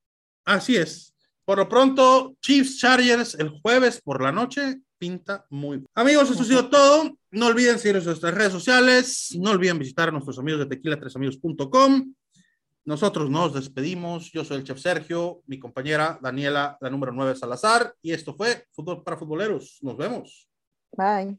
Así 0.46 0.76
es. 0.76 1.14
Por 1.44 1.58
lo 1.58 1.70
pronto, 1.70 2.36
Chiefs 2.42 2.80
Chargers 2.80 3.36
el 3.36 3.50
jueves 3.50 4.02
por 4.02 4.22
la 4.22 4.32
noche 4.32 4.82
pinta 4.98 5.46
muy 5.50 5.78
bien. 5.78 5.90
Amigos, 5.94 6.32
eso 6.32 6.42
ha 6.42 6.46
sido 6.46 6.70
todo. 6.70 7.12
No 7.36 7.48
olviden 7.48 7.78
seguirnos 7.78 8.06
en 8.06 8.12
nuestras 8.12 8.34
redes 8.34 8.54
sociales. 8.54 9.36
No 9.38 9.52
olviden 9.52 9.78
visitar 9.78 10.08
a 10.08 10.12
nuestros 10.12 10.40
amigos 10.40 10.62
de 10.62 10.68
TequilaTresAmigos.com. 10.68 12.14
Nosotros 12.86 13.30
nos 13.30 13.54
despedimos. 13.54 14.32
Yo 14.32 14.46
soy 14.46 14.58
el 14.58 14.64
chef 14.64 14.80
Sergio, 14.80 15.42
mi 15.46 15.60
compañera 15.60 16.18
Daniela, 16.22 16.78
la 16.80 16.90
número 16.90 17.12
9 17.12 17.36
Salazar. 17.36 17.94
Y 18.02 18.14
esto 18.14 18.34
fue 18.36 18.68
Fútbol 18.72 19.04
para 19.04 19.18
Futboleros. 19.18 19.80
Nos 19.82 19.98
vemos. 19.98 20.48
Bye. 20.96 21.38